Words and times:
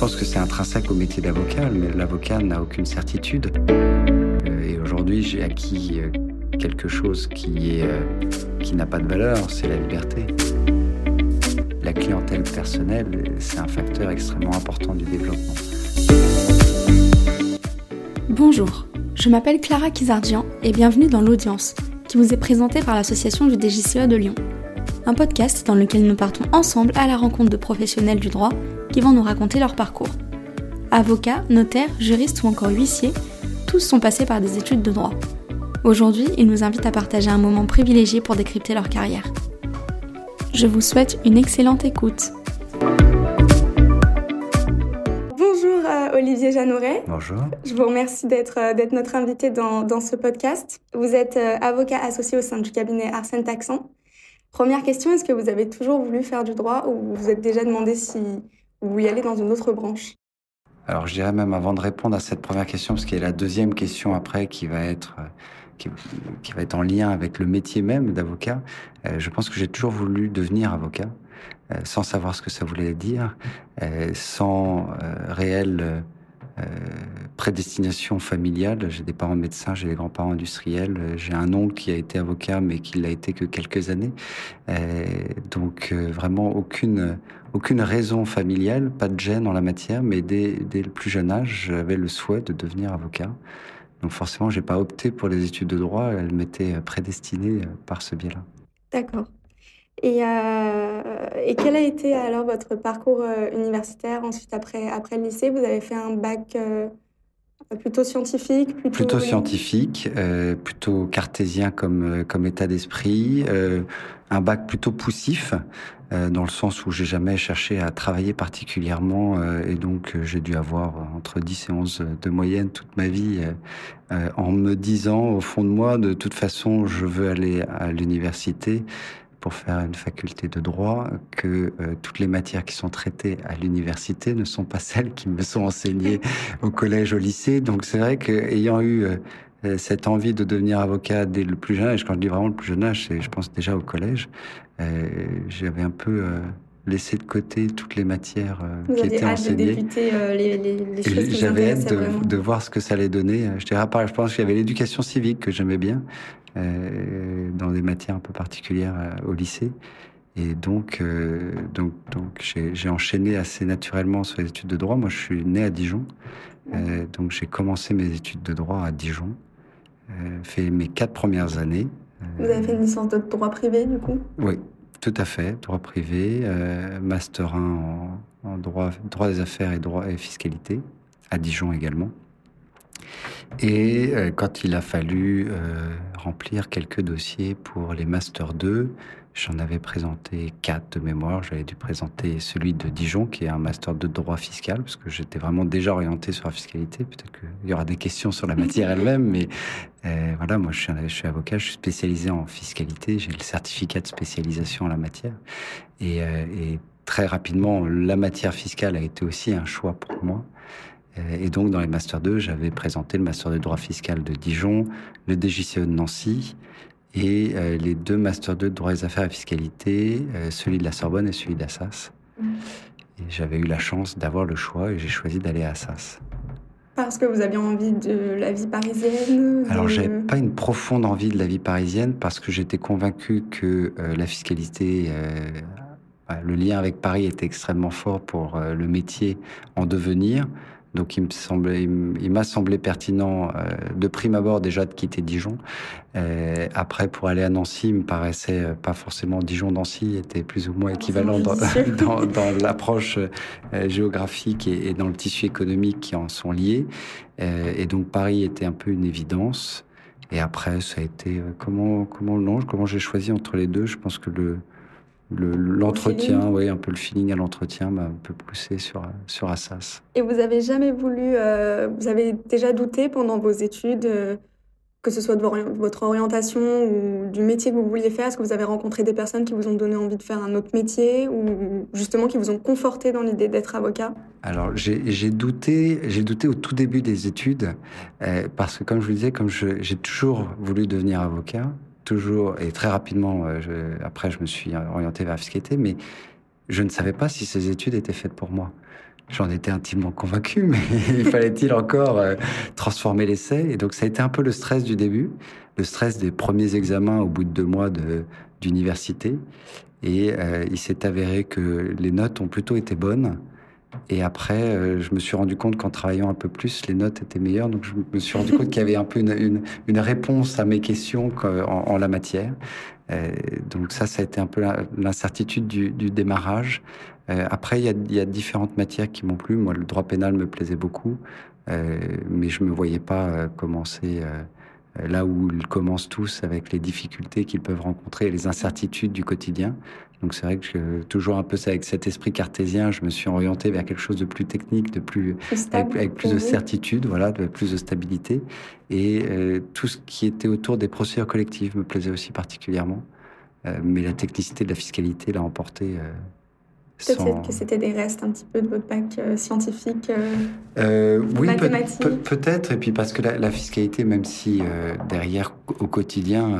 pense 0.00 0.16
que 0.16 0.24
c'est 0.24 0.38
intrinsèque 0.38 0.90
au 0.90 0.94
métier 0.94 1.22
d'avocat, 1.22 1.68
mais 1.70 1.90
l'avocat 1.94 2.38
n'a 2.38 2.62
aucune 2.62 2.86
certitude. 2.86 3.52
Euh, 3.68 4.62
et 4.62 4.78
aujourd'hui, 4.78 5.22
j'ai 5.22 5.42
acquis 5.42 6.00
euh, 6.00 6.10
quelque 6.58 6.88
chose 6.88 7.26
qui 7.26 7.72
est 7.72 7.82
euh, 7.82 8.00
qui 8.60 8.74
n'a 8.76 8.86
pas 8.86 8.98
de 8.98 9.06
valeur, 9.06 9.36
c'est 9.50 9.68
la 9.68 9.76
liberté. 9.76 10.26
La 11.82 11.92
clientèle 11.92 12.44
personnelle, 12.44 13.34
c'est 13.40 13.58
un 13.58 13.68
facteur 13.68 14.08
extrêmement 14.08 14.54
important 14.54 14.94
du 14.94 15.04
développement. 15.04 15.52
Bonjour, 18.30 18.86
je 19.16 19.28
m'appelle 19.28 19.60
Clara 19.60 19.90
Kizardian 19.90 20.46
et 20.62 20.72
bienvenue 20.72 21.08
dans 21.08 21.20
l'audience, 21.20 21.74
qui 22.08 22.16
vous 22.16 22.32
est 22.32 22.38
présentée 22.38 22.80
par 22.80 22.94
l'association 22.94 23.48
du 23.48 23.60
DGCE 23.60 24.08
de 24.08 24.16
Lyon. 24.16 24.34
Un 25.04 25.12
podcast 25.12 25.66
dans 25.66 25.74
lequel 25.74 26.06
nous 26.06 26.16
partons 26.16 26.44
ensemble 26.52 26.92
à 26.96 27.06
la 27.06 27.18
rencontre 27.18 27.50
de 27.50 27.58
professionnels 27.58 28.18
du 28.18 28.30
droit 28.30 28.50
qui 28.92 29.00
vont 29.00 29.12
nous 29.12 29.22
raconter 29.22 29.58
leur 29.58 29.74
parcours. 29.74 30.08
Avocats, 30.90 31.44
notaires, 31.48 31.90
juristes 31.98 32.42
ou 32.42 32.48
encore 32.48 32.70
huissiers, 32.70 33.12
tous 33.66 33.80
sont 33.80 34.00
passés 34.00 34.26
par 34.26 34.40
des 34.40 34.58
études 34.58 34.82
de 34.82 34.90
droit. 34.90 35.12
Aujourd'hui, 35.84 36.26
ils 36.36 36.46
nous 36.46 36.64
invitent 36.64 36.86
à 36.86 36.90
partager 36.90 37.30
un 37.30 37.38
moment 37.38 37.64
privilégié 37.66 38.20
pour 38.20 38.36
décrypter 38.36 38.74
leur 38.74 38.88
carrière. 38.88 39.24
Je 40.52 40.66
vous 40.66 40.80
souhaite 40.80 41.18
une 41.24 41.38
excellente 41.38 41.84
écoute. 41.84 42.32
Bonjour 45.38 45.80
euh, 45.86 46.18
Olivier 46.18 46.52
Jeanneret. 46.52 47.04
Bonjour. 47.06 47.38
Je 47.64 47.74
vous 47.74 47.84
remercie 47.84 48.26
d'être 48.26 48.58
euh, 48.58 48.86
notre 48.92 49.14
invité 49.14 49.50
dans, 49.50 49.82
dans, 49.82 50.00
ce 50.00 50.16
podcast. 50.16 50.80
Vous 50.92 51.14
êtes 51.14 51.36
euh, 51.36 51.56
avocat 51.60 51.98
associé 52.02 52.36
au 52.36 52.42
sein 52.42 52.58
du 52.58 52.72
cabinet 52.72 53.12
Arsène 53.12 53.44
Taxan. 53.44 53.88
Première 54.52 54.82
question, 54.82 55.12
est-ce 55.12 55.24
que 55.24 55.32
vous 55.32 55.48
avez 55.48 55.68
toujours 55.70 56.02
voulu 56.02 56.22
faire 56.24 56.42
du 56.42 56.54
droit 56.54 56.86
ou 56.88 56.94
vous 56.94 57.14
vous 57.14 57.30
êtes 57.30 57.40
déjà 57.40 57.64
demandé 57.64 57.94
si 57.94 58.18
vous 58.80 58.98
y 58.98 59.08
allez 59.08 59.22
dans 59.22 59.36
une 59.36 59.50
autre 59.50 59.72
branche? 59.72 60.14
Alors 60.86 61.06
je 61.06 61.14
dirais 61.14 61.32
même 61.32 61.54
avant 61.54 61.74
de 61.74 61.80
répondre 61.80 62.16
à 62.16 62.20
cette 62.20 62.42
première 62.42 62.66
question, 62.66 62.94
parce 62.94 63.04
qu'il 63.04 63.18
y 63.18 63.20
a 63.20 63.24
la 63.24 63.32
deuxième 63.32 63.74
question 63.74 64.14
après 64.14 64.46
qui 64.46 64.66
va 64.66 64.80
être 64.80 65.16
qui, 65.78 65.88
qui 66.42 66.52
va 66.52 66.62
être 66.62 66.74
en 66.74 66.82
lien 66.82 67.10
avec 67.10 67.38
le 67.38 67.46
métier 67.46 67.82
même 67.82 68.12
d'avocat. 68.12 68.62
Euh, 69.06 69.18
je 69.18 69.30
pense 69.30 69.48
que 69.48 69.56
j'ai 69.56 69.68
toujours 69.68 69.92
voulu 69.92 70.28
devenir 70.28 70.72
avocat, 70.72 71.10
euh, 71.70 71.76
sans 71.84 72.02
savoir 72.02 72.34
ce 72.34 72.42
que 72.42 72.50
ça 72.50 72.64
voulait 72.64 72.94
dire, 72.94 73.36
euh, 73.82 74.10
sans 74.14 74.88
réel 75.28 76.02
euh, 76.58 76.64
prédestination 77.36 78.18
familiale. 78.18 78.90
J'ai 78.90 79.02
des 79.02 79.12
parents 79.12 79.36
médecins, 79.36 79.74
j'ai 79.74 79.88
des 79.88 79.94
grands-parents 79.94 80.32
industriels, 80.32 81.14
j'ai 81.16 81.32
un 81.32 81.54
oncle 81.54 81.74
qui 81.74 81.90
a 81.90 81.94
été 81.94 82.18
avocat 82.18 82.60
mais 82.60 82.80
qui 82.80 83.00
l'a 83.00 83.08
été 83.08 83.32
que 83.32 83.44
quelques 83.44 83.88
années. 83.88 84.12
Euh, 84.68 85.04
donc 85.50 85.90
euh, 85.92 86.10
vraiment 86.10 86.54
aucune 86.54 87.18
aucune 87.52 87.80
raison 87.80 88.24
familiale, 88.24 88.90
pas 88.90 89.08
de 89.08 89.18
gêne 89.18 89.46
en 89.46 89.52
la 89.52 89.60
matière, 89.60 90.02
mais 90.02 90.22
dès, 90.22 90.52
dès 90.52 90.82
le 90.82 90.90
plus 90.90 91.10
jeune 91.10 91.30
âge, 91.30 91.66
j'avais 91.68 91.96
le 91.96 92.08
souhait 92.08 92.40
de 92.40 92.52
devenir 92.52 92.92
avocat. 92.92 93.30
Donc 94.02 94.12
forcément, 94.12 94.50
j'ai 94.50 94.62
pas 94.62 94.78
opté 94.78 95.10
pour 95.10 95.28
les 95.28 95.44
études 95.44 95.68
de 95.68 95.78
droit, 95.78 96.10
elles 96.12 96.32
m'étaient 96.32 96.80
prédestinées 96.80 97.62
par 97.86 98.02
ce 98.02 98.14
biais-là. 98.14 98.42
D'accord. 98.92 99.26
Et, 100.02 100.24
euh, 100.24 101.02
et, 101.44 101.54
quel 101.56 101.76
a 101.76 101.80
été 101.80 102.14
alors 102.14 102.46
votre 102.46 102.74
parcours 102.74 103.20
euh, 103.20 103.50
universitaire 103.52 104.24
ensuite 104.24 104.54
après, 104.54 104.88
après 104.88 105.18
le 105.18 105.24
lycée? 105.24 105.50
Vous 105.50 105.58
avez 105.58 105.82
fait 105.82 105.94
un 105.94 106.14
bac 106.14 106.56
euh, 106.56 106.88
plutôt 107.80 108.02
scientifique 108.02 108.74
Plutôt, 108.76 108.90
plutôt 108.90 109.20
scientifique, 109.20 110.08
euh, 110.16 110.54
plutôt 110.54 111.04
cartésien 111.04 111.70
comme, 111.70 112.24
comme 112.24 112.46
état 112.46 112.66
d'esprit, 112.66 113.44
un 114.30 114.40
bac 114.40 114.66
plutôt 114.66 114.92
poussif, 114.92 115.52
dans 116.10 116.42
le 116.42 116.50
sens 116.50 116.86
où 116.86 116.90
j'ai 116.90 117.04
jamais 117.04 117.36
cherché 117.36 117.78
à 117.78 117.90
travailler 117.90 118.32
particulièrement 118.32 119.40
et 119.62 119.76
donc 119.76 120.16
j'ai 120.22 120.40
dû 120.40 120.56
avoir 120.56 120.94
entre 121.16 121.38
10 121.38 121.68
et 121.68 121.72
11 121.72 122.06
de 122.20 122.30
moyenne 122.30 122.70
toute 122.70 122.96
ma 122.96 123.06
vie 123.06 123.40
en 124.36 124.50
me 124.50 124.74
disant 124.74 125.28
au 125.28 125.40
fond 125.40 125.62
de 125.62 125.68
moi, 125.68 125.98
de 125.98 126.12
toute 126.12 126.34
façon, 126.34 126.86
je 126.86 127.06
veux 127.06 127.30
aller 127.30 127.62
à 127.62 127.92
l'université 127.92 128.82
pour 129.40 129.54
faire 129.54 129.80
une 129.80 129.94
faculté 129.94 130.48
de 130.48 130.60
droit 130.60 131.08
que 131.30 131.72
euh, 131.80 131.94
toutes 132.02 132.18
les 132.18 132.26
matières 132.26 132.64
qui 132.64 132.74
sont 132.74 132.90
traitées 132.90 133.38
à 133.44 133.54
l'université 133.54 134.34
ne 134.34 134.44
sont 134.44 134.64
pas 134.64 134.78
celles 134.78 135.12
qui 135.14 135.28
me 135.28 135.42
sont 135.42 135.62
enseignées 135.62 136.20
au 136.62 136.70
collège, 136.70 137.12
au 137.12 137.18
lycée. 137.18 137.60
Donc 137.60 137.84
c'est 137.84 137.98
vrai 137.98 138.16
qu'ayant 138.18 138.80
eu 138.80 139.04
euh, 139.04 139.16
euh, 139.64 139.78
cette 139.78 140.06
envie 140.06 140.34
de 140.34 140.44
devenir 140.44 140.78
avocat 140.78 141.26
dès 141.26 141.44
le 141.44 141.56
plus 141.56 141.74
jeune 141.74 141.88
âge, 141.88 142.04
quand 142.04 142.14
je 142.14 142.18
dis 142.20 142.28
vraiment 142.28 142.48
le 142.48 142.54
plus 142.54 142.68
jeune 142.68 142.84
âge, 142.84 143.06
c'est 143.08 143.20
je 143.20 143.28
pense 143.28 143.52
déjà 143.52 143.76
au 143.76 143.80
collège, 143.80 144.28
j'avais 145.48 145.82
un 145.82 145.90
peu 145.90 146.22
laissé 146.86 147.16
de 147.16 147.22
côté 147.22 147.66
toutes 147.66 147.96
les 147.96 148.04
matières 148.04 148.62
qui 148.96 149.06
étaient 149.06 149.24
enseignées. 149.24 149.76
De 149.76 150.36
les, 150.36 150.58
les, 150.58 150.76
les 150.76 151.30
J'avais 151.30 151.72
hâte 151.72 151.88
de, 151.88 152.26
de, 152.26 152.36
voir 152.36 152.62
ce 152.62 152.70
que 152.70 152.80
ça 152.80 152.94
allait 152.94 153.08
donner. 153.08 153.50
Je 153.58 153.66
dirais, 153.66 153.84
je 154.06 154.12
pense 154.12 154.34
qu'il 154.34 154.42
y 154.42 154.46
avait 154.46 154.54
l'éducation 154.54 155.02
civique 155.02 155.40
que 155.40 155.50
j'aimais 155.50 155.76
bien, 155.76 156.02
euh, 156.56 157.50
dans 157.54 157.70
des 157.70 157.82
matières 157.82 158.16
un 158.16 158.20
peu 158.20 158.32
particulières 158.32 158.94
euh, 158.96 159.28
au 159.28 159.32
lycée. 159.34 159.70
Et 160.36 160.54
donc, 160.54 160.98
euh, 161.00 161.52
donc, 161.74 161.92
donc 162.10 162.54
j'ai 162.72 162.88
enchaîné 162.88 163.36
assez 163.36 163.64
naturellement 163.64 164.24
sur 164.24 164.40
les 164.40 164.48
études 164.48 164.68
de 164.68 164.76
droit. 164.76 164.96
Moi, 164.96 165.08
je 165.08 165.18
suis 165.18 165.44
né 165.44 165.64
à 165.64 165.70
Dijon. 165.70 166.04
Euh, 166.72 167.04
donc, 167.12 167.32
j'ai 167.32 167.46
commencé 167.46 167.94
mes 167.94 168.14
études 168.14 168.42
de 168.42 168.52
droit 168.52 168.82
à 168.84 168.92
Dijon. 168.92 169.34
Euh, 170.10 170.38
fait 170.42 170.70
mes 170.70 170.88
quatre 170.88 171.12
premières 171.12 171.58
années. 171.58 171.88
Vous 172.38 172.44
avez 172.44 172.62
fait 172.62 172.74
une 172.74 172.82
licence 172.82 173.08
de 173.08 173.18
droit 173.18 173.50
privé, 173.50 173.86
du 173.86 173.98
coup? 173.98 174.18
Oui, 174.38 174.58
tout 175.00 175.14
à 175.16 175.24
fait. 175.24 175.60
Droit 175.60 175.78
privé, 175.78 176.46
Master 177.00 177.54
1 177.54 178.18
en, 178.44 178.58
droit 178.58 178.90
des 179.28 179.40
affaires 179.40 179.72
et 179.72 179.78
droit 179.78 180.08
et 180.08 180.16
fiscalité, 180.16 180.80
à 181.30 181.38
Dijon 181.38 181.72
également. 181.72 182.10
Et 183.58 184.14
euh, 184.14 184.30
quand 184.30 184.64
il 184.64 184.74
a 184.74 184.80
fallu 184.80 185.48
euh, 185.50 185.94
remplir 186.16 186.68
quelques 186.68 187.00
dossiers 187.00 187.54
pour 187.54 187.94
les 187.94 188.04
Master 188.04 188.54
2, 188.54 188.90
j'en 189.34 189.58
avais 189.58 189.78
présenté 189.78 190.52
quatre 190.62 190.98
de 190.98 191.04
mémoire. 191.04 191.42
J'avais 191.42 191.64
dû 191.64 191.74
présenter 191.74 192.40
celui 192.40 192.72
de 192.72 192.88
Dijon, 192.88 193.26
qui 193.26 193.44
est 193.44 193.48
un 193.48 193.58
Master 193.58 193.94
de 193.94 194.06
droit 194.06 194.36
fiscal, 194.36 194.82
parce 194.82 194.96
que 194.96 195.10
j'étais 195.10 195.38
vraiment 195.38 195.64
déjà 195.64 195.92
orienté 195.92 196.32
sur 196.32 196.46
la 196.46 196.52
fiscalité. 196.52 197.04
Peut-être 197.04 197.32
qu'il 197.32 197.70
y 197.70 197.72
aura 197.72 197.84
des 197.84 197.96
questions 197.96 198.32
sur 198.32 198.46
la 198.46 198.56
matière 198.56 198.90
elle-même, 198.92 199.24
mais 199.24 199.48
euh, 200.04 200.34
voilà, 200.36 200.58
moi 200.58 200.72
je 200.72 200.80
suis, 200.80 200.92
je 201.02 201.14
suis, 201.14 201.28
avocat, 201.28 201.58
je 201.58 201.64
suis 201.64 201.74
spécialisé 201.74 202.30
en 202.30 202.46
fiscalité, 202.46 203.18
j'ai 203.18 203.32
le 203.32 203.42
certificat 203.42 204.00
de 204.00 204.06
spécialisation 204.06 204.86
en 204.86 204.88
la 204.88 204.96
matière. 204.96 205.34
Et, 206.00 206.22
euh, 206.22 206.46
et 206.46 206.78
très 207.04 207.26
rapidement, 207.26 207.86
la 207.86 208.16
matière 208.16 208.54
fiscale 208.54 208.96
a 208.96 209.00
été 209.00 209.24
aussi 209.24 209.52
un 209.52 209.64
choix 209.64 209.92
pour 209.92 210.24
moi. 210.24 210.44
Euh, 211.18 211.36
et 211.40 211.50
donc, 211.50 211.70
dans 211.70 211.80
les 211.80 211.86
Master 211.86 212.20
2, 212.20 212.38
j'avais 212.38 212.70
présenté 212.70 213.18
le 213.18 213.24
Master 213.24 213.50
de 213.52 213.58
droit 213.58 213.76
fiscal 213.76 214.22
de 214.22 214.32
Dijon, 214.32 214.86
le 215.26 215.34
DGCE 215.34 215.78
de 215.78 215.84
Nancy 215.86 216.56
et 217.14 217.52
euh, 217.54 217.76
les 217.76 217.94
deux 217.94 218.16
Master 218.16 218.56
2 218.56 218.70
de 218.70 218.74
droit 218.74 218.92
des 218.92 219.04
affaires 219.04 219.24
et 219.24 219.30
fiscalité, 219.30 220.26
euh, 220.34 220.50
celui 220.50 220.78
de 220.78 220.84
la 220.84 220.92
Sorbonne 220.92 221.28
et 221.28 221.32
celui 221.32 221.54
d'Assas. 221.54 222.12
Mmh. 222.40 222.44
Et 223.18 223.22
j'avais 223.28 223.58
eu 223.58 223.64
la 223.64 223.78
chance 223.78 224.16
d'avoir 224.16 224.44
le 224.44 224.54
choix 224.54 224.92
et 224.92 224.98
j'ai 224.98 225.08
choisi 225.08 225.38
d'aller 225.38 225.64
à 225.64 225.70
Assas. 225.70 226.20
Parce 226.94 227.18
que 227.18 227.24
vous 227.24 227.40
aviez 227.40 227.56
envie 227.56 227.92
de 227.92 228.34
la 228.38 228.52
vie 228.52 228.66
parisienne 228.66 229.64
de... 229.64 229.70
Alors, 229.70 229.88
j'avais 229.88 230.08
pas 230.08 230.36
une 230.36 230.54
profonde 230.54 231.04
envie 231.04 231.28
de 231.28 231.38
la 231.38 231.46
vie 231.46 231.58
parisienne 231.58 232.14
parce 232.14 232.40
que 232.40 232.52
j'étais 232.52 232.78
convaincu 232.78 233.44
que 233.50 233.92
euh, 233.98 234.14
la 234.14 234.26
fiscalité, 234.26 235.06
euh, 235.08 235.50
le 236.44 236.54
lien 236.54 236.78
avec 236.78 237.00
Paris 237.00 237.26
était 237.26 237.46
extrêmement 237.46 237.90
fort 237.90 238.20
pour 238.20 238.60
le 238.60 238.86
métier 238.86 239.36
en 239.74 239.84
devenir. 239.84 240.46
Donc 240.94 241.16
il 241.16 241.22
me 241.22 241.30
semblait, 241.30 241.84
il 241.84 242.30
m'a 242.30 242.42
semblé 242.42 242.76
pertinent 242.76 243.50
euh, 243.54 243.68
de 243.94 244.08
prime 244.08 244.34
abord 244.34 244.60
déjà 244.60 244.86
de 244.86 244.92
quitter 244.92 245.22
Dijon. 245.22 245.56
Euh, 246.16 246.66
après 246.74 247.06
pour 247.06 247.28
aller 247.28 247.44
à 247.44 247.48
Nancy, 247.48 247.88
il 247.88 247.94
me 247.94 248.02
paraissait 248.02 248.64
euh, 248.64 248.74
pas 248.74 248.94
forcément 248.94 249.38
Dijon-Nancy 249.38 250.16
était 250.16 250.42
plus 250.42 250.68
ou 250.68 250.72
moins 250.72 250.92
équivalent 250.92 251.38
dans, 251.38 251.54
dans, 251.98 252.26
dans 252.26 252.50
l'approche 252.60 253.18
euh, 253.18 253.88
géographique 253.88 254.66
et, 254.66 254.88
et, 254.88 254.94
dans 254.94 255.06
le 255.06 255.14
tissu 255.14 255.46
économique 255.46 256.00
qui 256.00 256.16
en 256.16 256.28
sont 256.28 256.52
liés. 256.52 256.86
Et 257.38 257.86
donc 257.86 258.08
Paris 258.08 258.44
était 258.44 258.66
un 258.66 258.72
peu 258.72 258.90
une 258.90 259.04
évidence. 259.04 259.86
Et 260.30 260.40
après 260.40 260.82
ça 260.82 261.00
a 261.00 261.04
été 261.04 261.40
comment 261.56 262.04
comment 262.04 262.36
non 262.36 262.60
comment 262.60 262.84
j'ai 262.84 262.98
choisi 262.98 263.32
entre 263.32 263.56
les 263.56 263.66
deux? 263.66 263.86
Je 263.86 263.96
pense 263.96 264.18
que 264.18 264.28
le 264.28 264.58
l'entretien, 265.30 266.48
oui, 266.48 266.68
un 266.68 266.76
peu 266.76 266.90
le 266.90 266.96
feeling 266.96 267.32
à 267.32 267.36
l'entretien 267.36 267.90
m'a 267.90 268.02
un 268.02 268.14
peu 268.22 268.34
poussé 268.34 268.78
sur, 268.78 269.02
sur 269.26 269.50
Assas. 269.50 270.02
Et 270.14 270.22
vous 270.22 270.38
avez 270.38 270.60
jamais 270.60 270.92
voulu, 270.92 271.34
euh, 271.36 271.88
vous 271.98 272.08
avez 272.08 272.34
déjà 272.48 272.72
douté 272.72 273.08
pendant 273.08 273.38
vos 273.38 273.50
études, 273.50 274.06
euh, 274.06 274.36
que 275.02 275.10
ce 275.10 275.20
soit 275.20 275.36
de 275.36 275.42
votre 275.42 276.02
orientation 276.02 276.60
ou 276.60 277.30
du 277.30 277.40
métier 277.40 277.70
que 277.70 277.76
vous 277.76 277.88
vouliez 277.88 278.10
faire? 278.10 278.26
Est-ce 278.26 278.36
que 278.36 278.42
vous 278.42 278.52
avez 278.52 278.64
rencontré 278.64 279.02
des 279.02 279.14
personnes 279.14 279.46
qui 279.46 279.54
vous 279.54 279.66
ont 279.66 279.74
donné 279.74 279.96
envie 279.96 280.18
de 280.18 280.22
faire 280.22 280.42
un 280.42 280.54
autre 280.54 280.70
métier 280.74 281.26
ou 281.26 281.88
justement 281.94 282.26
qui 282.26 282.36
vous 282.36 282.50
ont 282.50 282.58
conforté 282.58 283.10
dans 283.10 283.22
l'idée 283.22 283.48
d'être 283.48 283.74
avocat? 283.74 284.12
Alors 284.42 284.76
j'ai 284.76 285.30
douté, 285.30 286.00
j'ai 286.08 286.22
douté 286.22 286.48
au 286.48 286.54
tout 286.54 286.74
début 286.74 287.00
des 287.00 287.26
études 287.26 287.74
euh, 288.20 288.46
parce 288.56 288.76
que 288.76 288.84
comme 288.84 289.00
je 289.00 289.06
vous 289.06 289.14
disais, 289.14 289.32
comme 289.32 289.48
j'ai 289.48 289.96
toujours 289.96 290.48
voulu 290.58 290.86
devenir 290.86 291.22
avocat, 291.22 291.72
toujours, 292.10 292.56
et 292.60 292.72
très 292.72 292.88
rapidement, 292.88 293.44
euh, 293.46 293.94
après, 294.02 294.32
je 294.32 294.40
me 294.40 294.46
suis 294.46 294.72
orienté 294.74 295.24
vers 295.24 295.38
fiscalité, 295.38 295.76
mais 295.76 295.94
je 296.68 296.82
ne 296.82 296.88
savais 296.88 297.12
pas 297.12 297.28
si 297.28 297.46
ces 297.46 297.70
études 297.70 297.94
étaient 297.94 298.12
faites 298.12 298.32
pour 298.32 298.50
moi. 298.50 298.72
J'en 299.28 299.48
étais 299.48 299.70
intimement 299.70 300.10
convaincu, 300.10 300.64
mais 300.64 300.78
il 301.16 301.24
fallait-il 301.24 301.72
encore 301.72 302.20
transformer 302.74 303.26
l'essai? 303.26 303.64
Et 303.70 303.76
donc 303.76 303.94
ça 303.94 304.06
a 304.06 304.08
été 304.08 304.20
un 304.22 304.28
peu 304.28 304.42
le 304.42 304.50
stress 304.50 304.82
du 304.82 304.96
début, 304.96 305.30
le 305.76 305.84
stress 305.84 306.18
des 306.18 306.32
premiers 306.32 306.74
examens 306.74 307.20
au 307.20 307.28
bout 307.28 307.44
de 307.44 307.50
deux 307.50 307.64
mois 307.64 307.90
d'université. 308.60 309.38
Et 310.02 310.32
il 310.68 310.78
s'est 310.78 311.06
avéré 311.06 311.44
que 311.44 311.94
les 311.96 312.10
notes 312.10 312.40
ont 312.40 312.48
plutôt 312.48 312.74
été 312.74 312.96
bonnes. 312.96 313.38
Et 314.08 314.22
après, 314.22 314.60
euh, 314.60 315.00
je 315.00 315.14
me 315.14 315.20
suis 315.20 315.36
rendu 315.36 315.56
compte 315.56 315.76
qu'en 315.76 315.90
travaillant 315.90 316.28
un 316.28 316.34
peu 316.34 316.48
plus, 316.48 316.86
les 316.86 316.94
notes 316.94 317.22
étaient 317.22 317.38
meilleures. 317.38 317.68
Donc, 317.68 317.84
je 317.84 317.92
me 318.12 318.18
suis 318.18 318.36
rendu 318.38 318.52
compte 318.52 318.70
qu'il 318.70 318.78
y 318.78 318.84
avait 318.84 318.96
un 318.96 319.04
peu 319.04 319.20
une, 319.20 319.62
réponse 319.88 320.58
à 320.58 320.64
mes 320.64 320.80
questions 320.80 321.32
en, 321.44 321.96
la 321.98 322.08
matière. 322.08 322.54
Euh, 323.10 323.30
donc, 323.68 323.92
ça, 323.92 324.06
ça 324.06 324.22
a 324.22 324.24
été 324.24 324.40
un 324.40 324.46
peu 324.46 324.62
l'incertitude 324.96 325.66
du, 325.66 326.10
démarrage. 326.10 326.82
Euh, 327.28 327.46
après, 327.50 327.80
il 327.80 327.84
y, 327.84 327.88
a, 327.88 327.94
y, 328.08 328.20
a, 328.20 328.24
différentes 328.24 328.76
matières 328.76 329.10
qui 329.10 329.26
m'ont 329.26 329.36
plu. 329.36 329.56
Moi, 329.56 329.74
le 329.74 329.84
droit 329.84 330.04
pénal 330.04 330.34
me 330.34 330.46
plaisait 330.46 330.76
beaucoup, 330.76 331.16
mais 331.68 332.48
je 332.48 332.64
me 332.64 332.70
voyais 332.70 332.98
pas 332.98 333.46
commencer 333.56 334.22
là 335.00 335.24
où 335.24 335.48
ils 335.52 335.68
commencent 335.68 336.08
tous 336.08 336.42
avec 336.42 336.72
les 336.72 336.80
difficultés 336.80 337.44
qu'ils 337.44 337.60
peuvent 337.60 337.80
rencontrer 337.80 338.26
et 338.26 338.30
les 338.30 338.48
incertitudes 338.48 339.12
du 339.12 339.22
quotidien. 339.22 339.76
Donc 340.22 340.34
c'est 340.34 340.44
vrai 340.44 340.58
que 340.58 341.02
toujours 341.04 341.38
un 341.38 341.42
peu 341.42 341.56
avec 341.66 341.84
cet 341.84 342.06
esprit 342.06 342.30
cartésien, 342.30 342.90
je 342.90 343.02
me 343.02 343.10
suis 343.10 343.28
orienté 343.28 343.70
vers 343.70 343.84
quelque 343.84 344.00
chose 344.00 344.16
de 344.16 344.26
plus 344.26 344.44
technique, 344.44 344.90
de 344.90 345.00
plus 345.00 345.36
avec, 345.72 346.14
plus 346.14 346.32
de 346.32 346.38
certitude, 346.38 347.06
voilà, 347.06 347.32
de 347.32 347.46
plus 347.46 347.72
de 347.72 347.78
stabilité. 347.78 348.42
Et 348.90 349.22
euh, 349.24 349.60
tout 349.72 349.88
ce 349.88 349.96
qui 350.04 350.26
était 350.26 350.48
autour 350.48 350.76
des 350.76 350.88
procédures 350.88 351.26
collectives 351.26 351.76
me 351.76 351.84
plaisait 351.84 352.10
aussi 352.10 352.32
particulièrement. 352.32 353.02
Euh, 353.66 353.78
mais 353.82 354.02
la 354.02 354.12
technicité 354.12 354.64
de 354.64 354.70
la 354.70 354.74
fiscalité 354.74 355.32
l'a 355.32 355.42
emporté. 355.42 355.96
Euh, 355.98 356.12
Peut-être 357.06 357.46
que 357.46 357.52
c'était 357.54 357.78
des 357.78 357.92
restes 357.92 358.22
un 358.22 358.30
petit 358.30 358.44
peu 358.44 358.60
de 358.60 358.68
votre 358.68 358.86
bac 358.86 359.18
scientifique, 359.36 360.12
oui, 360.76 361.48
peut-être. 362.24 362.72
et 362.72 362.76
puis 362.76 362.92
parce 362.92 363.14
que 363.14 363.22
la, 363.22 363.38
la 363.38 363.50
fiscalité, 363.50 364.04
même 364.04 364.26
si 364.26 364.60
derrière 365.08 365.54
au 365.78 365.86
quotidien 365.86 366.58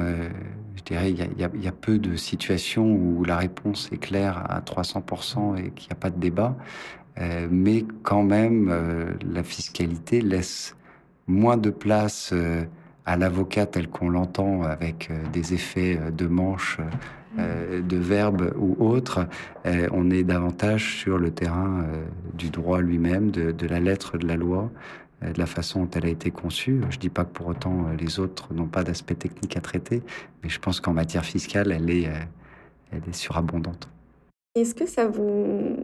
je 0.80 0.94
dirais, 0.94 1.10
il 1.10 1.62
y, 1.62 1.68
a, 1.68 1.72
peu 1.72 1.98
de 1.98 2.16
situations 2.16 2.90
où 2.90 3.22
la 3.24 3.36
réponse 3.36 3.90
est 3.92 3.98
claire 3.98 4.44
à 4.48 4.60
300% 4.60 5.58
et 5.58 5.70
qu'il 5.70 5.88
n'y 5.88 5.92
a 5.92 5.94
pas 5.94 6.10
de 6.10 6.18
débat. 6.18 6.56
Euh, 7.18 7.48
mais 7.50 7.84
quand 8.02 8.22
même, 8.22 8.68
euh, 8.70 9.12
la 9.30 9.42
fiscalité 9.42 10.20
laisse 10.22 10.76
moins 11.26 11.58
de 11.58 11.70
place 11.70 12.30
euh, 12.32 12.64
à 13.04 13.16
l'avocat 13.16 13.66
tel 13.66 13.88
qu'on 13.88 14.08
l'entend 14.08 14.62
avec 14.62 15.10
des 15.32 15.52
effets 15.54 15.98
de 16.16 16.26
manche, 16.26 16.78
de 17.36 17.96
verbes 17.96 18.52
ou 18.56 18.76
autres. 18.78 19.26
on 19.64 20.10
est 20.10 20.22
davantage 20.22 20.96
sur 20.96 21.18
le 21.18 21.30
terrain 21.30 21.86
du 22.34 22.50
droit 22.50 22.80
lui-même, 22.80 23.30
de, 23.30 23.52
de, 23.52 23.66
la 23.66 23.80
lettre 23.80 24.18
de 24.18 24.26
la 24.26 24.36
loi, 24.36 24.70
de 25.22 25.38
la 25.38 25.46
façon 25.46 25.84
dont 25.84 25.90
elle 25.94 26.06
a 26.06 26.08
été 26.08 26.30
conçue. 26.30 26.80
Je 26.90 26.96
ne 26.96 27.00
dis 27.00 27.10
pas 27.10 27.24
que 27.24 27.32
pour 27.32 27.46
autant 27.48 27.86
euh, 27.86 27.96
les 27.96 28.18
autres 28.18 28.54
n'ont 28.54 28.68
pas 28.68 28.84
d'aspect 28.84 29.14
technique 29.14 29.56
à 29.56 29.60
traiter, 29.60 30.02
mais 30.42 30.48
je 30.48 30.58
pense 30.58 30.80
qu'en 30.80 30.94
matière 30.94 31.24
fiscale, 31.24 31.72
elle 31.72 31.90
est, 31.90 32.08
euh, 32.08 32.98
surabondante. 33.12 33.88
Est-ce 34.54 34.74
que 34.74 34.86
ça 34.86 35.06
vous 35.06 35.76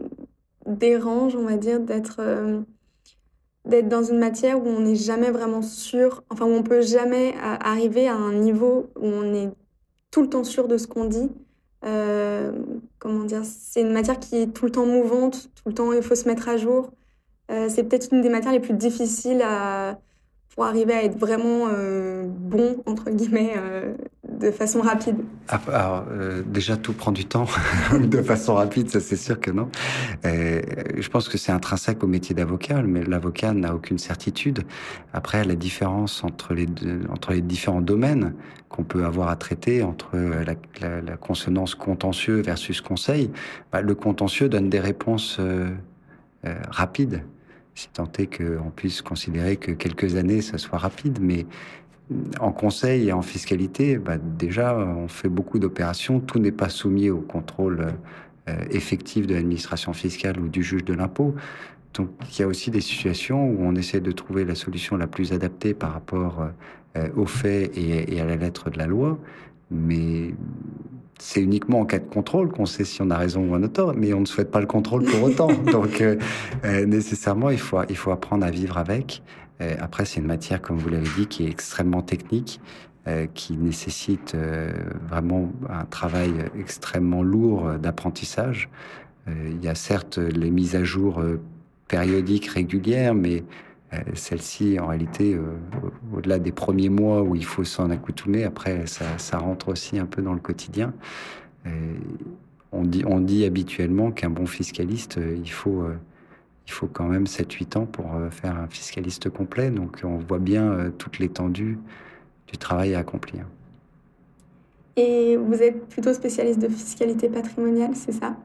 dérange, 0.65 1.35
on 1.35 1.45
va 1.45 1.55
dire, 1.55 1.79
d'être 1.79 2.17
euh, 2.19 2.61
d'être 3.65 3.89
dans 3.89 4.03
une 4.03 4.19
matière 4.19 4.61
où 4.61 4.67
on 4.67 4.79
n'est 4.79 4.95
jamais 4.95 5.29
vraiment 5.29 5.61
sûr, 5.61 6.23
enfin 6.29 6.45
où 6.45 6.51
on 6.51 6.63
peut 6.63 6.81
jamais 6.81 7.33
arriver 7.41 8.07
à 8.07 8.15
un 8.15 8.33
niveau 8.33 8.89
où 8.95 9.05
on 9.05 9.33
est 9.33 9.49
tout 10.09 10.21
le 10.21 10.29
temps 10.29 10.45
sûr 10.45 10.69
de 10.69 10.77
ce 10.77 10.87
qu'on 10.87 11.05
dit? 11.05 11.29
Comment 12.99 13.25
dire? 13.25 13.43
C'est 13.43 13.81
une 13.81 13.91
matière 13.91 14.19
qui 14.19 14.37
est 14.37 14.47
tout 14.47 14.65
le 14.65 14.71
temps 14.71 14.85
mouvante, 14.85 15.49
tout 15.55 15.67
le 15.67 15.73
temps 15.73 15.91
il 15.91 16.01
faut 16.01 16.15
se 16.15 16.29
mettre 16.29 16.47
à 16.47 16.55
jour. 16.55 16.91
Euh, 17.49 17.67
c'est 17.69 17.83
peut-être 17.83 18.09
une 18.11 18.21
des 18.21 18.29
matières 18.29 18.53
les 18.53 18.59
plus 18.59 18.73
difficiles 18.73 19.43
pour 20.57 20.65
arriver 20.65 20.93
à 20.93 21.03
être 21.03 21.19
vraiment 21.19 21.67
euh, 21.71 22.25
bon, 22.27 22.81
entre 22.87 23.11
guillemets, 23.11 23.53
euh, 23.57 23.93
de 24.27 24.49
façon 24.49 24.81
rapide 24.81 25.17
ah, 25.49 25.61
Alors, 25.71 26.05
déjà, 26.47 26.77
tout 26.77 26.93
prend 26.93 27.11
du 27.11 27.25
temps 27.25 27.45
de 27.93 28.21
façon 28.23 28.55
rapide, 28.55 28.89
ça 28.89 28.99
c'est 28.99 29.17
sûr 29.17 29.39
que 29.39 29.51
non. 29.51 29.69
je 30.23 31.07
pense 31.09 31.29
que 31.29 31.37
c'est 31.37 31.51
intrinsèque 31.51 32.03
au 32.03 32.07
métier 32.07 32.33
d'avocat, 32.33 32.81
mais 32.81 33.03
l'avocat 33.03 33.53
n'a 33.53 33.75
aucune 33.75 33.99
certitude. 33.99 34.63
Après, 35.13 35.43
la 35.43 35.55
différence 35.55 36.23
entre 36.23 36.55
les, 36.55 36.65
entre 37.09 37.33
les 37.33 37.41
différents 37.41 37.81
domaines 37.81 38.33
qu'on 38.67 38.83
peut 38.83 39.05
avoir 39.05 39.29
à 39.29 39.35
traiter, 39.35 39.83
entre 39.83 40.17
la, 40.17 41.17
consonance 41.17 41.75
contentieux 41.75 42.41
versus 42.41 42.81
conseil, 42.81 43.29
bah, 43.71 43.81
le 43.81 43.93
contentieux 43.93 44.49
donne 44.49 44.71
des 44.71 44.79
réponses 44.79 45.39
rapides 46.71 47.21
si 47.77 47.89
tant 47.89 48.11
est 48.17 48.25
qu'on 48.25 48.71
puisse 48.71 49.03
considérer 49.03 49.55
que 49.55 49.71
quelques 49.71 50.15
années, 50.15 50.41
ça 50.41 50.57
soit 50.57 50.79
rapide, 50.79 51.19
mais 51.21 51.45
en 52.39 52.51
conseil 52.51 53.09
et 53.09 53.13
en 53.13 53.21
fiscalité, 53.21 53.99
bah 53.99 54.17
déjà, 54.17 54.75
on 54.75 55.07
fait 55.07 55.29
beaucoup 55.29 55.59
d'opérations, 55.59 56.19
tout 56.19 56.39
n'est 56.39 56.51
pas 56.51 56.69
soumis 56.69 57.11
au 57.11 57.19
contrôle 57.19 57.93
euh, 58.49 58.55
effectif 58.71 59.27
de 59.27 59.35
l'administration 59.35 59.93
fiscale 59.93 60.39
ou 60.39 60.47
du 60.47 60.63
juge 60.63 60.85
de 60.85 60.95
l'impôt. 60.95 61.35
Donc 61.93 62.09
il 62.31 62.39
y 62.39 62.43
a 62.43 62.47
aussi 62.47 62.71
des 62.71 62.81
situations 62.81 63.47
où 63.47 63.57
on 63.59 63.75
essaie 63.75 63.99
de 63.99 64.11
trouver 64.11 64.43
la 64.43 64.55
solution 64.55 64.97
la 64.97 65.05
plus 65.05 65.31
adaptée 65.31 65.75
par 65.75 65.93
rapport 65.93 66.49
euh, 66.97 67.09
aux 67.15 67.27
faits 67.27 67.77
et, 67.77 68.15
et, 68.15 68.19
à 68.19 68.25
la 68.25 68.37
lettre 68.37 68.71
de 68.71 68.79
la 68.79 68.87
loi, 68.87 69.19
mais 69.69 70.33
c'est 71.19 71.41
uniquement 71.41 71.81
en 71.81 71.85
cas 71.85 71.99
de 71.99 72.05
contrôle 72.05 72.49
qu'on 72.49 72.65
sait 72.65 72.83
si 72.83 73.01
on 73.01 73.09
a 73.09 73.17
raison 73.17 73.41
ou 73.41 73.55
on 73.55 73.63
a 73.63 73.67
tort, 73.67 73.93
mais 73.95 74.13
on 74.13 74.21
ne 74.21 74.25
souhaite 74.25 74.51
pas 74.51 74.59
le 74.59 74.67
contrôle 74.67 75.03
pour 75.03 75.23
autant. 75.23 75.51
Donc, 75.71 76.01
euh, 76.01 76.17
euh, 76.65 76.85
nécessairement, 76.85 77.49
il 77.49 77.59
faut, 77.59 77.79
il 77.89 77.97
faut 77.97 78.11
apprendre 78.11 78.45
à 78.45 78.51
vivre 78.51 78.77
avec. 78.77 79.23
Euh, 79.61 79.75
après, 79.79 80.05
c'est 80.05 80.19
une 80.19 80.27
matière, 80.27 80.61
comme 80.61 80.77
vous 80.77 80.89
l'avez 80.89 81.09
dit, 81.17 81.27
qui 81.27 81.45
est 81.45 81.49
extrêmement 81.49 82.01
technique, 82.01 82.59
qui 83.33 83.55
nécessite 83.55 84.35
vraiment 85.09 85.49
un 85.69 85.85
travail 85.85 86.33
extrêmement 86.59 87.23
lourd 87.23 87.75
d'apprentissage. 87.79 88.67
il 89.27 89.63
y 89.63 89.69
a 89.69 89.75
certes 89.75 90.17
les 90.17 90.51
mises 90.51 90.75
à 90.75 90.83
jour 90.83 91.23
périodiques 91.87 92.47
régulières, 92.47 93.15
mais 93.15 93.37
euh, 93.37 93.41
celle-ci, 94.15 94.79
en 94.79 94.87
réalité, 94.87 95.33
euh, 95.33 95.55
au-delà 96.13 96.39
des 96.39 96.51
premiers 96.51 96.89
mois 96.89 97.21
où 97.21 97.35
il 97.35 97.45
faut 97.45 97.63
s'en 97.63 97.89
accoutumer, 97.89 98.43
après, 98.43 98.85
ça, 98.85 99.37
rentre 99.37 99.69
aussi 99.69 99.97
un 99.97 100.05
peu 100.05 100.21
dans 100.21 100.33
le 100.33 100.39
quotidien. 100.39 100.93
Euh, 101.65 101.95
on 102.71 102.83
dit, 102.83 103.03
on 103.05 103.19
dit 103.19 103.45
habituellement 103.45 104.11
qu'un 104.11 104.29
bon 104.29 104.45
fiscaliste, 104.45 105.17
il 105.17 105.49
faut, 105.49 105.85
il 106.67 106.71
faut 106.71 106.87
quand 106.87 107.07
même 107.07 107.23
7-8 107.23 107.77
ans 107.77 107.85
pour 107.85 108.11
faire 108.29 108.57
un 108.57 108.67
fiscaliste 108.67 109.29
complet. 109.29 109.71
Donc, 109.71 110.01
on 110.03 110.17
voit 110.17 110.39
bien 110.39 110.91
toute 110.97 111.17
l'étendue 111.17 111.79
du 112.47 112.57
travail 112.57 112.93
à 112.93 112.99
accomplir. 112.99 113.45
Et 114.97 115.37
vous 115.37 115.61
êtes 115.61 115.87
plutôt 115.87 116.13
spécialiste 116.13 116.59
de 116.59 116.67
fiscalité 116.67 117.29
patrimoniale, 117.29 117.95
c'est 117.95 118.11
ça? 118.11 118.35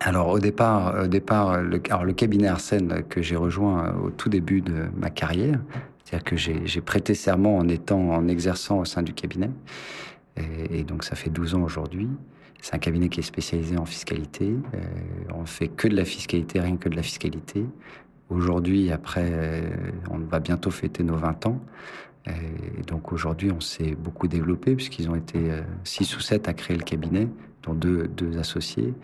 Alors 0.00 0.28
au 0.28 0.38
départ, 0.38 1.02
au 1.04 1.06
départ 1.06 1.62
le, 1.62 1.80
alors, 1.88 2.04
le 2.04 2.12
cabinet 2.12 2.48
Arsène 2.48 3.04
que 3.08 3.22
j'ai 3.22 3.36
rejoint 3.36 3.86
euh, 3.86 4.06
au 4.06 4.10
tout 4.10 4.28
début 4.28 4.60
de 4.60 4.84
ma 4.96 5.10
carrière, 5.10 5.60
c'est-à-dire 6.04 6.24
que 6.24 6.36
j'ai 6.36 6.80
prêté 6.80 7.14
serment 7.14 7.56
en 7.56 7.68
étant 7.68 8.10
en 8.10 8.28
exerçant 8.28 8.80
au 8.80 8.84
sein 8.84 9.02
du 9.02 9.14
cabinet, 9.14 9.50
et, 10.36 10.84
donc 10.84 11.02
ça 11.04 11.16
fait 11.16 11.30
12 11.30 11.54
ans 11.54 11.62
aujourd'hui. 11.62 12.08
C'est 12.60 12.74
un 12.74 12.78
cabinet 12.78 13.08
qui 13.08 13.20
est 13.20 13.24
spécialisé 13.24 13.76
en 13.76 13.84
fiscalité. 13.84 14.54
Euh, 14.74 14.78
on 15.34 15.46
fait 15.46 15.68
que 15.68 15.88
de 15.88 15.96
la 15.96 16.04
fiscalité, 16.04 16.60
rien 16.60 16.76
que 16.76 16.88
de 16.88 16.96
la 16.96 17.02
fiscalité. 17.02 17.64
Aujourd'hui, 18.30 18.90
après, 18.90 19.30
euh, 19.32 19.70
on 20.10 20.18
va 20.18 20.40
bientôt 20.40 20.70
fêter 20.70 21.02
nos 21.04 21.16
20 21.16 21.46
ans. 21.46 21.60
Et 22.26 22.82
donc 22.86 23.12
aujourd'hui, 23.12 23.50
on 23.52 23.60
s'est 23.60 23.94
beaucoup 23.94 24.28
développé 24.28 24.74
puisqu'ils 24.74 25.10
ont 25.10 25.14
été 25.14 25.38
6 25.84 26.16
ou 26.16 26.20
7 26.20 26.48
à 26.48 26.54
créer 26.54 26.74
le 26.74 26.82
cabinet, 26.82 27.28
dont 27.62 27.74
deux, 27.74 28.08
deux 28.08 28.38
associés. 28.38 28.94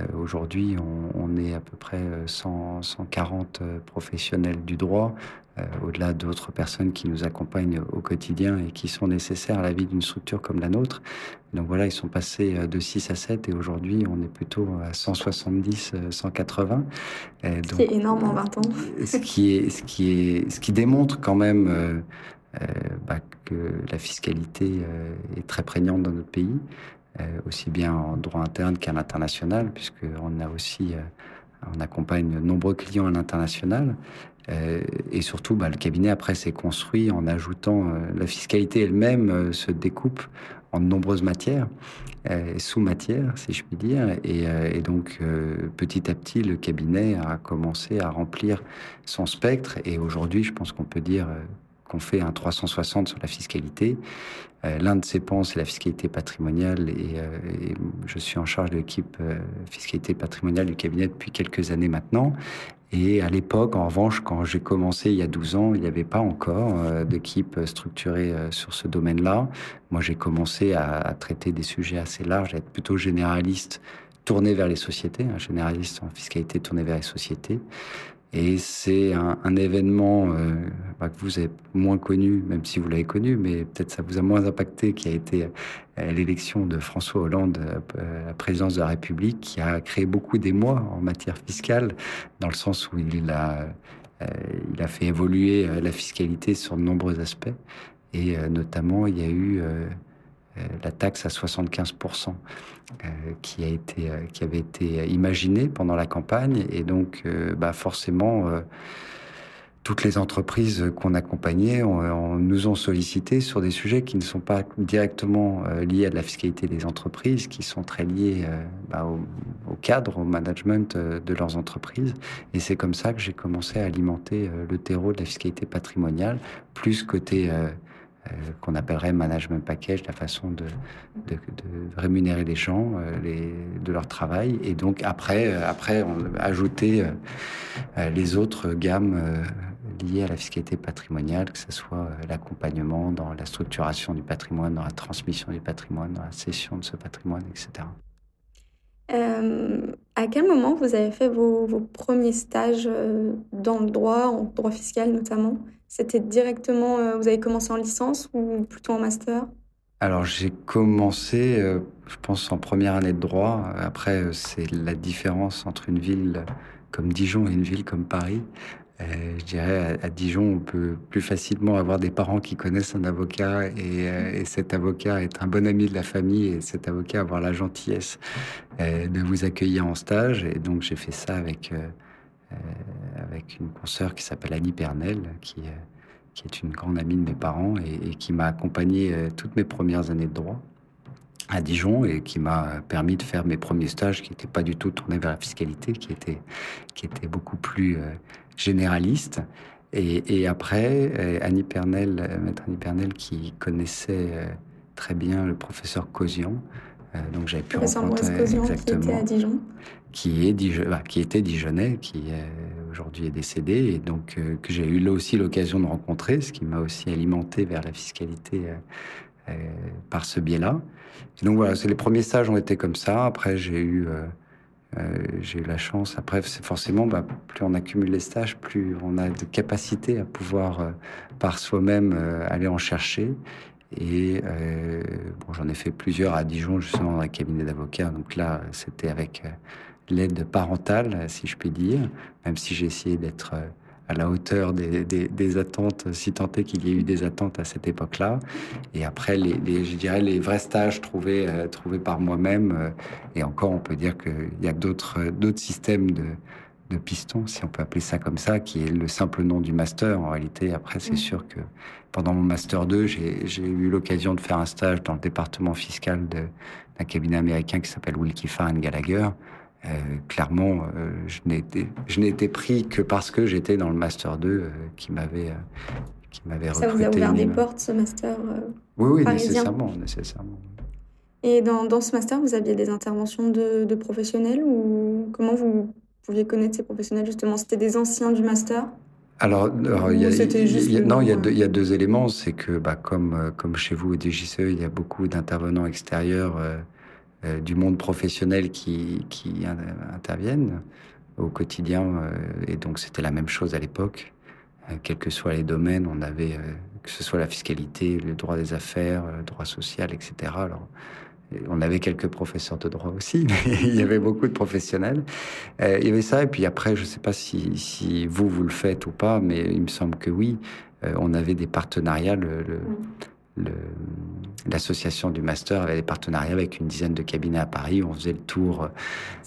Euh, 0.00 0.18
aujourd'hui, 0.18 0.76
on, 1.14 1.36
est 1.36 1.54
à 1.54 1.60
peu 1.60 1.76
près 1.76 2.02
100, 2.26 2.82
140 2.82 3.60
euh, 3.62 3.78
professionnels 3.84 4.62
du 4.64 4.76
droit, 4.76 5.14
euh, 5.58 5.62
au-delà 5.86 6.12
d'autres 6.12 6.52
personnes 6.52 6.92
qui 6.92 7.08
nous 7.08 7.24
accompagnent 7.24 7.80
au 7.92 8.00
quotidien 8.00 8.58
et 8.58 8.72
qui 8.72 8.88
sont 8.88 9.06
nécessaires 9.06 9.58
à 9.58 9.62
la 9.62 9.72
vie 9.72 9.86
d'une 9.86 10.02
structure 10.02 10.40
comme 10.40 10.60
la 10.60 10.68
nôtre. 10.68 11.02
Donc 11.54 11.66
voilà, 11.66 11.86
ils 11.86 11.92
sont 11.92 12.08
passés 12.08 12.66
de 12.66 12.80
6 12.80 13.10
à 13.10 13.14
7 13.14 13.48
et 13.48 13.52
aujourd'hui, 13.52 14.04
on 14.08 14.22
est 14.22 14.28
plutôt 14.28 14.68
à 14.84 14.92
170, 14.92 15.92
180. 16.10 16.84
C'est 17.42 17.92
énorme 17.92 18.24
en 18.24 18.32
20 18.32 18.58
ans. 18.58 18.60
ce, 19.04 19.16
qui 19.16 19.56
est, 19.56 19.70
ce, 19.70 19.82
qui 19.82 20.10
est, 20.10 20.50
ce 20.50 20.60
qui 20.60 20.72
démontre 20.72 21.20
quand 21.20 21.34
même 21.34 22.02
bah, 23.08 23.18
que 23.44 23.72
la 23.90 23.98
fiscalité 23.98 24.82
est 25.36 25.46
très 25.48 25.64
prégnante 25.64 26.04
dans 26.04 26.12
notre 26.12 26.30
pays. 26.30 26.60
Euh, 27.18 27.24
aussi 27.44 27.70
bien 27.70 27.92
en 27.92 28.16
droit 28.16 28.40
interne 28.40 28.78
qu'à 28.78 28.92
l'international, 28.92 29.72
puisqu'on 29.72 30.38
a 30.40 30.48
aussi, 30.48 30.94
euh, 30.94 31.00
on 31.74 31.80
accompagne 31.80 32.30
de 32.30 32.38
nombreux 32.38 32.74
clients 32.74 33.06
à 33.06 33.10
l'international. 33.10 33.96
Euh, 34.48 34.80
et 35.10 35.20
surtout, 35.20 35.56
bah, 35.56 35.68
le 35.68 35.76
cabinet 35.76 36.08
après 36.08 36.36
s'est 36.36 36.52
construit 36.52 37.10
en 37.10 37.26
ajoutant 37.26 37.92
la 38.14 38.26
fiscalité 38.28 38.82
elle-même 38.82 39.52
se 39.52 39.72
découpe 39.72 40.22
en 40.70 40.78
de 40.78 40.84
nombreuses 40.84 41.22
matières, 41.22 41.66
sous-matières, 42.58 43.32
si 43.36 43.52
je 43.52 43.64
puis 43.64 43.76
dire. 43.76 44.16
Et, 44.22 44.44
et 44.44 44.80
donc, 44.80 45.20
petit 45.76 46.08
à 46.08 46.14
petit, 46.14 46.42
le 46.42 46.56
cabinet 46.56 47.16
a 47.16 47.38
commencé 47.38 47.98
à 47.98 48.08
remplir 48.08 48.62
son 49.04 49.26
spectre. 49.26 49.78
Et 49.84 49.98
aujourd'hui, 49.98 50.44
je 50.44 50.52
pense 50.52 50.70
qu'on 50.70 50.84
peut 50.84 51.00
dire 51.00 51.26
qu'on 51.90 51.98
fait 51.98 52.20
un 52.20 52.30
360 52.30 53.08
sur 53.08 53.18
la 53.20 53.26
fiscalité. 53.26 53.98
Euh, 54.64 54.78
l'un 54.78 54.96
de 54.96 55.04
ces 55.04 55.20
pans, 55.20 55.42
c'est 55.42 55.58
la 55.58 55.64
fiscalité 55.64 56.08
patrimoniale 56.08 56.88
et, 56.90 57.18
euh, 57.18 57.38
je 58.06 58.18
suis 58.18 58.38
en 58.38 58.44
charge 58.44 58.70
de 58.70 58.76
l'équipe 58.76 59.16
euh, 59.20 59.38
fiscalité 59.70 60.14
patrimoniale 60.14 60.66
du 60.66 60.76
cabinet 60.76 61.08
depuis 61.08 61.30
quelques 61.30 61.70
années 61.70 61.88
maintenant. 61.88 62.32
Et 62.92 63.22
à 63.22 63.28
l'époque, 63.28 63.76
en 63.76 63.86
revanche, 63.86 64.20
quand 64.20 64.44
j'ai 64.44 64.60
commencé 64.60 65.10
il 65.10 65.16
y 65.16 65.22
a 65.22 65.26
12 65.26 65.56
ans, 65.56 65.74
il 65.74 65.80
n'y 65.80 65.86
avait 65.86 66.04
pas 66.04 66.18
encore 66.18 66.74
d'équipe 67.04 67.60
structurée 67.64 68.34
sur 68.50 68.74
ce 68.74 68.88
domaine-là. 68.88 69.48
Moi, 69.92 70.00
j'ai 70.00 70.16
commencé 70.16 70.74
à, 70.74 71.14
traiter 71.20 71.52
des 71.52 71.62
sujets 71.62 71.98
assez 71.98 72.24
larges, 72.24 72.52
à 72.52 72.56
être 72.56 72.68
plutôt 72.68 72.96
généraliste 72.96 73.80
tourné 74.24 74.54
vers 74.54 74.66
les 74.66 74.74
sociétés, 74.74 75.24
un 75.32 75.38
généraliste 75.38 76.02
en 76.02 76.08
fiscalité 76.08 76.58
tourné 76.58 76.82
vers 76.82 76.96
les 76.96 77.02
sociétés. 77.02 77.60
Et 78.32 78.58
c'est 78.58 79.12
un, 79.12 79.56
événement 79.56 80.32
euh, 80.32 80.54
bah, 81.00 81.08
que 81.08 81.18
vous 81.18 81.38
avez 81.40 81.50
moins 81.74 81.98
connu, 81.98 82.44
même 82.46 82.64
si 82.64 82.78
vous 82.78 82.88
l'avez 82.88 83.04
connu, 83.04 83.36
mais 83.36 83.64
peut-être 83.64 83.90
ça 83.90 84.02
vous 84.02 84.18
a 84.18 84.22
moins 84.22 84.46
impacté, 84.46 84.92
qui 84.92 85.08
a 85.08 85.12
été 85.12 85.48
euh, 85.98 86.12
l'élection 86.12 86.64
de 86.64 86.78
François 86.78 87.22
Hollande 87.22 87.58
à 87.98 88.26
la 88.28 88.34
présidence 88.34 88.76
de 88.76 88.80
la 88.80 88.86
République, 88.86 89.40
qui 89.40 89.60
a 89.60 89.80
créé 89.80 90.06
beaucoup 90.06 90.38
d'émoi 90.38 90.80
en 90.92 91.00
matière 91.00 91.36
fiscale, 91.38 91.96
dans 92.38 92.46
le 92.46 92.54
sens 92.54 92.92
où 92.92 92.98
il 92.98 93.30
a, 93.30 93.66
euh, 94.22 94.26
il 94.74 94.80
a 94.80 94.86
fait 94.86 95.06
évoluer 95.06 95.66
la 95.66 95.90
fiscalité 95.90 96.54
sur 96.54 96.76
de 96.76 96.82
nombreux 96.82 97.18
aspects. 97.18 97.54
Et 98.12 98.36
notamment, 98.48 99.06
il 99.06 99.18
y 99.18 99.22
a 99.22 99.28
eu 99.28 99.60
euh, 99.60 99.88
la 100.82 100.92
taxe 100.92 101.26
à 101.26 101.28
75%, 101.28 102.34
euh, 103.04 103.08
qui, 103.40 103.64
a 103.64 103.68
été, 103.68 104.10
euh, 104.10 104.24
qui 104.32 104.42
avait 104.42 104.58
été 104.58 105.06
imaginée 105.08 105.68
pendant 105.68 105.94
la 105.94 106.06
campagne. 106.06 106.66
Et 106.70 106.82
donc, 106.82 107.24
bah 107.56 107.72
forcément, 107.72 108.50
toutes 109.84 110.02
les 110.02 110.18
entreprises 110.18 110.92
qu'on 110.96 111.14
accompagnait 111.14 111.82
nous 111.82 112.68
ont 112.68 112.74
sollicité 112.74 113.40
sur 113.40 113.60
des 113.60 113.70
sujets 113.70 114.02
qui 114.02 114.16
ne 114.16 114.22
sont 114.22 114.40
pas 114.40 114.64
directement 114.76 115.64
liés 115.88 116.06
à 116.06 116.10
la 116.10 116.22
fiscalité 116.22 116.66
des 116.66 116.84
entreprises, 116.84 117.46
qui 117.46 117.62
sont 117.62 117.82
très 117.82 118.04
liés 118.04 118.44
bah, 118.88 119.06
au, 119.70 119.74
cadre, 119.76 120.18
au 120.18 120.24
management 120.24 120.96
de 120.96 121.34
leurs 121.34 121.56
entreprises. 121.56 122.14
Et 122.54 122.60
c'est 122.60 122.76
comme 122.76 122.94
ça 122.94 123.12
que 123.12 123.20
j'ai 123.20 123.32
commencé 123.32 123.78
à 123.78 123.84
alimenter 123.84 124.50
le 124.68 124.78
terreau 124.78 125.12
de 125.12 125.18
la 125.18 125.24
fiscalité 125.24 125.64
patrimoniale, 125.64 126.38
plus 126.74 127.02
côté 127.02 127.50
euh, 127.50 127.68
qu'on 128.60 128.74
appellerait 128.74 129.12
management 129.12 129.64
package, 129.64 130.04
la 130.06 130.12
façon 130.12 130.50
de, 130.50 130.64
rémunérer 131.96 132.44
les 132.44 132.54
gens, 132.54 132.92
euh, 132.96 133.54
de 133.82 133.92
leur 133.92 134.06
travail, 134.06 134.58
et 134.62 134.74
donc 134.74 135.02
après, 135.02 135.48
euh, 135.48 135.68
après 135.68 136.02
on 136.02 136.34
ajouter 136.38 137.04
les 138.14 138.36
autres 138.36 138.72
gammes 138.72 139.44
liées 140.04 140.24
à 140.24 140.28
la 140.28 140.36
fiscalité 140.36 140.76
patrimoniale, 140.76 141.50
que 141.50 141.58
ce 141.58 141.72
soit 141.72 142.08
l'accompagnement 142.28 143.10
dans 143.12 143.32
la 143.32 143.46
structuration 143.46 144.14
du 144.14 144.22
patrimoine, 144.22 144.74
dans 144.74 144.84
la 144.84 144.90
transmission 144.90 145.52
du 145.52 145.60
patrimoine, 145.60 146.12
dans 146.12 146.22
la 146.22 146.32
cession 146.32 146.76
de 146.76 146.84
ce 146.84 146.96
patrimoine, 146.96 147.42
etc. 147.50 147.86
à 149.08 150.26
quel 150.26 150.46
moment 150.46 150.74
vous 150.74 150.94
avez 150.94 151.10
fait 151.10 151.28
vos 151.28 151.80
premiers 151.92 152.32
stages 152.32 152.88
dans 153.52 153.80
le 153.80 153.90
droit, 153.90 154.26
en 154.26 154.44
droit 154.44 154.70
fiscal 154.70 155.12
notamment? 155.12 155.58
C'était 155.90 156.20
directement, 156.20 156.98
euh, 156.98 157.16
vous 157.16 157.26
avez 157.26 157.40
commencé 157.40 157.72
en 157.72 157.76
licence 157.76 158.30
ou 158.32 158.62
plutôt 158.62 158.92
en 158.92 159.00
master? 159.00 159.46
Alors 159.98 160.24
j'ai 160.24 160.50
commencé, 160.50 161.60
euh, 161.60 161.80
je 162.06 162.14
pense, 162.22 162.52
en 162.52 162.58
première 162.58 162.94
année 162.94 163.12
de 163.12 163.18
droit. 163.18 163.72
Après, 163.76 164.22
euh, 164.22 164.32
c'est 164.32 164.70
la 164.70 164.94
différence 164.94 165.66
entre 165.66 165.88
une 165.88 165.98
ville 165.98 166.44
comme 166.92 167.12
Dijon 167.12 167.48
et 167.48 167.52
une 167.52 167.64
ville 167.64 167.84
comme 167.84 168.04
Paris. 168.04 168.40
je 169.00 169.44
dirais, 169.44 169.98
à, 170.00 170.10
Dijon, 170.10 170.54
on 170.56 170.58
peut 170.60 170.96
plus 171.10 171.22
facilement 171.22 171.76
avoir 171.76 171.98
des 171.98 172.10
parents 172.10 172.38
qui 172.38 172.54
connaissent 172.54 172.94
un 172.94 173.04
avocat 173.04 173.66
et, 173.68 174.04
et, 174.40 174.44
cet 174.44 174.74
avocat 174.74 175.22
est 175.22 175.42
un 175.42 175.46
bon 175.46 175.66
ami 175.66 175.86
de 175.86 175.94
la 175.94 176.02
famille 176.02 176.48
et 176.48 176.60
cet 176.60 176.86
avocat 176.86 177.20
avoir 177.20 177.40
la 177.40 177.52
gentillesse 177.52 178.18
de 178.78 179.20
vous 179.20 179.44
accueillir 179.44 179.86
en 179.86 179.94
stage. 179.94 180.44
Et 180.44 180.58
donc 180.58 180.82
j'ai 180.82 180.96
fait 180.96 181.12
ça 181.12 181.36
avec 181.36 181.72
avec 183.16 183.58
une 183.58 183.70
consoeur 183.70 184.14
qui 184.14 184.22
s'appelle 184.22 184.52
Annie 184.52 184.72
Pernel, 184.72 185.18
qui, 185.40 185.60
euh, 185.60 185.70
qui, 186.34 186.44
est 186.46 186.62
une 186.62 186.70
grande 186.70 186.98
amie 186.98 187.16
de 187.16 187.22
mes 187.22 187.34
parents 187.34 187.74
et, 187.78 188.14
qui 188.14 188.32
m'a 188.32 188.46
accompagné 188.46 189.12
euh, 189.12 189.30
toutes 189.30 189.56
mes 189.56 189.64
premières 189.64 190.10
années 190.10 190.26
de 190.26 190.34
droit 190.34 190.60
à 191.48 191.60
Dijon 191.60 192.04
et 192.04 192.22
qui 192.22 192.38
m'a 192.38 192.80
permis 192.88 193.16
de 193.16 193.22
faire 193.22 193.44
mes 193.44 193.56
premiers 193.56 193.88
stages 193.88 194.22
qui 194.22 194.30
n'étaient 194.30 194.46
pas 194.46 194.62
du 194.62 194.76
tout 194.76 194.90
tournés 194.92 195.18
vers 195.18 195.32
la 195.32 195.36
fiscalité, 195.36 195.92
qui 195.92 196.12
étaient, 196.12 196.40
qui 196.94 197.06
étaient 197.06 197.26
beaucoup 197.26 197.56
plus 197.56 197.98
généralistes. 198.56 199.42
Et, 199.92 200.42
et, 200.42 200.46
après, 200.46 201.40
Annie 201.42 201.64
Pernel, 201.64 202.38
maître 202.40 202.62
Annie 202.68 202.76
Pernel, 202.76 203.14
qui 203.14 203.52
connaissait 203.58 204.48
très 204.94 205.14
bien 205.14 205.44
le 205.44 205.56
professeur 205.56 206.12
Cosian, 206.12 206.54
donc 207.32 207.48
j'avais 207.48 207.62
pu 207.62 207.76
rencontrer 207.76 208.42
exactement, 208.42 208.66
qui 208.66 208.92
était 208.92 209.12
à 209.12 209.22
Dijon 209.22 209.60
qui, 210.12 210.48
est 210.48 210.88
bah, 210.88 211.02
qui 211.06 211.20
était 211.20 211.42
dijonnais, 211.42 211.98
qui 212.00 212.24
aujourd'hui 212.90 213.26
est 213.26 213.30
décédé, 213.30 213.94
et 213.94 213.98
donc 213.98 214.34
euh, 214.38 214.56
que 214.60 214.72
j'ai 214.72 214.86
eu 214.86 214.98
là 214.98 215.12
aussi 215.12 215.36
l'occasion 215.36 215.80
de 215.80 215.86
rencontrer, 215.86 216.40
ce 216.40 216.52
qui 216.52 216.64
m'a 216.64 216.78
aussi 216.78 217.10
alimenté 217.10 217.64
vers 217.64 217.82
la 217.82 217.92
fiscalité 217.92 218.62
euh, 218.66 218.74
euh, 219.48 219.52
par 220.10 220.24
ce 220.24 220.40
biais-là. 220.40 220.80
donc 221.42 221.56
voilà, 221.56 221.74
les 221.84 221.94
premiers 221.94 222.22
stages 222.22 222.50
ont 222.50 222.56
été 222.56 222.76
comme 222.76 222.96
ça. 222.96 223.24
Après, 223.24 223.56
j'ai 223.56 223.80
eu 223.80 224.06
j'ai 225.40 225.60
eu 225.60 225.64
la 225.64 225.78
chance. 225.78 226.16
Après, 226.18 226.42
c'est 226.42 226.64
forcément, 226.64 227.06
bah, 227.06 227.24
plus 227.46 227.64
on 227.64 227.74
accumule 227.74 228.10
les 228.10 228.18
stages, 228.18 228.56
plus 228.56 228.96
on 229.02 229.18
a 229.18 229.28
de 229.28 229.44
capacité 229.44 230.18
à 230.18 230.24
pouvoir 230.24 230.92
par 231.38 231.60
soi-même 231.60 232.12
aller 232.48 232.66
en 232.66 232.76
chercher. 232.76 233.32
Et 233.96 234.40
bon, 235.40 235.52
j'en 235.52 235.68
ai 235.68 235.74
fait 235.74 235.90
plusieurs 235.90 236.34
à 236.34 236.44
Dijon, 236.44 236.80
justement, 236.80 237.12
dans 237.12 237.20
un 237.20 237.28
cabinet 237.28 237.64
d'avocats. 237.64 238.10
Donc 238.10 238.36
là, 238.36 238.60
c'était 238.72 239.08
avec 239.08 239.42
l'aide 240.10 240.44
parentale, 240.44 241.24
si 241.28 241.46
je 241.46 241.56
puis 241.56 241.70
dire, 241.70 242.08
même 242.44 242.56
si 242.56 242.74
j'ai 242.74 242.86
essayé 242.86 243.16
d'être 243.16 243.52
euh, 243.54 243.68
à 244.08 244.14
la 244.14 244.28
hauteur 244.28 244.72
des, 244.72 245.56
attentes, 245.56 246.12
si 246.12 246.32
tant 246.32 246.50
est 246.56 246.64
qu'il 246.64 246.84
y 246.84 246.90
ait 246.90 246.94
eu 246.94 247.02
des 247.04 247.22
attentes 247.22 247.60
à 247.60 247.64
cette 247.64 247.86
époque-là. 247.86 248.40
Et 248.92 249.04
après, 249.04 249.36
les, 249.36 249.84
je 249.84 249.96
dirais 249.96 250.20
les 250.20 250.40
vrais 250.40 250.58
stages 250.58 251.00
trouvés, 251.00 251.46
euh, 251.48 251.68
trouvés 251.68 252.00
par 252.00 252.18
moi-même. 252.18 252.72
Euh, 252.76 252.90
et 253.36 253.44
encore, 253.44 253.70
on 253.70 253.78
peut 253.78 253.94
dire 253.94 254.18
qu'il 254.18 254.50
y 254.62 254.68
a 254.68 254.72
d'autres, 254.72 255.20
systèmes 255.54 256.10
de, 256.10 256.24
de 256.90 256.96
pistons, 256.96 257.46
si 257.46 257.64
on 257.64 257.68
peut 257.68 257.82
appeler 257.82 258.00
ça 258.00 258.18
comme 258.18 258.38
ça, 258.38 258.58
qui 258.58 258.82
est 258.82 258.90
le 258.90 259.06
simple 259.06 259.44
nom 259.44 259.60
du 259.60 259.72
master. 259.72 260.20
En 260.20 260.30
réalité, 260.30 260.74
après, 260.74 260.98
c'est 260.98 261.14
sûr 261.14 261.46
que 261.46 261.60
pendant 262.12 262.34
mon 262.34 262.42
master 262.42 262.86
2, 262.86 263.06
j'ai 263.06 263.62
eu 263.62 263.88
l'occasion 263.88 264.34
de 264.34 264.40
faire 264.40 264.58
un 264.58 264.66
stage 264.66 265.02
dans 265.02 265.14
le 265.14 265.20
département 265.20 265.74
fiscal 265.74 266.26
d'un 266.28 267.04
cabinet 267.04 267.36
américain 267.36 267.80
qui 267.80 267.90
s'appelle 267.90 268.16
Wilkie 268.16 268.48
Farr 268.48 268.72
Gallagher, 268.74 269.28
euh, 269.86 269.88
clairement, 270.28 270.82
euh, 270.94 271.10
je 271.26 272.20
n'ai 272.20 272.28
été 272.28 272.48
pris 272.48 272.86
que 272.86 273.00
parce 273.00 273.30
que 273.30 273.46
j'étais 273.46 273.78
dans 273.78 273.88
le 273.88 273.94
master 273.94 274.36
2 274.36 274.48
euh, 274.48 274.68
qui 274.96 275.10
m'avait 275.10 275.54
qui 276.30 276.42
m'avait 276.44 276.68
recruté. 276.68 276.86
Ça 276.86 276.94
vous 276.94 277.02
a 277.02 277.08
ouvert 277.08 277.32
des 277.32 277.46
portes, 277.46 277.80
ce 277.80 277.92
master 277.92 278.36
Oui, 278.98 279.24
oui, 279.24 279.24
nécessairement, 279.24 279.92
nécessairement. 279.96 280.58
Et 281.42 281.62
dans, 281.62 281.84
dans, 281.84 282.02
ce 282.02 282.12
master, 282.12 282.40
vous 282.40 282.54
aviez 282.54 282.74
des 282.74 282.90
interventions 282.90 283.48
de, 283.48 283.84
de, 283.84 283.94
professionnels 283.94 284.62
ou 284.62 285.30
comment 285.32 285.54
vous 285.54 285.94
pouviez 286.22 286.46
connaître 286.46 286.76
ces 286.76 286.82
professionnels 286.82 287.24
justement? 287.24 287.56
C'était 287.56 287.78
des 287.78 287.96
anciens 287.96 288.30
du 288.30 288.42
master? 288.42 288.86
Alors, 289.40 289.70
il 290.12 290.20
y 290.20 290.26
a, 290.26 291.00
non, 291.00 291.20
il 291.22 291.28
y, 291.28 291.32
a 291.32 291.36
deux, 291.36 291.50
il 291.50 291.58
y 291.58 291.62
a 291.62 291.68
deux 291.68 291.94
éléments. 291.94 292.28
C'est 292.28 292.52
que, 292.52 292.78
bah, 292.78 292.94
comme, 292.94 293.52
comme 293.56 293.74
chez 293.74 293.94
vous 293.94 294.12
au 294.12 294.14
DGCE, 294.14 294.58
il 294.58 294.80
y 294.80 294.84
a 294.84 294.90
beaucoup 294.90 295.28
d'intervenants 295.28 295.86
extérieurs 295.86 296.58
euh, 297.46 297.58
du 297.58 297.74
monde 297.74 297.96
professionnel 297.96 298.70
qui, 298.70 299.24
qui 299.30 299.64
interviennent 300.12 300.82
au 301.38 301.48
quotidien. 301.48 302.02
Euh, 302.02 302.32
et 302.68 302.76
donc 302.76 302.98
c'était 302.98 303.22
la 303.22 303.30
même 303.30 303.48
chose 303.48 303.74
à 303.74 303.78
l'époque. 303.78 304.34
Euh, 304.90 304.96
quels 305.02 305.16
que 305.16 305.30
soient 305.30 305.54
les 305.54 305.62
domaines, 305.62 306.06
on 306.06 306.20
avait, 306.20 306.58
que 307.02 307.10
ce 307.10 307.24
soit 307.24 307.38
la 307.38 307.46
fiscalité, 307.46 308.18
le 308.18 308.34
droit 308.34 308.56
des 308.56 308.74
affaires, 308.74 309.24
le 309.38 309.42
droit 309.42 309.64
social, 309.64 310.12
etc. 310.12 310.52
Alors, 310.54 310.86
on 311.68 311.80
avait 311.80 312.00
quelques 312.00 312.28
professeurs 312.28 312.78
de 312.78 312.88
droit 312.88 313.12
aussi, 313.16 313.46
mais 313.66 313.76
il 313.82 313.96
y 313.96 314.02
avait 314.02 314.18
beaucoup 314.18 314.46
de 314.46 314.52
professionnels. 314.52 315.22
il 315.80 316.04
y 316.04 316.08
avait 316.08 316.22
ça, 316.22 316.42
et 316.42 316.46
puis 316.46 316.66
après, 316.66 316.96
je 316.96 317.02
ne 317.02 317.06
sais 317.06 317.20
pas 317.20 317.32
si, 317.32 318.26
vous, 318.26 318.48
vous 318.48 318.62
le 318.62 318.70
faites 318.70 319.06
ou 319.06 319.10
pas, 319.10 319.40
mais 319.40 319.60
il 319.60 319.82
me 319.82 319.88
semble 319.88 320.16
que 320.16 320.30
oui. 320.30 320.58
on 321.02 321.34
avait 321.34 321.54
des 321.54 321.66
partenariats. 321.66 322.36
L'association 324.70 325.30
du 325.30 325.40
master 325.42 325.82
avait 325.82 325.96
des 325.96 326.02
partenariats 326.02 326.52
avec 326.52 326.80
une 326.80 326.86
dizaine 326.86 327.14
de 327.14 327.22
cabinets 327.22 327.58
à 327.58 327.66
Paris. 327.66 328.02
On 328.02 328.12
faisait 328.12 328.32
le 328.32 328.38
tour, 328.38 328.88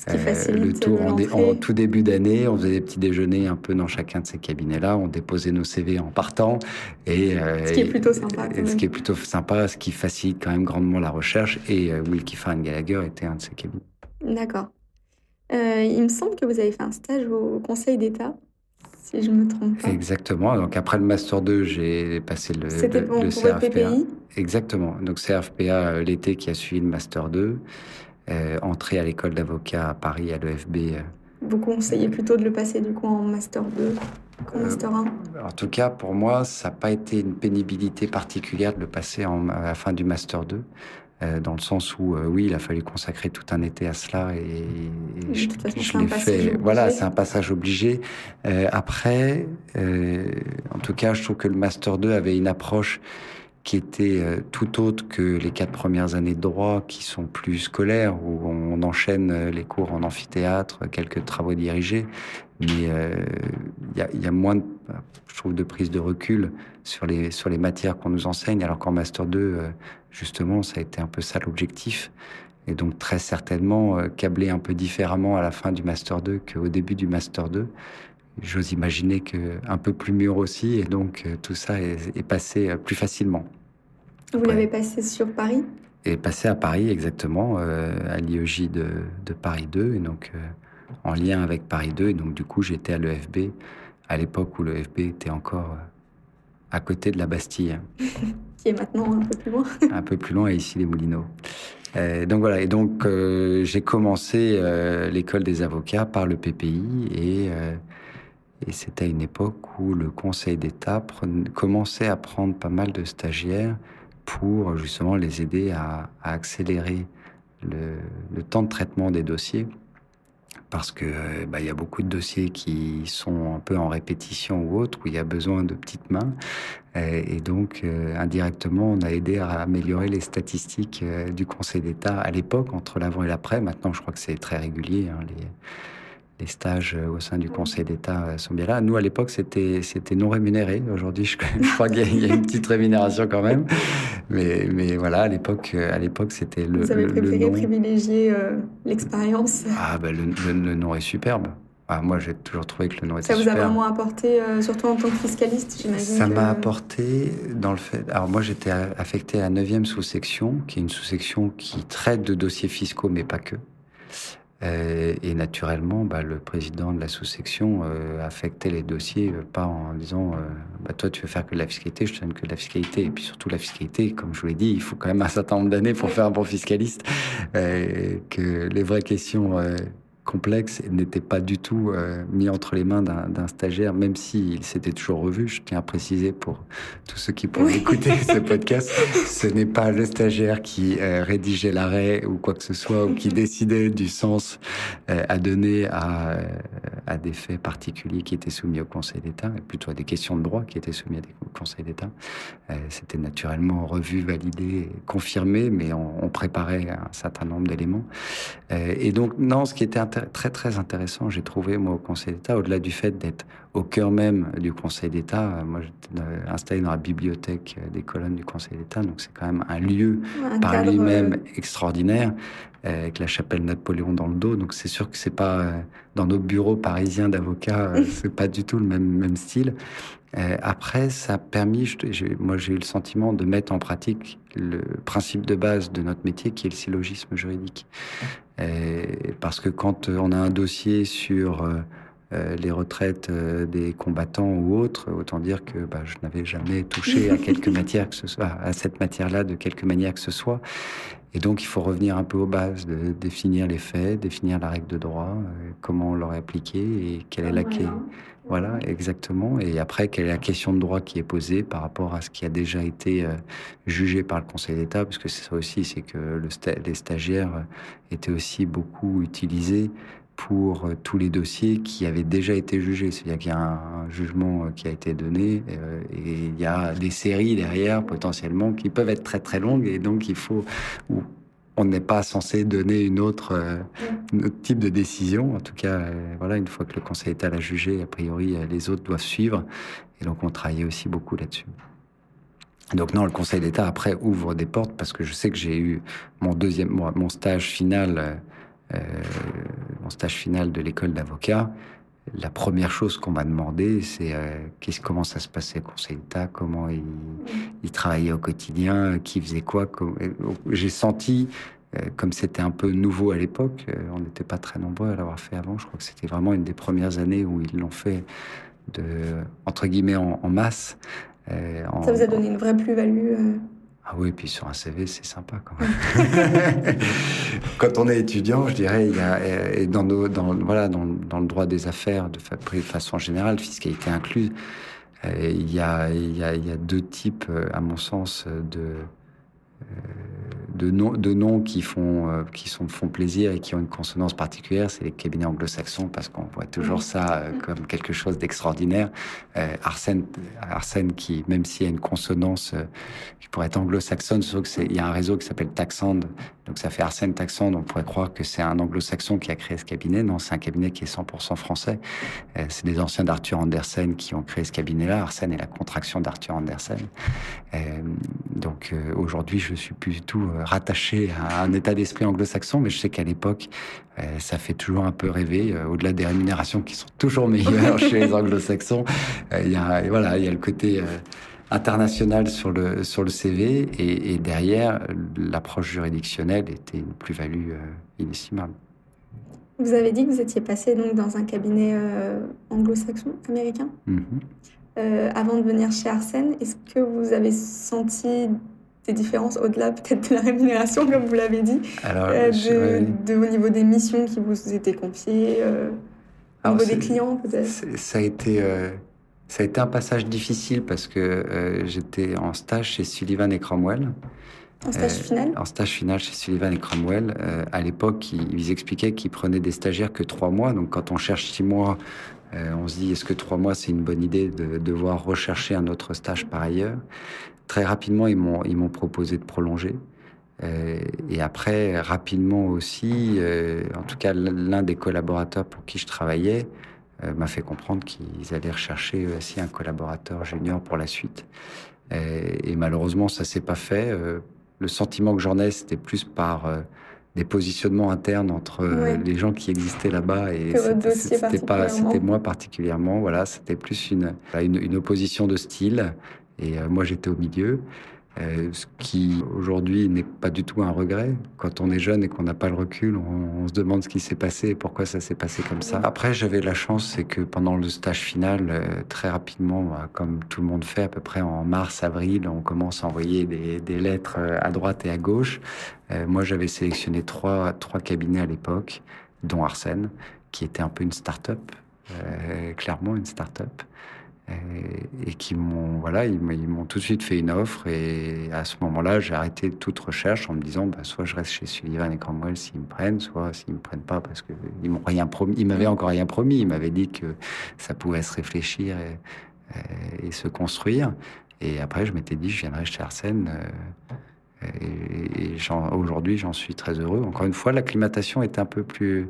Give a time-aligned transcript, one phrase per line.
[0.08, 0.14] euh,
[0.50, 2.48] le tour en, tout début d'année.
[2.48, 4.98] On faisait des petits déjeuners un peu dans chacun de ces cabinets-là.
[4.98, 6.60] On déposait nos CV en partant.
[7.06, 8.50] Et, euh, ce qui est plutôt sympa.
[8.66, 11.60] ce qui est plutôt sympa, ce qui facilite quand même grandement la recherche.
[11.70, 13.84] Et euh, Wilkie Gallagher était un de ces cabinets.
[14.24, 14.70] D'accord.
[15.52, 18.36] Euh, il me semble que vous avez fait un stage au Conseil d'État
[19.04, 19.90] si je me trompe pas.
[19.90, 20.56] Exactement.
[20.56, 23.92] Donc après le master 2, j'ai passé le, C'était le, le CRFPA.
[24.38, 24.96] Exactement.
[25.02, 27.60] Donc CRFPA euh, l'été qui a suivi le master 2,
[28.30, 30.78] euh, entrée à l'école d'avocat à Paris à l'EFB.
[30.78, 31.02] Euh.
[31.42, 33.96] Vous conseillez plutôt de le passer du coup en master 2
[34.46, 35.06] qu'en master 1
[35.46, 39.26] En tout cas, pour moi, ça n'a pas été une pénibilité particulière de le passer
[39.26, 40.64] en, à la fin du master 2.
[41.24, 43.94] Euh, dans le sens où euh, oui, il a fallu consacrer tout un été à
[43.94, 44.66] cela et,
[45.34, 45.48] je,
[45.98, 46.58] l'ai fait.
[46.60, 48.02] Voilà, c'est un passage obligé.
[48.46, 53.00] Euh, après, en tout cas, je trouve que le master 2 avait une approche
[53.64, 58.16] qui était tout autre que les quatre premières années de droit, qui sont plus scolaires,
[58.22, 62.06] où on enchaîne les cours en amphithéâtre, quelques travaux dirigés,
[62.60, 64.64] mais il y a, y, a, moins, de,
[65.28, 66.52] je trouve, de prise de recul
[66.84, 69.60] sur les sur les matières qu'on nous enseigne, alors qu'en master 2,
[70.12, 72.12] justement, ça a été un peu ça l'objectif.
[72.68, 76.42] Et donc très certainement euh, câblé un peu différemment à la fin du Master 2
[76.54, 77.68] qu'au début du Master 2.
[78.42, 82.70] J'ose imaginer que un peu plus mûr aussi, et donc euh, tout ça est, passé
[82.70, 83.46] euh, plus facilement.
[84.34, 85.64] Vous l'avez passé sur Paris?
[86.06, 88.88] Et passé à Paris, exactement, à l'IEJ de,
[89.26, 90.34] de, Paris 2, et donc
[91.06, 92.10] en lien avec Paris 2.
[92.10, 93.52] Et donc du coup, j'étais à l'EFB
[94.14, 95.76] à l'époque où l'EFB était encore
[96.72, 97.80] à côté de la Bastille.
[98.58, 99.64] qui est maintenant un peu plus loin.
[99.92, 101.26] un peu plus loin, et ici les Moulineaux.
[101.96, 107.08] Euh, donc voilà, et donc euh, j'ai commencé euh, l'école des avocats par le PPI
[107.14, 107.50] et,
[108.66, 111.06] et c'était une époque où le Conseil d'État
[111.54, 113.78] commençait à prendre pas mal de stagiaires
[114.26, 117.06] pour justement les aider à, à accélérer
[117.62, 117.98] le,
[118.34, 119.68] le, temps de traitement des dossiers
[120.74, 124.64] parce que bah, il y a beaucoup de dossiers qui sont un peu en répétition
[124.64, 126.34] ou autre où il y a besoin de petites mains
[126.96, 132.20] et donc euh, indirectement on a aidé à améliorer les statistiques euh, du Conseil d'État
[132.20, 133.62] à l'époque entre l'avant et l'après.
[133.62, 135.10] Maintenant je crois que c'est très régulier.
[135.10, 135.24] Hein,
[136.44, 138.82] les stages au sein du Conseil d'État sont bien là.
[138.82, 140.84] Nous, à l'époque, c'était c'était non rémunéré.
[140.94, 141.38] Aujourd'hui, je,
[141.76, 143.66] crois qu'il y, a une petite rémunération quand même.
[144.30, 146.82] Mais, mais voilà, à l'époque, à l'époque, c'était le.
[146.82, 149.64] Vous avez préféré privilégier euh, l'expérience?
[149.78, 151.48] Ah ben le, le, nom est superbe.
[151.88, 153.46] Ah, moi, j'ai toujours trouvé que le nom était super.
[153.46, 157.32] Ça vous a vraiment apporté, euh, surtout en tant que fiscaliste, j'imagine Ça m'a apporté
[157.56, 158.10] dans le fait...
[158.10, 162.34] Alors moi, j'étais affecté à la 9e sous-section, qui est une sous-section qui traite de
[162.34, 163.58] dossiers fiscaux, mais pas que.
[164.64, 169.66] Euh, et naturellement, bah, le président de la sous-section euh, affectait les dossiers, euh, pas
[169.66, 170.36] en disant
[170.82, 172.56] bah, Toi, tu veux faire que de la fiscalité, je te donne que de la
[172.56, 173.04] fiscalité.
[173.04, 175.28] Et puis surtout, la fiscalité, comme je vous l'ai dit, il faut quand même un
[175.28, 177.04] certain nombre d'années pour faire un bon fiscaliste.
[177.54, 179.60] que les vraies questions
[180.26, 184.64] complexe et n'était pas du tout euh, mis entre les mains d'un stagiaire, même s'il
[184.64, 185.48] s'était toujours revu.
[185.48, 186.64] Je tiens à préciser pour
[187.08, 188.90] tous ceux qui pourraient écouter ce podcast,
[189.28, 193.16] ce n'est pas le stagiaire qui euh, rédigeait l'arrêt ou quoi que ce soit, ou
[193.16, 194.60] qui décidait du sens
[195.10, 196.38] euh, à donner à,
[197.06, 200.38] à des faits particuliers qui étaient soumis au Conseil d'État, et plutôt à des questions
[200.38, 202.10] de droit qui étaient soumises au Conseil d'État.
[202.90, 208.06] C'était naturellement revu, validé, confirmé, mais on, on préparait un certain nombre d'éléments.
[208.72, 212.58] et donc, non, ce qui était très très intéressant, j'ai trouvé moi au Conseil d'État,
[212.58, 215.42] au-delà du fait d'être au cœur même du Conseil d'État.
[215.42, 219.34] Euh, moi, j'étais installé dans la bibliothèque euh, des colonnes du Conseil d'État, donc c'est
[219.34, 220.20] quand même un lieu
[220.62, 222.34] par lui-même euh, extraordinaire,
[222.84, 224.58] avec la chapelle Napoléon dans le dos.
[224.58, 225.72] Donc c'est sûr que c'est pas
[226.16, 229.74] dans nos bureaux parisiens d'avocats, c'est pas du tout le même même style.
[230.62, 231.96] après, ça a permis,
[232.40, 236.26] moi j'ai eu le sentiment de mettre en pratique le principe de base de notre
[236.26, 237.86] métier, qui est le syllogisme juridique.
[239.40, 241.68] Parce que quand on a un dossier sur
[242.34, 246.84] euh, les retraites euh, des combattants ou autres, autant dire que bah, je n'avais jamais
[246.84, 250.32] touché à quelque matière que ce soit, à cette matière-là de quelque manière que ce
[250.32, 250.60] soit.
[251.36, 254.70] Et donc, il faut revenir un peu aux bases, de définir les faits, définir la
[254.70, 257.86] règle de droit, euh, comment on l'aurait appliqué et quelle est la clé.
[258.46, 259.60] Voilà, exactement.
[259.60, 262.30] Et après, quelle est la question de droit qui est posée par rapport à ce
[262.30, 263.26] qui a déjà été
[263.88, 266.50] jugé par le Conseil d'État, parce que c'est ça aussi, c'est que le
[266.86, 267.66] les stagiaires
[268.12, 269.90] étaient aussi beaucoup utilisés
[270.36, 273.12] pour euh, tous les dossiers qui avaient déjà été jugés.
[273.12, 276.66] C'est-à-dire qu'il y a un, jugement euh, qui a été donné euh, et il y
[276.66, 280.66] a des séries derrière potentiellement qui peuvent être très très longues et donc il faut
[281.76, 285.56] on n'est pas censé donner une autre, un autre type de décision.
[285.56, 286.02] En tout cas,
[286.38, 289.66] voilà, une fois que le Conseil d'État l'a jugé, a priori, les autres doivent suivre.
[290.22, 291.66] Et donc, on travaillait aussi beaucoup là-dessus.
[292.94, 295.78] Donc non, le Conseil d'État après ouvre des portes parce que je sais que j'ai
[295.78, 296.02] eu
[296.42, 298.42] mon deuxième, mon stage final,
[298.94, 299.00] euh,
[300.02, 301.72] mon stage final de l'école d'avocat.
[302.40, 304.56] La première chose qu'on m'a demandé, c'est euh,
[305.02, 307.04] comment ça se passait au Conseil d'État, comment il,
[307.84, 309.92] il, travaillait au quotidien, qui faisait quoi?
[310.72, 311.50] J'ai senti,
[311.96, 315.16] euh, comme c'était un peu nouveau à l'époque, euh, on n'était pas très nombreux à
[315.18, 315.78] l'avoir fait avant.
[315.78, 318.24] Je crois que c'était vraiment une des premières années où ils l'ont fait
[318.94, 319.04] de
[319.66, 320.98] entre guillemets en, masse.
[321.48, 323.58] Ça vous a donné une vraie plus-value
[324.06, 326.98] ah oui, puis sur un CV, c'est sympa quand même.
[327.78, 331.06] quand on est étudiant, je dirais, il y a, et dans, nos, dans, voilà, dans,
[331.06, 334.52] dans, le droit des affaires, de, façon générale, fiscalité incluse,
[335.24, 338.46] euh, il, y a, il, y a, il y a deux types, à mon sens,
[338.48, 338.98] de,
[340.76, 343.88] de noms, de noms qui font euh, qui sont font plaisir et qui ont une
[343.88, 348.38] consonance particulière, c'est les cabinets anglo-saxons parce qu'on voit toujours ça euh, comme quelque chose
[348.38, 349.12] d'extraordinaire.
[349.56, 350.26] Euh, Arsène,
[350.62, 352.74] Arsène qui même s'il y a une consonance
[353.40, 356.20] qui pourrait être anglo-saxonne, sauf que c'est il y a un réseau qui s'appelle Taxand,
[356.66, 359.78] donc ça fait Arsène Taxand, on pourrait croire que c'est un anglo-saxon qui a créé
[359.78, 360.24] ce cabinet.
[360.24, 362.00] Non, c'est un cabinet qui est 100% français.
[362.70, 365.22] c'est des anciens d'Arthur Andersen qui ont créé ce cabinet-là.
[365.22, 367.00] Arsène est la contraction d'Arthur Andersen.
[368.56, 373.00] Donc aujourd'hui, je suis plus du tout rattaché à un état d'esprit anglo-saxon, mais je
[373.00, 373.70] sais qu'à l'époque,
[374.20, 375.74] euh, ça fait toujours un peu rêver.
[375.74, 379.06] Euh, au-delà des rémunérations qui sont toujours meilleures chez les anglo-saxons,
[379.52, 381.02] euh, il y a voilà, il y a le côté
[381.72, 385.08] international sur le sur le CV et, derrière
[385.38, 387.72] l'approche juridictionnelle était une plus-value
[388.20, 388.74] inestimable.
[389.80, 391.98] Vous avez dit que vous étiez passé donc dans un cabinet
[392.70, 393.90] anglo-saxon américain?
[394.96, 395.32] Mm-hmm.
[395.36, 398.50] avant de venir chez Arsène, est-ce que vous avez senti
[399.06, 403.70] des différences au-delà peut-être de la rémunération, comme vous l'avez dit, euh, de, au niveau
[403.70, 405.90] des missions qui vous étaient confiées, euh,
[406.66, 407.68] au niveau des clients peut-être?
[407.98, 408.62] Ça a été...
[408.62, 408.90] Euh,
[409.50, 414.10] ça a été un passage difficile parce que j'étais en stage chez Sullivan et Cromwell.
[414.88, 415.52] En stage final?
[415.58, 417.36] En stage final chez Sullivan et Cromwell.
[417.72, 420.74] à l'époque, ils, ils, expliquaient qu'ils prenaient des stagiaires que trois mois.
[420.74, 422.00] Donc quand on cherche six mois,
[422.54, 425.88] on se dit est-ce que trois mois c'est une bonne idée de devoir rechercher un
[425.88, 426.98] autre stage par ailleurs?
[427.68, 429.96] Très rapidement, ils m'ont, ils m'ont proposé de prolonger.
[430.64, 436.06] Euh, et après, rapidement aussi, euh, en tout cas, l'un des collaborateurs pour qui je
[436.06, 436.68] travaillais
[437.24, 441.46] euh, m'a fait comprendre qu'ils allaient rechercher aussi un collaborateur junior pour la suite.
[442.12, 444.16] et malheureusement, ça s'est pas fait.
[444.80, 446.68] le sentiment que j'en ai, c'était plus par
[447.36, 448.86] des positionnements internes entre
[449.26, 450.74] les gens qui existaient là-bas et
[451.16, 453.20] c'était pas, c'était moi particulièrement.
[453.22, 456.14] Voilà, c'était plus une, une, une opposition de style.
[456.60, 457.80] Et euh, moi, j'étais au milieu.
[458.42, 461.36] Euh, ce qui aujourd'hui n'est pas du tout un regret.
[461.58, 464.20] Quand on est jeune et qu'on n'a pas le recul, on, se demande ce qui
[464.20, 466.02] s'est passé et pourquoi ça s'est passé comme ça.
[466.04, 470.40] Après, j'avais la chance, c'est que pendant le stage final, euh, très rapidement, bah, comme
[470.50, 473.80] tout le monde fait, à peu près en mars, avril, on commence à envoyer des,
[473.80, 475.62] des lettres à droite et à gauche.
[476.12, 479.04] Euh, moi, j'avais sélectionné trois, trois cabinets à l'époque,
[479.44, 480.10] dont Arsène,
[480.52, 481.72] qui était un peu une start-up,
[482.12, 483.84] euh, clairement une start-up
[484.50, 487.88] et, qui m'ont voilà ils m'ont tout de suite fait une offre.
[487.88, 491.52] Et à ce moment-là j'ai arrêté toute recherche en me disant bah, soit je reste
[491.52, 494.54] chez Sullivan et Cromwell s'ils me prennent soit s'ils me prennent pas parce que
[494.84, 495.56] ils m'ont rien promis.
[495.58, 496.60] Ils m'avaient encore rien promis.
[496.60, 497.36] Ils m'avaient dit que
[497.78, 501.14] ça pouvait se réfléchir et, et, se construire.
[501.62, 505.58] Et après je m'étais dit je viendrai chez Arsène euh, et, et
[505.94, 507.24] aujourd'hui j'en suis très heureux.
[507.24, 509.30] Encore une fois l'acclimatation est un peu plus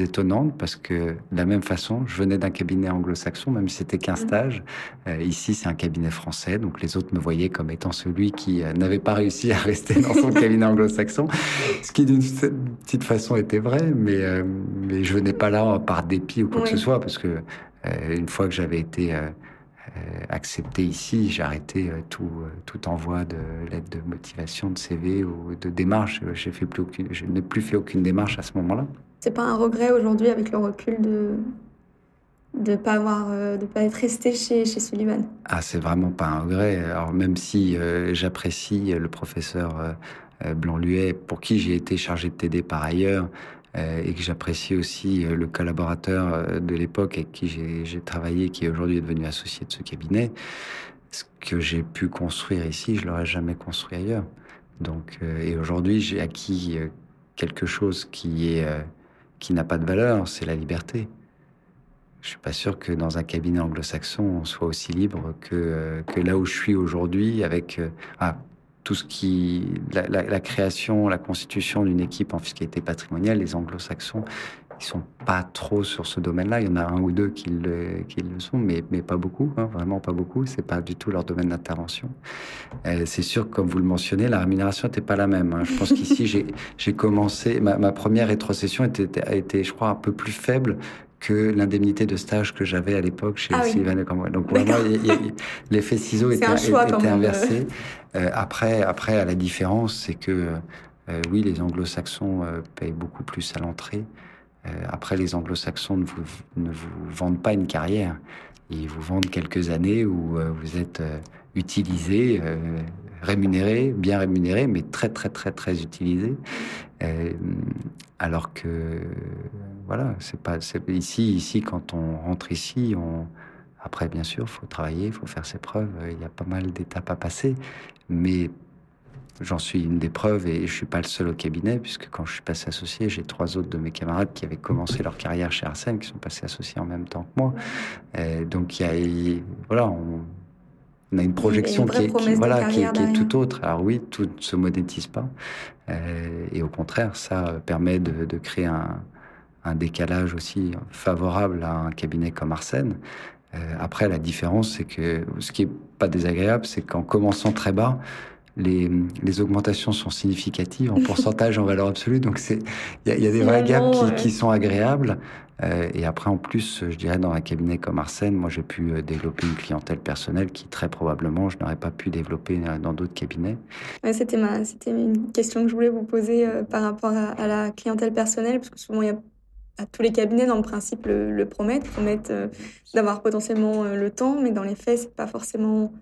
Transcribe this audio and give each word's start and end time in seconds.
étonnante 0.00 0.56
parce 0.56 0.76
que 0.76 0.94
de 0.94 1.36
la 1.36 1.44
même 1.44 1.62
façon, 1.62 2.06
je 2.06 2.16
venais 2.16 2.38
d'un 2.38 2.50
cabinet 2.50 2.88
anglo-saxon, 2.88 3.50
même 3.50 3.68
si 3.68 3.76
c'était 3.78 3.98
qu'un 3.98 4.12
mhm. 4.12 4.18
stage. 4.18 4.64
Euh, 5.06 5.20
ici, 5.22 5.54
c'est 5.54 5.68
un 5.68 5.74
cabinet 5.74 6.10
français, 6.10 6.58
donc 6.58 6.80
les 6.80 6.96
autres 6.96 7.14
me 7.14 7.20
voyaient 7.20 7.50
comme 7.50 7.70
étant 7.70 7.92
celui 7.92 8.32
qui 8.32 8.62
euh, 8.62 8.72
n'avait 8.72 8.98
pas 8.98 9.14
réussi 9.14 9.52
à 9.52 9.58
rester 9.58 10.00
dans 10.00 10.14
son 10.14 10.30
cabinet 10.32 10.64
anglo-saxon, 10.64 11.28
ce 11.82 11.92
qui 11.92 12.04
d'une 12.04 12.20
petite 12.20 13.04
façon 13.04 13.36
était 13.36 13.58
vrai, 13.58 13.92
mais, 13.94 14.16
euh, 14.16 14.44
mais 14.44 15.04
je 15.04 15.14
venais 15.14 15.32
pas 15.32 15.50
là 15.50 15.78
par 15.78 16.04
dépit 16.04 16.42
ou 16.42 16.48
quoi 16.48 16.62
que 16.62 16.70
ce 16.70 16.76
soit, 16.76 17.00
parce 17.00 17.18
que 17.18 17.38
une 18.08 18.28
fois 18.28 18.46
que 18.46 18.52
j'avais 18.52 18.78
été 18.78 19.12
accepté 20.28 20.84
ici, 20.84 21.30
j'ai 21.30 21.42
arrêté 21.42 21.90
tout, 22.10 22.30
tout 22.64 22.88
envoi 22.88 23.24
de 23.24 23.36
lettres 23.70 23.90
de 23.90 23.98
motivation, 24.06 24.70
de 24.70 24.78
CV 24.78 25.24
ou 25.24 25.56
de 25.60 25.68
démarche. 25.68 26.20
J'ai 26.34 26.52
fait 26.52 26.66
plus 26.66 26.82
aucune, 26.82 27.08
je 27.10 27.24
n'ai 27.24 27.42
plus 27.42 27.60
fait 27.60 27.76
aucune 27.76 28.04
démarche 28.04 28.38
à 28.38 28.42
ce 28.42 28.52
moment-là 28.54 28.86
c'est 29.22 29.30
pas 29.30 29.44
un 29.44 29.56
regret 29.56 29.92
aujourd'hui 29.92 30.28
avec 30.28 30.50
le 30.50 30.58
recul 30.58 31.00
de 31.00 31.36
de 32.58 32.76
pas 32.76 32.94
avoir 32.94 33.28
euh, 33.30 33.56
de 33.56 33.66
pas 33.66 33.82
être 33.82 33.94
resté 33.94 34.34
chez 34.34 34.64
chez 34.64 34.80
Sullivan. 34.80 35.24
Ah, 35.44 35.62
c'est 35.62 35.78
vraiment 35.78 36.10
pas 36.10 36.26
un 36.26 36.40
regret. 36.40 36.76
Alors 36.84 37.12
même 37.12 37.36
si 37.36 37.76
euh, 37.76 38.12
j'apprécie 38.14 38.92
le 38.92 39.08
professeur 39.08 39.96
euh, 40.44 40.54
Blanc-Luet 40.54 41.12
pour 41.12 41.40
qui 41.40 41.60
j'ai 41.60 41.76
été 41.76 41.96
chargé 41.96 42.30
de 42.30 42.34
TD 42.34 42.62
par 42.62 42.82
ailleurs 42.82 43.28
et 43.74 44.12
que 44.12 44.20
j'apprécie 44.20 44.76
aussi 44.76 45.24
le 45.24 45.46
collaborateur 45.46 46.60
de 46.60 46.74
l'époque 46.74 47.14
avec 47.14 47.32
qui 47.32 47.48
j'ai 47.48 48.00
travaillé 48.02 48.50
qui 48.50 48.68
aujourd'hui 48.68 48.98
est 48.98 49.00
devenu 49.00 49.24
associé 49.24 49.64
de 49.64 49.72
ce 49.72 49.82
cabinet, 49.82 50.30
ce 51.10 51.24
que 51.40 51.58
j'ai 51.58 51.82
pu 51.82 52.08
construire 52.08 52.66
ici, 52.66 52.96
je 52.96 53.06
l'aurais 53.06 53.24
jamais 53.24 53.54
construit 53.54 53.96
ailleurs. 53.96 54.24
Donc 54.82 55.20
et 55.40 55.56
aujourd'hui, 55.56 56.02
j'ai 56.02 56.20
acquis 56.20 56.80
quelque 57.34 57.64
chose 57.64 58.04
qui 58.04 58.58
est 58.58 58.66
qui 59.42 59.52
n'a 59.54 59.64
pas 59.64 59.76
de 59.76 59.84
valeur, 59.84 60.28
c'est 60.28 60.46
la 60.46 60.54
liberté. 60.54 61.08
Je 62.20 62.28
suis 62.28 62.38
pas 62.38 62.52
sûr 62.52 62.78
que 62.78 62.92
dans 62.92 63.18
un 63.18 63.24
cabinet 63.24 63.58
anglo-saxon, 63.58 64.22
on 64.22 64.44
soit 64.44 64.68
aussi 64.68 64.92
libre 64.92 65.34
que, 65.40 65.56
euh, 65.56 66.02
que 66.04 66.20
là 66.20 66.38
où 66.38 66.46
je 66.46 66.52
suis 66.52 66.76
aujourd'hui 66.76 67.42
avec 67.42 67.80
euh, 67.80 67.88
ah, 68.20 68.36
tout 68.84 68.94
ce 68.94 69.02
qui, 69.02 69.64
la, 69.92 70.06
la, 70.06 70.40
création, 70.40 71.08
la 71.08 71.18
constitution 71.18 71.84
d'une 71.84 72.00
équipe 72.00 72.34
en 72.34 72.38
fiscalité 72.38 72.80
patrimoniale. 72.80 73.38
Les 73.38 73.56
anglo-saxons, 73.56 74.24
ils 74.82 74.86
sont 74.86 75.02
pas 75.24 75.44
trop 75.44 75.84
sur 75.84 76.06
ce 76.06 76.18
domaine-là. 76.18 76.60
Il 76.60 76.66
y 76.66 76.70
en 76.70 76.76
a 76.76 76.84
un 76.84 77.00
ou 77.00 77.12
deux 77.12 77.28
qui 77.28 77.50
le, 77.50 78.02
qui 78.08 78.20
le 78.20 78.40
sont, 78.40 78.58
mais, 78.58 78.82
mais 78.90 79.00
pas 79.00 79.16
beaucoup, 79.16 79.52
hein, 79.56 79.68
vraiment 79.72 80.00
pas 80.00 80.12
beaucoup. 80.12 80.44
C'est 80.44 80.66
pas 80.66 80.80
du 80.80 80.96
tout 80.96 81.10
leur 81.10 81.22
domaine 81.22 81.50
d'intervention. 81.50 82.10
Euh, 82.86 83.04
c'est 83.06 83.22
sûr, 83.22 83.48
comme 83.48 83.68
vous 83.68 83.78
le 83.78 83.84
mentionnez, 83.84 84.26
la 84.26 84.40
rémunération 84.40 84.88
n'était 84.88 85.00
pas 85.00 85.14
la 85.14 85.28
même. 85.28 85.52
Hein. 85.52 85.62
Je 85.62 85.78
pense 85.78 85.92
qu'ici, 85.92 86.26
j'ai 86.76 86.92
commencé, 86.94 87.60
ma, 87.60 87.78
ma, 87.78 87.92
première 87.92 88.26
rétrocession 88.26 88.84
était, 88.84 89.22
a 89.24 89.36
été, 89.36 89.62
je 89.62 89.72
crois, 89.72 89.88
un 89.88 89.94
peu 89.94 90.10
plus 90.10 90.32
faible 90.32 90.78
que 91.20 91.52
l'indemnité 91.52 92.04
de 92.04 92.16
stage 92.16 92.52
que 92.52 92.64
j'avais 92.64 92.96
à 92.96 93.00
l'époque 93.00 93.38
chez 93.38 93.54
ah 93.54 93.62
Sylvain 93.62 93.96
oui. 93.96 94.30
Donc 94.32 94.50
vraiment, 94.50 94.74
l'effet 95.70 95.96
ciseau 95.96 96.32
était, 96.32 96.52
était 96.54 97.08
inversé. 97.08 97.68
Euh, 98.16 98.28
après, 98.34 98.82
après, 98.82 99.20
à 99.20 99.24
la 99.24 99.36
différence, 99.36 99.94
c'est 99.94 100.14
que 100.14 100.48
euh, 101.08 101.22
oui, 101.30 101.42
les 101.42 101.60
anglo-saxons 101.60 102.44
payent 102.74 102.90
beaucoup 102.90 103.22
plus 103.22 103.52
à 103.56 103.60
l'entrée. 103.60 104.04
Euh, 104.66 104.70
après, 104.88 105.16
les 105.16 105.34
anglo-saxons 105.34 105.96
ne 105.96 106.04
vous, 106.04 106.22
ne 106.56 106.70
vous 106.70 107.10
vendent 107.10 107.42
pas 107.42 107.52
une 107.52 107.66
carrière. 107.66 108.16
Ils 108.70 108.88
vous 108.88 109.02
vendent 109.02 109.28
quelques 109.28 109.70
années 109.70 110.04
où 110.04 110.38
vous 110.38 110.78
êtes 110.78 111.02
utilisé, 111.54 112.40
rémunéré, 113.20 113.92
bien 113.94 114.18
rémunéré, 114.18 114.66
mais 114.66 114.80
très, 114.80 115.10
très, 115.10 115.28
très, 115.28 115.52
très 115.52 115.82
utilisé. 115.82 116.34
alors 118.18 118.54
que, 118.54 119.02
voilà, 119.86 120.14
c'est 120.20 120.40
pas, 120.40 120.56
ici, 120.88 121.34
ici, 121.34 121.60
quand 121.60 121.92
on 121.92 122.16
rentre 122.16 122.50
ici, 122.50 122.94
on, 122.96 123.26
après, 123.84 124.08
bien 124.08 124.24
sûr, 124.24 124.44
il 124.44 124.48
faut 124.48 124.66
travailler, 124.66 125.06
il 125.06 125.12
faut 125.12 125.26
faire 125.26 125.44
ses 125.44 125.58
preuves. 125.58 125.90
Il 126.10 126.20
y 126.20 126.24
a 126.24 126.28
pas 126.28 126.44
mal 126.44 126.72
d'étapes 126.72 127.10
à 127.10 127.16
passer. 127.16 127.56
Mais 128.08 128.50
J'en 129.40 129.58
suis 129.58 129.82
une 129.82 129.98
des 129.98 130.08
preuves 130.08 130.46
et 130.46 130.66
je 130.66 130.72
suis 130.72 130.86
pas 130.86 130.98
le 130.98 131.04
seul 131.04 131.28
au 131.28 131.32
cabinet 131.32 131.78
puisque 131.78 132.08
quand 132.10 132.24
je 132.24 132.34
suis 132.34 132.42
passé 132.42 132.68
associé, 132.68 133.08
j'ai 133.08 133.22
trois 133.22 133.56
autres 133.56 133.68
de 133.68 133.78
mes 133.78 133.90
camarades 133.90 134.28
qui 134.34 134.44
avaient 134.44 134.56
commencé 134.56 135.02
leur 135.02 135.16
carrière 135.16 135.50
chez 135.50 135.66
Arsène 135.66 135.98
qui 135.98 136.08
sont 136.08 136.18
passés 136.18 136.44
associés 136.44 136.80
en 136.80 136.84
même 136.84 137.08
temps 137.08 137.24
que 137.24 137.40
moi. 137.40 137.54
donc 138.44 138.78
il 138.78 138.86
y 138.86 139.36
a, 139.36 139.40
voilà, 139.68 139.88
on, 139.88 141.18
a 141.18 141.22
une 141.22 141.34
projection 141.34 141.86
qui 141.86 142.04
est, 142.04 142.34
voilà, 142.34 142.66
qui 142.68 142.82
est, 142.82 143.12
tout 143.14 143.36
autre. 143.36 143.60
Alors 143.62 143.82
oui, 143.82 144.00
tout 144.10 144.24
ne 144.24 144.40
se 144.40 144.54
monétise 144.54 145.06
pas 145.06 145.28
euh, 145.88 146.46
et 146.52 146.62
au 146.62 146.68
contraire, 146.68 147.16
ça 147.16 147.60
permet 147.64 147.98
de, 147.98 148.24
de 148.24 148.38
créer 148.38 148.66
un, 148.66 149.02
un, 149.64 149.74
décalage 149.74 150.34
aussi 150.34 150.72
favorable 150.90 151.64
à 151.64 151.72
un 151.72 151.90
cabinet 151.90 152.30
comme 152.30 152.52
Arsène. 152.52 152.96
Euh, 153.54 153.58
après, 153.78 154.08
la 154.08 154.18
différence, 154.18 154.76
c'est 154.76 154.84
que 154.84 155.26
ce 155.38 155.52
qui 155.52 155.62
est 155.62 155.70
pas 155.98 156.08
désagréable, 156.08 156.64
c'est 156.66 156.82
qu'en 156.82 157.02
commençant 157.02 157.52
très 157.52 157.72
bas, 157.72 157.98
les, 158.56 158.90
les, 159.22 159.40
augmentations 159.40 159.92
sont 159.92 160.10
significatives 160.10 160.92
en 160.92 161.00
pourcentage, 161.00 161.58
en 161.58 161.64
valeur 161.64 161.88
absolue. 161.88 162.20
Donc, 162.20 162.40
il 162.50 162.62
y, 163.06 163.10
a, 163.10 163.16
y 163.16 163.26
a 163.26 163.32
des 163.32 163.42
vrais 163.42 163.64
gaps 163.64 163.98
qui, 164.16 164.22
qui, 164.24 164.30
sont 164.30 164.50
agréables. 164.50 165.18
Euh, 165.62 165.88
et 165.94 166.04
après, 166.04 166.30
en 166.30 166.38
plus, 166.38 166.84
je 166.88 166.96
dirais, 166.96 167.18
dans 167.18 167.32
un 167.32 167.40
cabinet 167.40 167.78
comme 167.78 167.98
Arsène, 167.98 168.34
moi, 168.34 168.50
j'ai 168.50 168.62
pu 168.62 168.92
euh, 168.92 169.02
développer 169.02 169.46
une 169.46 169.54
clientèle 169.54 169.98
personnelle 169.98 170.50
qui, 170.50 170.66
très 170.66 170.88
probablement, 170.88 171.50
je 171.50 171.58
n'aurais 171.58 171.76
pas 171.76 171.90
pu 171.90 172.10
développer 172.10 172.60
euh, 172.66 172.78
dans 172.78 172.92
d'autres 172.92 173.14
cabinets. 173.14 173.56
c'était, 174.12 174.36
une 174.86 175.30
question 175.32 175.62
que 175.62 175.68
je 175.68 175.74
voulais 175.74 175.88
vous 175.88 176.02
poser 176.02 176.46
par 176.70 176.82
rapport 176.82 177.12
à, 177.12 177.46
la 177.46 177.70
clientèle 177.70 178.12
personnelle, 178.12 178.58
parce 178.58 178.70
que 178.70 178.78
souvent, 178.78 179.02
il 179.02 179.08
y 179.08 179.10
a 179.10 179.18
à 179.78 179.86
tous 179.86 180.02
les 180.02 180.12
cabinets, 180.12 180.46
dans 180.46 180.56
le 180.56 180.62
principe, 180.62 181.06
le, 181.06 181.30
le 181.30 181.48
promettent, 181.48 181.88
promettent 181.90 182.32
d'avoir 182.92 183.22
potentiellement 183.22 183.84
le 183.84 184.10
temps, 184.10 184.38
mais 184.40 184.50
dans 184.50 184.62
les 184.62 184.74
faits, 184.74 184.98
c'est 184.98 185.14
pas 185.14 185.26
forcément, 185.26 185.92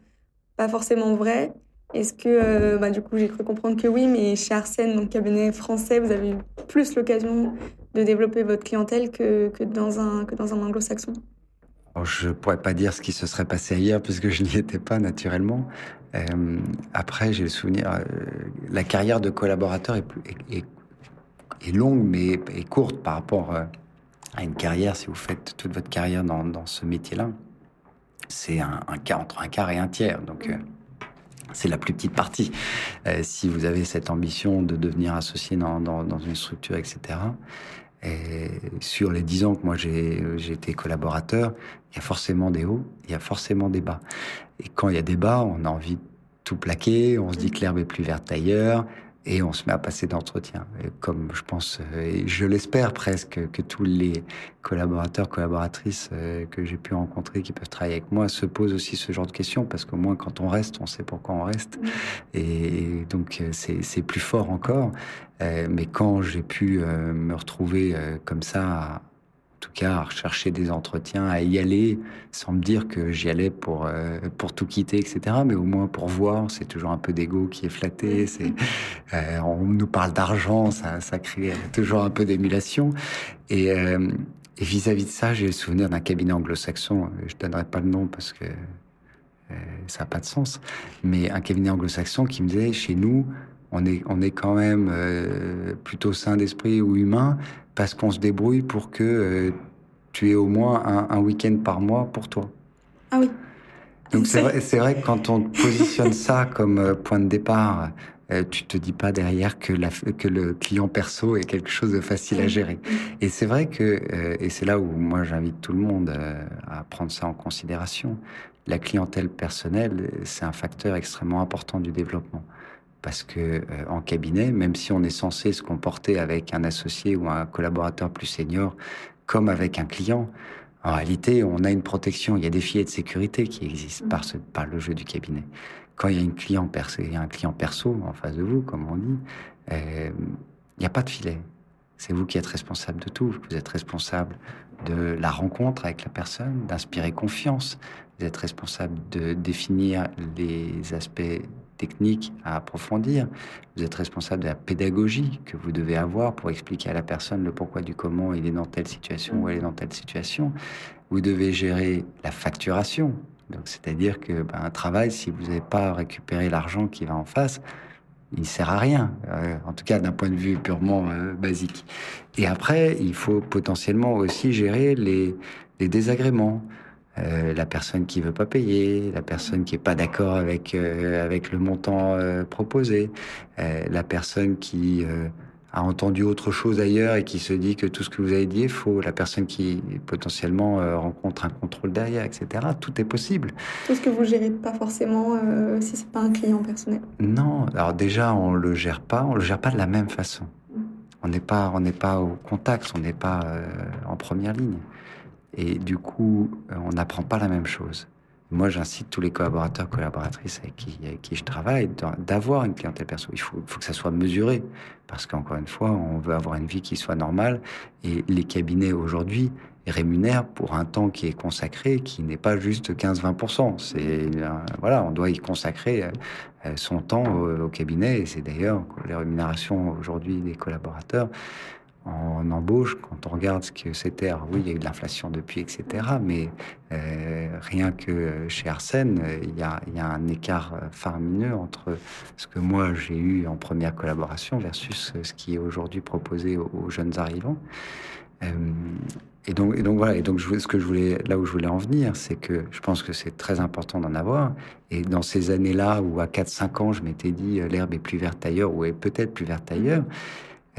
pas 0.56 0.68
forcément 0.68 1.14
vrai. 1.14 1.52
Est-ce 1.92 2.12
que, 2.12 2.28
euh, 2.28 2.78
bah, 2.78 2.90
du 2.90 3.02
coup, 3.02 3.18
j'ai 3.18 3.28
cru 3.28 3.42
comprendre 3.42 3.80
que 3.80 3.88
oui, 3.88 4.06
mais 4.06 4.36
chez 4.36 4.54
Arsène, 4.54 4.94
donc 4.94 5.10
cabinet 5.10 5.50
français, 5.50 5.98
vous 5.98 6.12
avez 6.12 6.30
eu 6.30 6.36
plus 6.68 6.94
l'occasion 6.94 7.54
de 7.94 8.02
développer 8.04 8.44
votre 8.44 8.62
clientèle 8.62 9.10
que, 9.10 9.50
dans 9.64 9.98
un, 9.98 10.24
que 10.24 10.36
dans 10.36 10.54
un 10.54 10.62
anglo-saxon? 10.62 11.12
Je 12.04 12.28
ne 12.28 12.32
pourrais 12.32 12.62
pas 12.62 12.74
dire 12.74 12.92
ce 12.92 13.00
qui 13.00 13.10
se 13.10 13.26
serait 13.26 13.44
passé 13.44 13.74
ailleurs, 13.74 14.00
puisque 14.00 14.28
je 14.28 14.44
n'y 14.44 14.56
étais 14.56 14.78
pas 14.78 15.00
naturellement. 15.00 15.66
Euh, 16.14 16.58
après, 16.94 17.32
j'ai 17.32 17.42
le 17.42 17.48
souvenir, 17.48 17.90
euh, 17.90 18.04
la 18.70 18.84
carrière 18.84 19.20
de 19.20 19.30
collaborateur 19.30 19.96
est, 19.96 21.74
longue, 21.74 22.02
mais 22.04 22.34
est 22.54 22.68
courte 22.68 23.02
par 23.02 23.14
rapport 23.14 23.52
à 24.36 24.42
une 24.44 24.54
carrière, 24.54 24.94
si 24.94 25.06
vous 25.08 25.14
faites 25.16 25.56
toute 25.56 25.74
votre 25.74 25.90
carrière 25.90 26.22
dans, 26.22 26.66
ce 26.66 26.86
métier-là. 26.86 27.30
C'est 28.28 28.60
un, 28.60 28.80
entre 29.16 29.42
un 29.42 29.48
quart 29.48 29.70
et 29.70 29.78
un 29.78 29.88
tiers. 29.88 30.22
Donc, 30.22 30.48
c'est 31.52 31.68
la 31.68 31.78
plus 31.78 31.92
petite 31.92 32.12
partie. 32.12 32.50
Euh, 33.06 33.20
si 33.22 33.48
vous 33.48 33.64
avez 33.64 33.84
cette 33.84 34.10
ambition 34.10 34.62
de 34.62 34.76
devenir 34.76 35.14
associé 35.14 35.56
dans, 35.56 35.80
dans, 35.80 36.18
une 36.18 36.34
structure, 36.34 36.76
etc. 36.76 37.18
Et 38.02 38.48
sur 38.80 39.12
les 39.12 39.22
dix 39.22 39.44
ans 39.44 39.54
que 39.54 39.64
moi 39.64 39.76
j'ai 39.76 40.22
été 40.50 40.72
collaborateur, 40.72 41.52
il 41.92 41.96
y 41.96 41.98
a 41.98 42.02
forcément 42.02 42.50
des 42.50 42.64
hauts, 42.64 42.84
il 43.04 43.10
y 43.10 43.14
a 43.14 43.18
forcément 43.18 43.68
des 43.68 43.80
bas. 43.80 44.00
Et 44.58 44.68
quand 44.68 44.88
il 44.88 44.96
y 44.96 44.98
a 44.98 45.02
des 45.02 45.16
bas, 45.16 45.42
on 45.42 45.64
a 45.64 45.68
envie 45.68 45.96
de 45.96 46.00
tout 46.44 46.56
plaquer, 46.56 47.18
on 47.18 47.32
se 47.32 47.38
dit 47.38 47.50
que 47.50 47.60
l'herbe 47.60 47.78
est 47.78 47.84
plus 47.84 48.02
verte 48.02 48.32
ailleurs, 48.32 48.86
et 49.26 49.42
on 49.42 49.52
se 49.52 49.64
met 49.66 49.72
à 49.72 49.78
passer 49.78 50.06
d'entretien. 50.06 50.66
Comme 51.00 51.30
je 51.34 51.42
pense, 51.42 51.80
euh, 51.94 52.00
et 52.00 52.26
je 52.26 52.46
l'espère 52.46 52.92
presque, 52.92 53.40
que 53.52 53.62
tous 53.62 53.84
les 53.84 54.24
collaborateurs, 54.62 55.28
collaboratrices 55.28 56.08
euh, 56.12 56.46
que 56.46 56.64
j'ai 56.64 56.76
pu 56.76 56.94
rencontrer, 56.94 57.42
qui 57.42 57.52
peuvent 57.52 57.68
travailler 57.68 57.96
avec 57.96 58.10
moi, 58.12 58.28
se 58.28 58.46
posent 58.46 58.72
aussi 58.72 58.96
ce 58.96 59.12
genre 59.12 59.26
de 59.26 59.32
questions, 59.32 59.64
parce 59.64 59.84
qu'au 59.84 59.96
moins 59.96 60.16
quand 60.16 60.40
on 60.40 60.48
reste, 60.48 60.78
on 60.80 60.86
sait 60.86 61.02
pourquoi 61.02 61.34
on 61.34 61.44
reste. 61.44 61.78
Et 62.32 63.04
donc 63.10 63.38
euh, 63.40 63.50
c'est 63.52 64.02
plus 64.02 64.20
fort 64.20 64.50
encore. 64.50 64.92
Mais 65.70 65.86
quand 65.86 66.20
j'ai 66.20 66.42
pu 66.42 66.80
me 66.80 67.34
retrouver 67.34 67.96
comme 68.26 68.42
ça 68.42 69.00
tout 69.60 69.70
cas 69.74 69.96
à 69.96 70.04
rechercher 70.04 70.50
des 70.50 70.70
entretiens, 70.70 71.28
à 71.28 71.40
y 71.40 71.58
aller, 71.58 71.98
sans 72.32 72.52
me 72.52 72.60
dire 72.60 72.88
que 72.88 73.12
j'y 73.12 73.28
allais 73.28 73.50
pour, 73.50 73.86
euh, 73.86 74.18
pour 74.38 74.54
tout 74.54 74.66
quitter, 74.66 74.98
etc. 74.98 75.20
Mais 75.44 75.54
au 75.54 75.64
moins 75.64 75.86
pour 75.86 76.08
voir, 76.08 76.50
c'est 76.50 76.64
toujours 76.64 76.90
un 76.90 76.98
peu 76.98 77.12
d'ego 77.12 77.46
qui 77.46 77.66
est 77.66 77.70
flatté. 77.70 78.26
C'est, 78.26 78.52
euh, 79.12 79.38
on 79.40 79.64
nous 79.64 79.86
parle 79.86 80.12
d'argent, 80.12 80.70
ça, 80.70 81.00
ça 81.00 81.18
crée 81.18 81.52
toujours 81.72 82.02
un 82.02 82.10
peu 82.10 82.24
d'émulation. 82.24 82.90
Et, 83.50 83.70
euh, 83.70 84.08
et 84.56 84.64
vis-à-vis 84.64 85.04
de 85.04 85.10
ça, 85.10 85.34
j'ai 85.34 85.46
le 85.46 85.52
souvenir 85.52 85.90
d'un 85.90 86.00
cabinet 86.00 86.32
anglo-saxon. 86.32 87.10
Je 87.26 87.36
donnerai 87.36 87.64
pas 87.64 87.80
le 87.80 87.88
nom 87.88 88.06
parce 88.06 88.32
que 88.32 88.46
ça 89.88 90.00
n'a 90.00 90.06
pas 90.06 90.20
de 90.20 90.24
sens. 90.24 90.60
Mais 91.02 91.28
un 91.30 91.40
cabinet 91.40 91.70
anglo-saxon 91.70 92.24
qui 92.24 92.42
me 92.42 92.48
disait, 92.48 92.72
chez 92.72 92.94
nous, 92.94 93.26
on 93.72 93.86
est, 93.86 94.02
on 94.06 94.20
est 94.20 94.30
quand 94.30 94.54
même 94.54 94.92
plutôt 95.84 96.12
sain 96.12 96.36
d'esprit 96.36 96.80
ou 96.80 96.96
humain, 96.96 97.38
parce 97.80 97.94
qu'on 97.94 98.10
se 98.10 98.18
débrouille 98.18 98.60
pour 98.60 98.90
que 98.90 99.02
euh, 99.02 99.50
tu 100.12 100.30
aies 100.30 100.34
au 100.34 100.44
moins 100.44 101.08
un, 101.08 101.18
week-end 101.18 101.56
par 101.64 101.80
mois 101.80 102.10
pour 102.12 102.28
toi. 102.28 102.50
Ah 103.10 103.18
oui. 103.20 103.30
Donc 104.12 104.26
c'est 104.26 104.40
vrai, 104.78 105.00
que 105.00 105.06
quand 105.06 105.30
on 105.30 105.44
positionne 105.44 106.12
ça 106.12 106.44
comme 106.54 106.78
euh, 106.78 106.94
point 106.94 107.20
de 107.20 107.24
départ, 107.24 107.90
euh, 108.32 108.44
tu 108.50 108.64
te 108.64 108.76
dis 108.76 108.92
pas 108.92 109.12
derrière 109.12 109.58
que, 109.58 109.72
la, 109.72 109.88
que 109.88 110.28
le 110.28 110.52
client 110.52 110.88
perso 110.88 111.36
est 111.36 111.44
quelque 111.44 111.70
chose 111.70 111.92
de 111.92 112.02
facile 112.02 112.40
à 112.40 112.48
gérer. 112.48 112.78
Et 113.22 113.30
c'est 113.30 113.46
vrai 113.46 113.64
que, 113.64 114.02
et 114.38 114.50
c'est 114.50 114.66
là 114.66 114.78
où 114.78 114.84
moi 114.84 115.24
j'invite 115.24 115.62
tout 115.62 115.72
le 115.72 115.80
monde 115.80 116.12
à 116.68 116.84
prendre 116.84 117.10
ça 117.10 117.28
en 117.28 117.32
considération, 117.32 118.18
la 118.66 118.78
clientèle 118.78 119.30
personnelle, 119.30 120.10
c'est 120.24 120.44
un 120.44 120.52
facteur 120.52 120.96
extrêmement 120.96 121.40
important 121.40 121.80
du 121.80 121.92
développement 121.92 122.44
parce 123.02 123.22
que 123.22 123.40
euh, 123.40 123.62
en 123.88 124.00
cabinet, 124.00 124.52
même 124.52 124.74
si 124.74 124.92
on 124.92 125.02
est 125.02 125.10
censé 125.10 125.52
se 125.52 125.62
comporter 125.62 126.18
avec 126.18 126.54
un 126.54 126.64
associé 126.64 127.16
ou 127.16 127.28
un 127.28 127.46
collaborateur 127.46 128.10
plus 128.10 128.26
senior 128.26 128.76
comme 129.26 129.48
avec 129.48 129.78
un 129.78 129.84
client, 129.84 130.28
en 130.82 130.94
réalité, 130.94 131.44
on 131.44 131.62
a 131.64 131.70
une 131.70 131.82
protection. 131.82 132.36
Il 132.36 132.44
y 132.44 132.46
a 132.46 132.50
des 132.50 132.60
filets 132.60 132.84
de 132.84 132.88
sécurité 132.88 133.46
qui 133.46 133.64
existent 133.64 134.08
par, 134.08 134.22
par 134.52 134.66
le 134.66 134.78
jeu 134.78 134.94
du 134.94 135.04
cabinet. 135.04 135.44
Quand 135.96 136.08
il 136.08 136.16
y 136.16 136.18
a, 136.18 136.22
une 136.22 136.34
client 136.34 136.66
perso, 136.66 137.02
il 137.02 137.12
y 137.12 137.16
a 137.16 137.20
un 137.20 137.26
client 137.26 137.52
perso 137.52 138.00
en 138.06 138.14
face 138.14 138.34
de 138.34 138.42
vous, 138.42 138.62
comme 138.62 138.90
on 138.90 138.96
dit, 138.96 139.18
euh, 139.72 140.10
il 140.78 140.80
n'y 140.80 140.86
a 140.86 140.90
pas 140.90 141.02
de 141.02 141.10
filet. 141.10 141.38
C'est 141.98 142.14
vous 142.14 142.24
qui 142.24 142.38
êtes 142.38 142.46
responsable 142.46 143.00
de 143.00 143.10
tout. 143.10 143.34
Vous 143.50 143.56
êtes 143.56 143.68
responsable 143.68 144.38
de 144.86 145.16
la 145.20 145.30
rencontre 145.30 145.84
avec 145.84 146.04
la 146.04 146.10
personne, 146.10 146.64
d'inspirer 146.66 147.12
confiance. 147.12 147.78
Vous 148.18 148.24
êtes 148.24 148.38
responsable 148.38 148.98
de 149.10 149.34
définir 149.34 150.08
les 150.36 150.94
aspects 150.94 151.42
techniques 151.80 152.32
à 152.44 152.56
approfondir. 152.56 153.26
Vous 153.74 153.82
êtes 153.82 153.94
responsable 153.94 154.42
de 154.42 154.48
la 154.48 154.54
pédagogie 154.54 155.40
que 155.46 155.56
vous 155.56 155.72
devez 155.72 155.96
avoir 155.96 156.34
pour 156.34 156.50
expliquer 156.50 156.90
à 156.90 156.92
la 156.92 157.02
personne 157.02 157.42
le 157.42 157.52
pourquoi 157.52 157.80
du 157.80 157.94
comment 157.94 158.34
il 158.34 158.46
est 158.46 158.50
dans 158.50 158.66
telle 158.66 158.86
situation 158.86 159.42
ou 159.42 159.48
elle 159.48 159.58
est 159.58 159.62
dans 159.62 159.72
telle 159.72 159.92
situation. 159.92 160.52
Vous 161.08 161.22
devez 161.22 161.52
gérer 161.54 162.04
la 162.22 162.30
facturation. 162.30 163.14
Donc, 163.48 163.62
c'est-à-dire 163.64 164.20
que 164.20 164.42
ben, 164.42 164.60
un 164.62 164.70
travail, 164.70 165.10
si 165.10 165.30
vous 165.30 165.44
n'avez 165.44 165.62
pas 165.62 165.94
récupéré 165.94 166.50
l'argent 166.50 166.86
qui 166.86 167.06
va 167.06 167.16
en 167.16 167.24
face, 167.24 167.62
il 168.32 168.40
ne 168.40 168.44
sert 168.44 168.68
à 168.68 168.78
rien, 168.78 169.12
euh, 169.28 169.56
en 169.66 169.72
tout 169.72 169.84
cas 169.84 169.98
d'un 169.98 170.12
point 170.12 170.28
de 170.28 170.36
vue 170.36 170.56
purement 170.56 171.08
euh, 171.10 171.32
basique. 171.32 171.84
Et 172.36 172.46
après, 172.46 172.96
il 173.00 173.14
faut 173.14 173.40
potentiellement 173.40 174.14
aussi 174.14 174.52
gérer 174.52 174.94
les, 174.94 175.34
les 175.80 175.88
désagréments. 175.88 176.62
Euh, 177.18 177.52
la 177.54 177.66
personne 177.66 178.06
qui 178.06 178.20
veut 178.20 178.32
pas 178.32 178.46
payer, 178.46 179.10
la 179.12 179.22
personne 179.22 179.64
qui 179.64 179.74
est 179.74 179.78
pas 179.78 179.96
d'accord 179.96 180.36
avec 180.36 180.74
euh, 180.74 181.24
avec 181.24 181.50
le 181.50 181.58
montant 181.58 182.14
euh, 182.14 182.44
proposé, 182.44 183.10
la 183.58 184.02
personne 184.02 184.56
qui 184.56 185.04
a 185.70 185.82
entendu 185.82 186.22
autre 186.22 186.50
chose 186.50 186.80
ailleurs 186.80 187.16
et 187.16 187.24
qui 187.24 187.38
se 187.38 187.52
dit 187.52 187.76
que 187.76 187.86
tout 187.86 188.02
ce 188.02 188.08
que 188.08 188.22
vous 188.22 188.32
avez 188.32 188.46
dit 188.46 188.62
est 188.64 188.68
faux, 188.68 189.02
la 189.02 189.12
personne 189.12 189.44
qui 189.44 189.82
potentiellement 190.06 190.76
rencontre 190.98 191.44
un 191.44 191.50
contrôle 191.50 191.92
derrière, 191.92 192.24
etc. 192.24 192.46
Tout 192.80 192.98
est 192.98 193.04
possible. 193.04 193.50
Tout 193.86 193.94
ce 193.94 194.00
que 194.00 194.08
vous 194.08 194.24
gérez 194.24 194.48
pas 194.48 194.72
forcément 194.72 195.38
si 195.80 195.94
c'est 195.94 196.08
pas 196.08 196.20
un 196.20 196.30
client 196.30 196.62
personnel. 196.62 197.02
Non, 197.18 197.66
alors 197.74 197.92
déjà 197.92 198.32
on 198.32 198.54
le 198.54 198.74
gère 198.74 199.02
pas, 199.02 199.24
on 199.24 199.34
le 199.34 199.42
gère 199.42 199.58
pas 199.58 199.70
de 199.70 199.76
la 199.76 199.86
même 199.86 200.08
façon. 200.08 200.44
Mm. 200.44 200.80
On 201.22 201.28
n'est 201.28 201.40
pas, 201.40 201.70
on 201.74 201.80
n'est 201.80 201.92
pas 201.92 202.18
au 202.18 202.38
contact, 202.42 202.92
on 202.96 202.98
n'est 202.98 203.12
pas 203.12 203.40
en 204.08 204.16
première 204.16 204.54
ligne, 204.54 204.78
et 205.60 205.78
du 205.78 205.98
coup 205.98 206.50
on 206.70 206.90
n'apprend 206.90 207.22
pas 207.22 207.38
la 207.38 207.48
même 207.48 207.66
chose. 207.66 208.08
Moi, 208.52 208.68
j'incite 208.68 209.08
tous 209.10 209.20
les 209.20 209.30
collaborateurs, 209.30 209.88
collaboratrices 209.88 210.58
avec 210.58 210.74
qui, 210.74 211.36
je 211.36 211.44
travaille 211.44 211.88
d'avoir 212.18 212.64
une 212.64 212.74
clientèle 212.74 213.06
perso. 213.06 213.28
Il 213.32 213.40
faut, 213.40 213.60
que 213.60 213.84
ça 213.84 213.92
soit 213.92 214.10
mesuré 214.10 214.64
parce 215.06 215.26
qu'encore 215.26 215.56
une 215.56 215.68
fois, 215.68 215.92
on 215.92 216.18
veut 216.18 216.34
avoir 216.34 216.56
une 216.56 216.66
vie 216.66 216.80
qui 216.80 216.96
soit 216.96 217.14
normale 217.14 217.60
et 218.02 218.24
les 218.26 218.42
cabinets 218.42 218.92
aujourd'hui 218.92 219.52
rémunèrent 219.86 220.46
pour 220.46 220.74
un 220.74 220.84
temps 220.84 221.10
qui 221.10 221.28
est 221.28 221.32
consacré, 221.32 222.00
qui 222.00 222.22
n'est 222.22 222.36
pas 222.36 222.58
juste 222.58 222.92
15-20%. 222.92 223.78
C'est 223.78 224.28
voilà, 224.80 225.04
on 225.04 225.12
doit 225.12 225.30
y 225.30 225.38
consacrer 225.38 226.02
euh, 226.66 226.72
son 226.74 227.00
temps 227.00 227.24
au, 227.24 227.66
au 227.66 227.68
cabinet 227.68 228.18
et 228.18 228.26
c'est 228.26 228.42
d'ailleurs 228.42 228.82
les 229.06 229.14
rémunérations 229.14 229.96
aujourd'hui 229.98 230.40
des 230.40 230.54
collaborateurs 230.54 231.28
en 232.06 232.50
embauche, 232.50 232.96
quand 233.02 233.26
on 233.26 233.30
regarde 233.30 233.62
ce 233.62 233.72
que 233.72 233.92
c'était, 233.92 234.32
oui, 234.50 234.60
il 234.60 234.68
y 234.68 234.70
a 234.70 234.74
eu 234.74 234.78
de 234.78 234.84
l'inflation 234.84 235.30
depuis, 235.30 235.60
etc., 235.60 235.84
mais 236.20 236.48
euh, 236.92 237.48
rien 237.60 237.92
que 237.92 238.48
chez 238.48 238.68
Arsène, 238.68 239.22
il 239.42 239.56
y, 239.58 239.62
a, 239.62 239.80
un 240.06 240.26
écart 240.28 240.74
faramineux 240.92 241.54
entre 241.54 241.96
ce 242.36 242.46
que 242.46 242.58
moi 242.58 242.94
j'ai 242.94 243.16
eu 243.16 243.46
en 243.46 243.56
première 243.56 243.94
collaboration 243.94 244.58
versus 244.58 245.12
ce 245.22 245.32
qui 245.34 245.54
est 245.54 245.58
aujourd'hui 245.58 246.00
proposé 246.00 246.56
aux, 246.56 246.88
jeunes 246.88 247.18
arrivants. 247.18 247.58
Euh, 248.42 248.48
et 249.46 249.52
donc, 249.52 249.74
voilà. 249.96 250.16
Et 250.16 250.22
donc, 250.22 250.40
ce 250.40 250.66
que 250.66 250.78
je 250.78 250.84
voulais, 250.84 251.18
là 251.26 251.38
où 251.38 251.44
je 251.44 251.52
voulais 251.52 251.66
en 251.66 251.78
venir, 251.78 252.14
c'est 252.14 252.36
que 252.36 252.64
je 252.70 252.80
pense 252.80 253.02
que 253.02 253.12
c'est 253.12 253.36
très 253.36 253.60
important 253.60 254.00
d'en 254.00 254.14
avoir. 254.14 254.52
Et 254.90 255.02
dans 255.02 255.22
ces 255.22 255.50
années-là 255.50 256.02
où 256.02 256.20
à 256.20 256.26
4-5 256.26 256.82
ans, 256.82 256.92
je 256.92 257.02
m'étais 257.02 257.30
dit 257.30 257.60
l'herbe 257.68 257.94
est 257.94 257.98
plus 257.98 258.18
verte 258.18 258.44
ailleurs 258.44 258.72
ou 258.74 258.84
est 258.84 258.92
peut-être 258.92 259.34
plus 259.34 259.44
verte 259.44 259.70
ailleurs. 259.72 260.04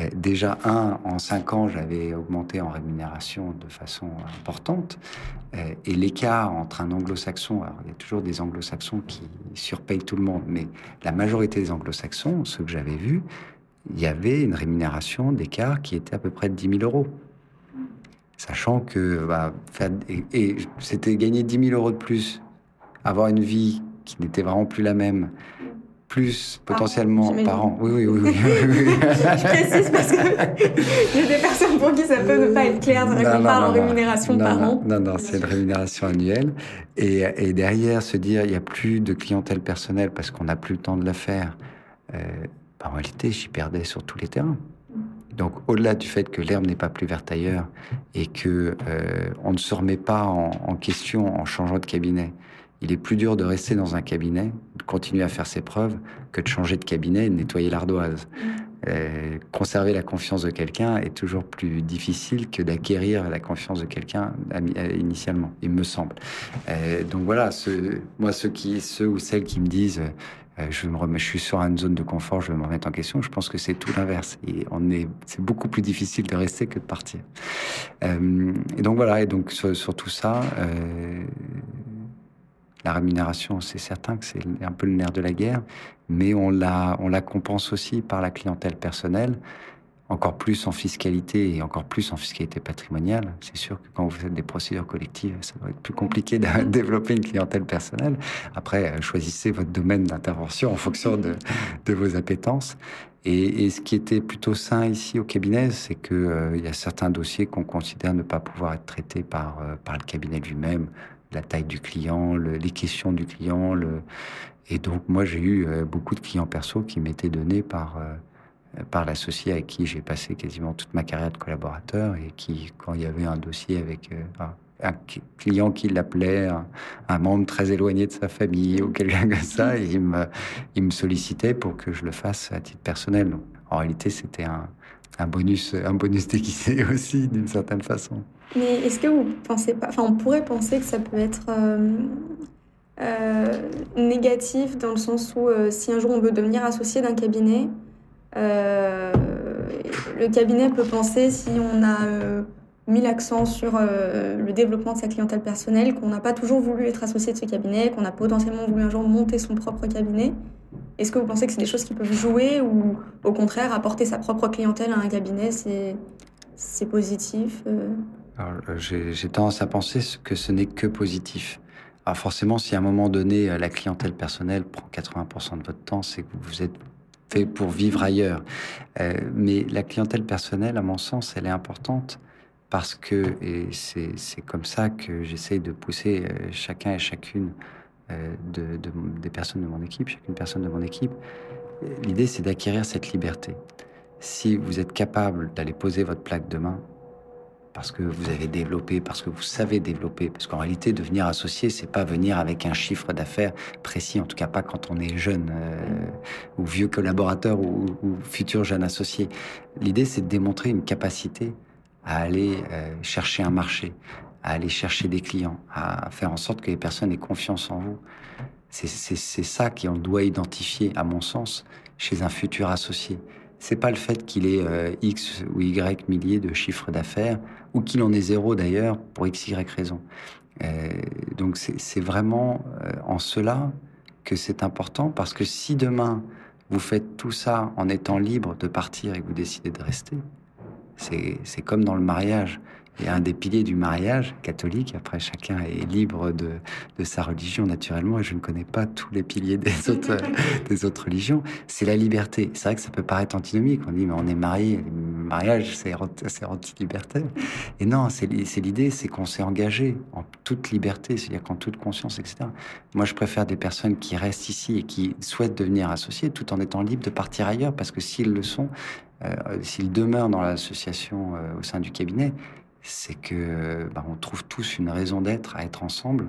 Euh, 0.02 0.10
déjà, 0.16 0.58
un, 0.64 1.00
en 1.04 1.20
cinq 1.20 1.54
ans, 1.54 1.68
j'avais 1.68 2.14
augmenté 2.14 2.62
en 2.62 2.70
rémunération 2.70 3.54
de 3.60 3.72
façon 3.72 4.10
importante. 4.40 4.98
Euh, 5.54 5.74
et 5.86 5.94
l'écart 5.94 6.52
entre 6.54 6.82
un 6.82 6.92
anglo-saxon, 6.92 7.64
alors 7.64 7.76
il 7.84 7.90
y 7.90 7.92
a 7.92 7.96
toujours 7.96 8.22
des 8.22 8.42
anglo-saxons 8.42 9.02
qui 9.06 9.22
surpayent 9.54 10.00
tout 10.00 10.16
le 10.16 10.24
monde, 10.24 10.44
mais 10.48 10.68
la 11.04 11.12
majorité 11.12 11.60
des 11.60 11.72
anglo-saxons, 11.72 12.46
ceux 12.46 12.64
que 12.64 12.72
j'avais 12.72 12.96
vus, 12.96 13.22
il 13.94 14.00
y 14.00 14.06
avait 14.06 14.42
une 14.42 14.54
rémunération 14.54 15.32
d'écart 15.32 15.82
qui 15.82 15.96
était 15.96 16.16
à 16.16 16.20
peu 16.20 16.30
près 16.30 16.50
de 16.50 16.56
10 16.56 16.80
000 16.80 16.84
euros. 16.84 17.08
Sachant 18.38 18.80
que 18.80 19.26
bah, 19.26 19.54
et, 20.08 20.24
et 20.34 20.56
c'était 20.80 21.16
gagner 21.16 21.44
10 21.44 21.70
000 21.70 21.80
euros 21.80 21.92
de 21.92 21.98
plus, 21.98 22.42
avoir 23.04 23.28
une 23.28 23.40
vie 23.40 23.82
qui 24.06 24.18
n'était 24.20 24.42
vraiment 24.42 24.66
plus 24.66 24.84
la 24.84 24.94
même, 24.94 25.30
plus 26.12 26.60
potentiellement 26.66 27.34
par 27.46 27.66
an. 27.66 27.78
Oui, 27.80 28.06
oui, 28.06 28.06
oui. 28.06 28.20
oui, 28.24 28.36
je 29.02 29.48
précise 29.48 29.90
parce 29.90 30.12
qu'il 30.12 30.20
y 30.20 31.24
a 31.24 31.28
des 31.38 31.42
personnes 31.42 31.80
pour 31.80 31.94
qui 31.94 32.02
ça 32.02 32.18
peut 32.18 32.50
ne 32.50 32.54
pas 32.54 32.66
être 32.66 32.82
clair 32.82 33.08
de 33.08 33.16
qu'on 33.16 33.42
parle 33.42 33.64
en 33.64 33.72
rémunération 33.72 34.38
par 34.38 34.62
an. 34.62 34.84
Non, 34.86 35.00
non, 35.00 35.16
c'est 35.18 35.38
une 35.38 35.46
rémunération 35.46 36.08
annuelle. 36.08 36.52
Et, 36.98 37.24
et, 37.38 37.54
derrière, 37.54 38.04
se 38.04 38.18
dire, 38.18 38.44
il 38.44 38.50
n'y 38.50 38.58
a 38.58 38.60
plus 38.62 39.00
de 39.00 39.14
clientèle 39.14 39.62
personnelle 39.62 40.12
parce 40.12 40.32
qu'on 40.32 40.44
n'a 40.44 40.58
plus 40.58 40.74
le 40.74 40.82
temps 40.82 40.98
de 40.98 41.06
la 41.06 41.14
faire. 41.14 41.58
Euh, 42.14 42.18
bah, 42.78 42.88
en 42.92 42.96
réalité, 42.96 43.32
j'y 43.32 43.48
perdais 43.48 43.86
sur 43.86 44.04
tous 44.04 44.18
les 44.20 44.28
terrains. 44.28 44.58
Donc, 45.38 45.54
au-delà 45.68 45.96
du 45.96 46.10
fait 46.10 46.30
que 46.30 46.42
l'herbe 46.42 46.68
n'est 46.68 46.76
pas 46.76 46.90
plus 46.90 47.08
verte 47.08 47.32
ailleurs 47.32 47.68
et 48.16 48.28
que 48.28 48.76
euh, 48.86 49.30
on 49.46 49.54
ne 49.54 49.58
se 49.58 49.74
remet 49.74 49.96
pas 49.96 50.24
en, 50.24 50.52
en 50.68 50.76
question 50.76 51.40
en 51.40 51.46
changeant 51.46 51.80
de 51.80 51.86
cabinet, 51.86 52.34
il 52.82 52.92
est 52.92 52.98
plus 52.98 53.16
dur 53.16 53.38
de 53.38 53.44
rester 53.44 53.76
dans 53.76 53.96
un 53.96 54.02
cabinet, 54.02 54.52
de 54.76 54.84
continuer 54.84 55.24
à 55.24 55.28
faire 55.28 55.48
ses 55.48 55.62
preuves, 55.62 55.98
que 56.32 56.42
de 56.42 56.48
changer 56.48 56.78
de 56.78 56.86
cabinet 56.86 57.28
et 57.28 57.30
de 57.30 57.36
nettoyer 57.36 57.70
l'ardoise. 57.70 58.28
Mm. 58.34 58.72
Euh, 58.88 59.38
conserver 59.52 59.94
la 59.94 60.02
confiance 60.02 60.42
de 60.42 60.50
quelqu'un 60.50 60.98
est 60.98 61.14
toujours 61.14 61.44
plus 61.44 61.84
difficile 61.84 62.50
que 62.50 62.64
d'acquérir 62.64 63.30
la 63.30 63.40
confiance 63.40 63.80
de 63.80 63.86
quelqu'un 63.86 64.34
euh, 64.56 64.96
initialement, 64.98 65.52
il 65.62 65.70
me 65.70 65.84
semble. 65.84 66.16
Euh, 66.68 67.04
donc 67.04 67.24
voilà, 67.24 67.52
moi 68.18 68.32
ceux 68.32 68.50
qui, 68.50 68.82
ceux 68.82 69.08
ou 69.08 69.20
celles 69.20 69.44
qui 69.44 69.60
me 69.60 69.68
disent 69.68 70.02
je, 70.70 70.88
me 70.88 70.98
remets, 70.98 71.18
je 71.18 71.26
suis 71.26 71.40
sur 71.40 71.60
une 71.60 71.78
zone 71.78 71.96
de 71.96 72.04
confort, 72.04 72.42
je 72.42 72.52
vais 72.52 72.58
me 72.58 72.64
remettre 72.64 72.88
en 72.88 72.92
question. 72.92 73.22
Je 73.24 73.30
pense 73.30 73.50
que 73.50 73.58
c'est 73.58 73.74
tout 73.74 73.92
l'inverse. 73.98 74.38
Et 74.48 74.66
on 74.70 74.92
est, 74.92 75.08
c'est 75.26 75.42
beaucoup 75.42 75.68
plus 75.68 75.82
difficile 75.82 76.28
de 76.28 76.36
rester 76.36 76.68
que 76.68 76.78
de 76.78 76.84
partir. 76.84 77.20
et 78.04 78.82
donc 78.82 78.96
voilà. 78.96 79.22
Et 79.22 79.26
donc 79.26 79.52
sur, 79.52 79.76
sur 79.76 79.96
tout 79.96 80.10
ça, 80.10 80.42
la 82.84 82.94
rémunération, 82.94 83.62
c'est 83.62 83.78
certain 83.78 84.18
que 84.18 84.26
c'est 84.26 84.42
un 84.62 84.72
peu 84.72 84.88
le 84.88 84.94
nerf 84.94 85.12
de 85.12 85.22
la 85.22 85.32
guerre, 85.32 85.62
mais 86.10 86.34
on 86.34 86.50
la, 86.50 86.98
on 87.00 87.08
la 87.08 87.22
compense 87.22 87.72
aussi 87.74 88.02
par 88.02 88.22
la 88.22 88.32
clientèle 88.32 88.76
personnelle, 88.76 89.38
encore 90.12 90.38
plus 90.38 90.68
en 90.68 90.72
fiscalité 90.72 91.56
et 91.56 91.62
encore 91.62 91.86
plus 91.86 92.12
en 92.12 92.18
fiscalité 92.18 92.60
patrimoniale. 92.60 93.34
C'est 93.40 93.56
sûr 93.56 93.82
que 93.82 93.88
quand 93.94 94.04
vous 94.04 94.12
faites 94.12 94.34
des 94.34 94.42
procédures 94.42 94.86
collectives, 94.86 95.38
ça 95.42 95.54
doit 95.60 95.70
être 95.70 95.80
plus 95.80 95.94
compliqué 95.94 96.38
de 96.38 96.64
développer 96.66 97.14
une 97.14 97.24
clientèle 97.24 97.64
personnelle. 97.64 98.18
Après, 98.54 98.92
euh, 98.92 99.02
choisissez 99.02 99.52
votre 99.52 99.70
domaine 99.70 100.04
d'intervention 100.04 100.72
en 100.74 100.76
fonction 100.76 101.18
de, 101.18 101.94
vos 101.94 102.16
appétences. 102.16 102.78
Et, 103.24 103.70
ce 103.70 103.82
qui 103.82 103.96
était 103.96 104.20
plutôt 104.20 104.56
sain 104.56 104.88
ici 104.88 105.20
au 105.20 105.24
cabinet, 105.24 105.70
c'est 105.70 105.96
que 105.96 106.16
euh, 106.16 106.58
y 106.58 106.68
a 106.68 106.74
certains 106.74 107.10
dossiers 107.10 107.46
qu'on 107.46 107.64
considère 107.64 108.14
ne 108.14 108.24
pas 108.24 108.40
pouvoir 108.40 108.74
être 108.74 108.86
traités 108.86 109.24
par, 109.24 109.60
euh, 109.62 109.76
par 109.84 109.96
le 109.96 110.04
cabinet 110.04 110.40
lui-même, 110.40 110.88
la 111.32 111.42
taille 111.42 111.64
du 111.64 111.80
client, 111.80 112.36
les 112.36 112.70
questions 112.72 113.12
du 113.12 113.26
client. 113.26 113.74
Le... 113.74 114.02
Et 114.70 114.80
donc, 114.80 115.04
moi, 115.08 115.26
j'ai 115.26 115.40
eu 115.40 115.68
euh, 115.68 115.86
beaucoup 115.86 116.16
de 116.16 116.20
clients 116.20 116.46
perso 116.46 116.82
qui 116.82 117.00
m'étaient 117.00 117.30
donnés 117.30 117.62
par, 117.62 117.98
euh, 117.98 118.84
par 118.90 119.06
l'associé 119.06 119.52
avec 119.52 119.68
qui 119.68 119.86
j'ai 119.86 120.02
passé 120.02 120.36
quasiment 120.36 120.74
toute 120.74 120.94
ma 120.94 121.04
carrière 121.04 121.32
de 121.32 121.38
collaborateur 121.38 122.16
et 122.16 122.32
qui, 122.36 122.72
quand 122.78 122.94
il 122.94 123.02
y 123.02 123.06
avait 123.06 123.26
un 123.26 123.38
dossier 123.38 123.78
avec 123.78 124.12
euh, 124.12 124.46
un 124.84 124.94
client 125.38 125.72
qui 125.72 125.90
l'appelait, 125.90 126.50
un, 127.08 127.20
membre 127.20 127.46
très 127.46 127.72
éloigné 127.72 128.08
de 128.08 128.12
sa 128.12 128.28
famille 128.28 128.82
ou 128.82 128.90
quelqu'un 128.90 129.30
comme 129.30 129.34
ça, 129.36 129.78
il 129.78 130.00
me, 130.00 130.26
il 130.76 130.84
me 130.84 130.92
sollicitait 130.92 131.54
pour 131.54 131.78
que 131.78 131.92
je 131.92 132.04
le 132.04 132.12
fasse 132.12 132.52
à 132.52 132.60
titre 132.60 132.80
personnel. 132.80 133.36
en 133.70 133.78
réalité, 133.78 134.10
c'était 134.10 134.46
un, 134.46 134.68
un 135.20 135.28
bonus, 135.28 135.74
un 135.74 135.94
bonus 135.94 136.28
déguisé 136.30 136.84
aussi, 136.86 137.28
d'une 137.28 137.48
certaine 137.48 137.82
façon. 137.82 138.24
Mais 138.56 138.82
est-ce 138.86 139.00
que 139.00 139.08
vous 139.08 139.26
pensez 139.44 139.74
pas, 139.74 139.88
enfin, 139.90 140.04
on 140.04 140.14
pourrait 140.14 140.44
penser 140.44 140.80
que 140.80 140.86
ça 140.86 141.00
peut 141.00 141.18
être 141.18 141.46
euh, 141.50 141.90
euh, 143.00 143.46
négatif 143.96 144.78
dans 144.78 144.92
le 144.92 144.98
sens 144.98 145.34
où 145.36 145.48
euh, 145.48 145.72
si 145.72 145.92
un 145.92 146.00
jour 146.00 146.12
on 146.12 146.20
veut 146.20 146.32
devenir 146.32 146.66
associé 146.66 147.02
d'un 147.02 147.14
cabinet, 147.14 147.70
le 148.36 149.12
cabinet 150.32 150.70
peut 150.70 150.84
penser 150.84 151.32
si 151.32 151.50
on 151.60 151.84
a 151.84 151.98
mis 152.88 153.02
l'accent 153.02 153.46
sur 153.46 153.78
le 153.78 154.52
développement 154.54 154.94
de 154.94 155.00
sa 155.00 155.10
clientèle 155.10 155.42
personnelle, 155.42 155.96
qu'on 155.96 156.08
n'a 156.08 156.22
pas 156.22 156.32
toujours 156.32 156.62
voulu 156.62 156.88
être 156.88 157.04
associé 157.04 157.34
de 157.34 157.38
ce 157.38 157.46
cabinet, 157.46 157.92
qu'on 157.92 158.06
a 158.06 158.12
potentiellement 158.12 158.66
voulu 158.68 158.84
un 158.84 158.90
jour 158.90 159.04
monter 159.04 159.38
son 159.38 159.56
propre 159.56 159.86
cabinet. 159.88 160.32
Est-ce 160.98 161.12
que 161.12 161.20
vous 161.20 161.26
pensez 161.26 161.46
que 161.46 161.52
c'est 161.52 161.60
des 161.60 161.66
choses 161.66 161.84
qui 161.84 161.94
peuvent 161.94 162.14
jouer 162.14 162.62
ou 162.62 162.96
au 163.26 163.34
contraire 163.34 163.74
apporter 163.74 164.06
sa 164.06 164.18
propre 164.18 164.48
clientèle 164.48 164.94
à 164.94 165.00
un 165.00 165.10
cabinet, 165.10 165.52
c'est 165.52 166.86
positif 166.86 167.66
j'ai 168.78 169.30
tendance 169.30 169.62
à 169.62 169.68
penser 169.68 170.00
que 170.24 170.36
ce 170.36 170.52
n'est 170.52 170.66
que 170.66 170.88
positif. 170.88 171.60
Alors 172.06 172.18
forcément, 172.18 172.58
si 172.58 172.76
à 172.76 172.80
un 172.80 172.82
moment 172.82 173.10
donné, 173.10 173.50
euh, 173.50 173.58
la 173.58 173.70
clientèle 173.70 174.14
personnelle 174.14 174.64
prend 174.64 174.88
80% 174.92 175.60
de 175.60 175.64
votre 175.64 175.84
temps, 175.84 176.02
c'est 176.02 176.24
que 176.24 176.30
vous 176.34 176.64
êtes 176.64 176.74
fait 177.30 177.46
pour 177.46 177.70
vivre 177.70 178.02
ailleurs. 178.02 178.44
Euh, 179.00 179.14
mais 179.34 179.64
la 179.70 179.84
clientèle 179.84 180.24
personnelle, 180.24 180.78
à 180.78 180.82
mon 180.82 180.98
sens, 180.98 181.36
elle 181.38 181.46
est 181.46 181.52
importante 181.52 182.20
parce 182.70 182.96
que, 182.96 183.36
et 183.42 183.68
c'est 183.72 184.42
comme 184.42 184.64
ça 184.64 184.90
que 184.90 185.24
j'essaye 185.24 185.60
de 185.60 185.74
pousser 185.74 186.26
chacun 186.52 186.94
et 186.94 187.00
chacune 187.00 187.52
de, 188.10 188.80
des 189.22 189.30
personnes 189.30 189.62
de 189.62 189.68
mon 189.68 189.82
équipe, 189.82 190.08
chacune 190.08 190.34
personne 190.34 190.62
de 190.62 190.70
mon 190.70 190.82
équipe, 190.82 191.12
l'idée 192.06 192.28
c'est 192.28 192.44
d'acquérir 192.44 192.86
cette 192.86 193.12
liberté. 193.12 193.56
Si 194.22 194.56
vous 194.56 194.80
êtes 194.80 194.94
capable 194.94 195.52
d'aller 195.54 195.74
poser 195.74 196.04
votre 196.04 196.22
plaque 196.22 196.48
demain, 196.48 196.80
parce 197.74 197.92
que 197.92 198.04
vous 198.04 198.30
avez 198.30 198.48
développé, 198.48 199.00
parce 199.00 199.22
que 199.22 199.30
vous 199.30 199.42
savez 199.42 199.80
développer. 199.80 200.30
Parce 200.30 200.48
qu'en 200.48 200.58
réalité, 200.58 200.94
devenir 200.94 201.26
associé, 201.26 201.70
c'est 201.70 201.88
pas 201.88 202.04
venir 202.04 202.38
avec 202.38 202.66
un 202.66 202.74
chiffre 202.74 203.14
d'affaires 203.14 203.54
précis, 203.84 204.20
en 204.20 204.26
tout 204.26 204.36
cas 204.36 204.48
pas 204.48 204.62
quand 204.62 204.92
on 204.92 204.98
est 204.98 205.18
jeune 205.18 205.52
euh, 205.52 206.08
ou 206.58 206.66
vieux 206.66 206.88
collaborateur 206.88 207.60
ou, 207.60 207.86
futur 208.24 208.64
jeune 208.64 208.84
associé. 208.84 209.30
L'idée, 209.80 210.06
c'est 210.06 210.22
de 210.22 210.28
démontrer 210.28 210.70
une 210.70 210.84
capacité 210.84 211.54
à 212.04 212.18
aller 212.22 212.58
euh, 212.72 212.94
chercher 213.02 213.44
un 213.44 213.52
marché, 213.52 213.94
à 214.44 214.54
aller 214.54 214.70
chercher 214.70 215.08
des 215.08 215.22
clients, 215.22 215.60
à 215.74 216.10
faire 216.12 216.32
en 216.32 216.38
sorte 216.38 216.62
que 216.62 216.72
les 216.72 216.78
personnes 216.78 217.12
aient 217.12 217.18
confiance 217.18 217.72
en 217.72 217.80
vous. 217.80 218.00
C'est 218.70 218.88
ça 219.44 219.70
qu'on 219.70 219.98
doit 219.98 220.24
identifier, 220.24 220.94
à 220.96 221.04
mon 221.04 221.20
sens, 221.20 221.66
chez 221.98 222.22
un 222.22 222.30
futur 222.30 222.70
associé 222.70 223.20
c'est 223.62 223.76
pas 223.76 223.92
le 223.92 223.96
fait 223.96 224.26
qu'il 224.26 224.48
ait 224.48 224.66
euh, 224.66 224.92
X 225.04 225.44
ou 225.54 225.62
Y 225.62 226.10
milliers 226.10 226.40
de 226.40 226.52
chiffres 226.52 226.92
d'affaires, 226.92 227.40
ou 227.76 227.82
qu'il 227.82 228.02
en 228.02 228.12
ait 228.12 228.20
zéro 228.20 228.56
d'ailleurs, 228.56 228.98
pour 228.98 229.28
X, 229.28 229.50
Y 229.50 229.70
raison. 229.70 230.02
Euh, 230.64 230.90
donc 231.38 231.58
c'est 231.58 232.02
vraiment 232.02 232.66
euh, 232.84 232.92
en 233.06 233.20
cela 233.20 233.72
que 234.24 234.36
c'est 234.36 234.64
important, 234.64 235.10
parce 235.10 235.34
que 235.34 235.46
si 235.46 235.76
demain 235.76 236.24
vous 236.72 236.80
faites 236.80 237.18
tout 237.18 237.32
ça 237.32 237.72
en 237.78 237.88
étant 237.88 238.18
libre 238.18 238.56
de 238.56 238.68
partir 238.68 239.14
et 239.14 239.22
que 239.22 239.28
vous 239.28 239.34
décidez 239.34 239.70
de 239.70 239.84
rester, 239.84 240.18
c'est 240.96 241.62
comme 241.64 241.84
dans 241.84 241.96
le 241.96 242.02
mariage 242.02 242.60
et 243.04 243.10
un 243.10 243.20
des 243.20 243.34
piliers 243.34 243.64
du 243.64 243.76
mariage 243.76 244.36
catholique. 244.42 244.94
Après, 244.96 245.20
chacun 245.20 245.60
est 245.60 245.90
libre 245.92 246.32
de, 246.32 246.50
de, 246.98 247.04
sa 247.04 247.24
religion 247.24 247.66
naturellement, 247.66 248.20
et 248.20 248.24
je 248.24 248.34
ne 248.34 248.40
connais 248.40 248.64
pas 248.64 248.86
tous 248.86 249.12
les 249.12 249.24
piliers 249.24 249.58
des 249.58 249.90
autres, 249.90 250.18
des 250.70 250.86
autres 250.86 251.06
religions. 251.06 251.44
C'est 251.68 251.86
la 251.86 251.96
liberté. 251.96 252.50
C'est 252.54 252.70
vrai 252.70 252.76
que 252.76 252.82
ça 252.82 252.90
peut 252.90 253.04
paraître 253.04 253.36
antinomique. 253.36 253.82
On 253.88 253.92
dit, 253.92 254.06
mais 254.06 254.14
on 254.14 254.28
est 254.28 254.36
marié, 254.36 254.78
le 254.78 255.24
mariage, 255.24 255.76
c'est 255.76 256.46
anti-liberté. 256.46 257.24
Et 257.80 257.86
non, 257.86 258.10
c'est 258.10 258.28
l'idée, 258.28 258.90
c'est 258.90 259.08
qu'on 259.08 259.26
s'est 259.26 259.44
engagé 259.44 259.98
en 260.14 260.24
toute 260.44 260.72
liberté, 260.72 261.18
c'est-à-dire 261.18 261.44
qu'en 261.44 261.56
toute 261.56 261.78
conscience, 261.78 262.20
etc. 262.20 262.46
Moi, 262.94 263.06
je 263.06 263.14
préfère 263.14 263.46
des 263.46 263.56
personnes 263.56 263.98
qui 263.98 264.16
restent 264.16 264.50
ici 264.50 264.80
et 264.80 264.84
qui 264.84 265.16
souhaitent 265.20 265.58
devenir 265.58 265.90
associées 265.90 266.30
tout 266.30 266.54
en 266.54 266.60
étant 266.60 266.82
libres 266.82 267.04
de 267.04 267.10
partir 267.10 267.48
ailleurs, 267.48 267.74
parce 267.74 267.92
que 267.92 268.02
s'ils 268.02 268.32
le 268.32 268.44
sont, 268.44 268.70
euh, 269.24 269.36
s'ils 269.62 269.92
demeurent 269.92 270.30
dans 270.30 270.42
l'association 270.42 271.36
euh, 271.36 271.60
au 271.60 271.64
sein 271.64 271.80
du 271.80 271.92
cabinet, 271.92 272.34
c'est 272.82 273.16
que 273.16 273.90
bah, 273.94 274.04
on 274.10 274.16
trouve 274.16 274.44
tous 274.46 274.78
une 274.78 274.90
raison 274.90 275.22
d'être 275.22 275.56
à 275.56 275.64
être 275.64 275.84
ensemble 275.84 276.28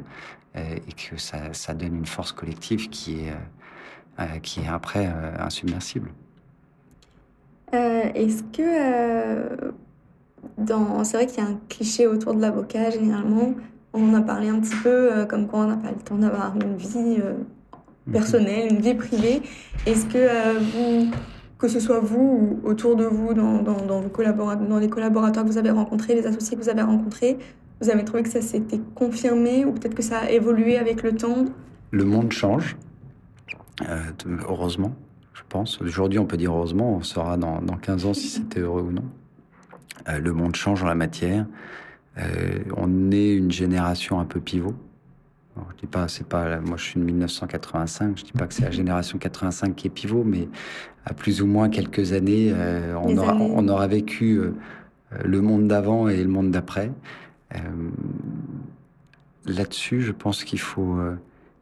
euh, 0.57 0.61
et 0.77 0.93
que 0.93 1.19
ça, 1.19 1.53
ça, 1.53 1.75
donne 1.75 1.97
une 1.97 2.07
force 2.07 2.33
collective 2.33 2.91
qui 2.91 3.21
est, 3.21 3.31
euh, 3.31 4.21
euh, 4.21 4.39
qui 4.43 4.61
est 4.61 4.69
après 4.69 5.07
insubmersible. 5.39 6.11
Est-ce 7.73 8.43
que 8.43 9.73
dans... 10.59 11.03
c'est 11.05 11.17
vrai 11.17 11.27
qu'il 11.27 11.43
y 11.43 11.47
a 11.47 11.49
un 11.49 11.59
cliché 11.71 12.07
autour 12.07 12.35
de 12.35 12.43
l'avocat 12.43 12.91
généralement, 12.91 13.55
on 13.95 14.11
en 14.11 14.15
a 14.15 14.21
parlé 14.21 14.51
un 14.51 14.61
petit 14.61 14.77
peu, 14.83 15.25
comme 15.27 15.47
quoi 15.47 15.61
on 15.61 15.69
n'a 15.69 15.77
pas 15.77 15.91
le 15.91 15.97
temps 15.97 16.17
d'avoir 16.17 16.55
une 16.57 16.77
vie 16.77 17.19
mhm. 17.19 18.13
personnelle, 18.13 18.73
une 18.73 18.81
vie 18.81 18.95
privée. 18.95 19.41
Est-ce 19.87 20.05
que 20.05 20.59
vous 20.59 21.11
que 21.63 21.69
ce 21.69 21.79
soit 21.79 22.01
vous 22.01 22.59
ou 22.65 22.69
autour 22.69 22.97
de 22.97 23.05
vous, 23.05 23.35
dans, 23.35 23.63
dans, 23.63 24.01
vos 24.01 24.09
collaborateurs, 24.09 24.67
dans 24.67 24.81
les 24.81 24.89
collaborateurs 24.89 25.45
que 25.45 25.49
vous 25.49 25.59
avez 25.59 25.71
rencontrés, 25.71 26.17
les 26.17 26.27
associés 26.27 26.57
que 26.57 26.63
vous 26.63 26.69
avez 26.69 26.83
rencontrés, 26.83 27.39
vous 27.81 27.89
avez 27.89 28.05
trouvé 28.05 28.25
que 28.25 28.29
ça 28.29 28.43
s'était 28.43 28.81
confirmé 28.97 29.65
ou 29.65 29.71
peut-être 29.71 29.95
que 29.95 30.03
ça 30.03 30.19
a 30.19 30.31
évolué 30.31 30.77
avec 30.77 31.05
le 31.05 31.15
temps? 31.15 31.45
Le 31.93 32.05
monde 32.05 32.33
change, 32.33 32.77
euh, 33.89 34.01
heureusement, 34.49 34.93
je 35.35 35.43
pense. 35.49 35.81
Aujourd'hui, 35.81 36.19
on 36.19 36.27
peut 36.27 36.37
dire 36.37 36.53
heureusement, 36.53 36.97
on 36.97 37.03
saura 37.03 37.37
dans, 37.37 37.63
dans 37.63 37.77
15 37.77 38.07
ans 38.07 38.15
si 38.15 38.27
c'était 38.29 38.59
heureux 38.59 38.83
ou 38.83 38.91
non. 38.91 39.05
Euh, 40.09 40.19
le 40.19 40.33
monde 40.33 40.57
change 40.57 40.83
en 40.83 40.87
la 40.87 40.97
matière. 40.97 41.47
Euh, 42.19 42.59
on 42.77 43.13
est 43.13 43.35
une 43.35 43.53
génération 43.53 44.19
un 44.19 44.25
peu 44.25 44.41
pivot. 44.41 44.75
Je 45.57 45.77
dis 45.81 45.87
pas, 45.87 46.09
c'est 46.09 46.27
pas, 46.27 46.61
moi 46.61 46.77
je 46.77 46.85
suis 46.85 47.01
de 47.01 47.05
1985, 47.05 48.19
je 48.19 48.25
dis 48.25 48.33
pas 48.33 48.47
que 48.47 48.55
c'est 48.55 48.65
la 48.65 48.71
génération 48.71 49.19
85 49.19 49.75
qui 49.75 49.87
est 49.87 49.91
pivot, 49.91 50.25
mais 50.25 50.49
à 51.05 51.15
plus 51.15 51.43
ou 51.43 51.47
moins 51.47 51.69
quelques 51.69 52.13
années, 52.13 52.53
euh, 52.55 52.95
on, 53.03 53.17
aura, 53.17 53.35
on, 53.35 53.69
aura, 53.69 53.87
vécu 53.87 54.39
euh, 54.39 54.53
le 55.25 55.41
monde 55.41 55.69
d'avant 55.69 56.09
et 56.09 56.23
le 56.23 56.29
monde 56.29 56.51
d'après. 56.51 56.91
Euh, 57.55 57.59
là-dessus, 59.47 60.01
je 60.01 60.13
pense 60.13 60.45
qu'il 60.45 60.61
faut, 60.61 60.99